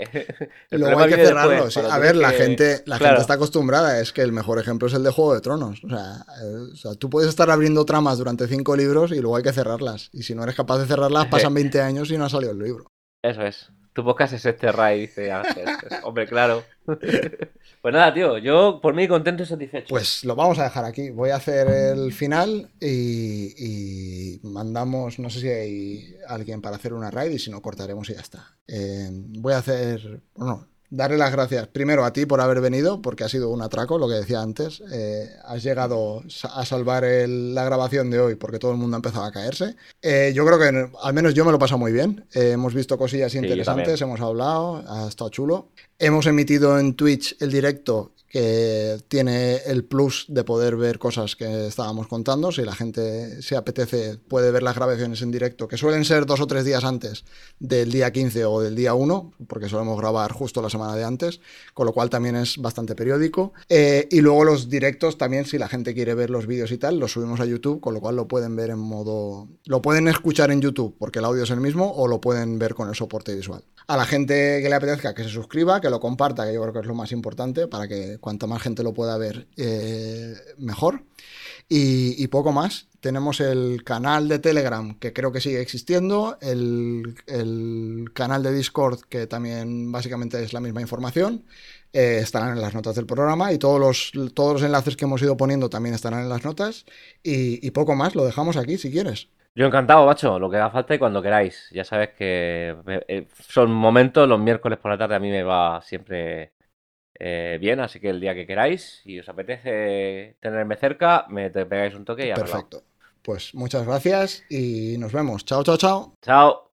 [0.72, 1.52] Luego hay que cerrarlo.
[1.52, 1.80] después, sí.
[1.80, 3.14] cuando A ver, la que- gente, la Claro.
[3.14, 4.00] gente está acostumbrada.
[4.00, 5.84] Es que el mejor ejemplo es el de Juego de Tronos.
[5.84, 9.36] O sea, eh, o sea, tú puedes estar abriendo tramas durante cinco libros y luego
[9.38, 10.10] hay que cerrarlas.
[10.14, 12.60] Y si no eres capaz de cerrarlas, pasan 20 años y no ha salido el
[12.60, 12.88] libro.
[13.24, 13.70] Eso es.
[13.94, 15.66] Tu podcast es este Ray, dice Ángel.
[16.04, 16.64] Hombre, claro.
[17.86, 18.40] Pues nada, tío.
[18.40, 19.90] Yo por mí contento y satisfecho.
[19.90, 21.12] Pues lo vamos a dejar aquí.
[21.12, 26.96] Voy a hacer el final y, y mandamos, no sé si hay alguien para hacer
[26.96, 28.58] una raid y si no cortaremos y ya está.
[28.68, 33.24] Eh, voy a hacer, bueno, darle las gracias primero a ti por haber venido, porque
[33.24, 34.82] ha sido un atraco, lo que decía antes.
[34.92, 36.24] Eh, has llegado
[36.54, 39.76] a salvar el- la grabación de hoy porque todo el mundo ha empezado a caerse.
[40.02, 42.26] Eh, yo creo que al menos yo me lo he pasado muy bien.
[42.34, 45.70] Eh, hemos visto cosillas interesantes, hemos hablado, ha estado chulo.
[46.00, 51.68] Hemos emitido en Twitch el directo que tiene el plus de poder ver cosas que
[51.68, 52.52] estábamos contando.
[52.52, 56.42] Si la gente se apetece, puede ver las grabaciones en directo, que suelen ser dos
[56.42, 57.24] o tres días antes
[57.62, 61.40] del día 15 o del día 1, porque solemos grabar justo la semana de antes,
[61.74, 63.54] con lo cual también es bastante periódico.
[63.70, 67.00] Eh, y luego los directos también, si la gente quiere ver los vídeos y tal,
[67.00, 69.48] los subimos a YouTube, con lo cual lo pueden ver en modo...
[69.64, 72.76] Lo pueden escuchar en YouTube, porque el audio es el mismo, o lo pueden ver
[72.76, 73.64] con el soporte visual.
[73.88, 76.74] A la gente que le apetezca, que se suscriba, que lo comparta, que yo creo
[76.74, 81.04] que es lo más importante, para que cuanto más gente lo pueda ver, eh, mejor.
[81.70, 82.88] Y, poco más.
[83.02, 87.16] Tenemos el canal de Telegram, que creo que sigue existiendo, el,
[88.16, 91.46] canal de Discord, que también básicamente es la misma información.
[91.94, 95.22] Eh, estarán en las notas del programa y todos los, todos los enlaces que hemos
[95.22, 96.86] ido poniendo también estarán en las notas.
[97.22, 99.28] Y, poco más, lo dejamos aquí si quieres.
[99.54, 101.70] Yo encantado, macho, lo que haga falta y cuando queráis.
[101.72, 102.76] Ya sabes que
[103.08, 106.55] eh, son momentos, los miércoles por la tarde a mí me va siempre
[107.20, 111.96] eh, bien, así que el día que queráis, si os apetece tenerme cerca, me pegáis
[111.96, 112.84] un toque y Perfecto.
[113.22, 115.46] Pues muchas gracias y nos vemos.
[115.46, 116.14] Chao, chao, chao.
[116.22, 116.65] Chao.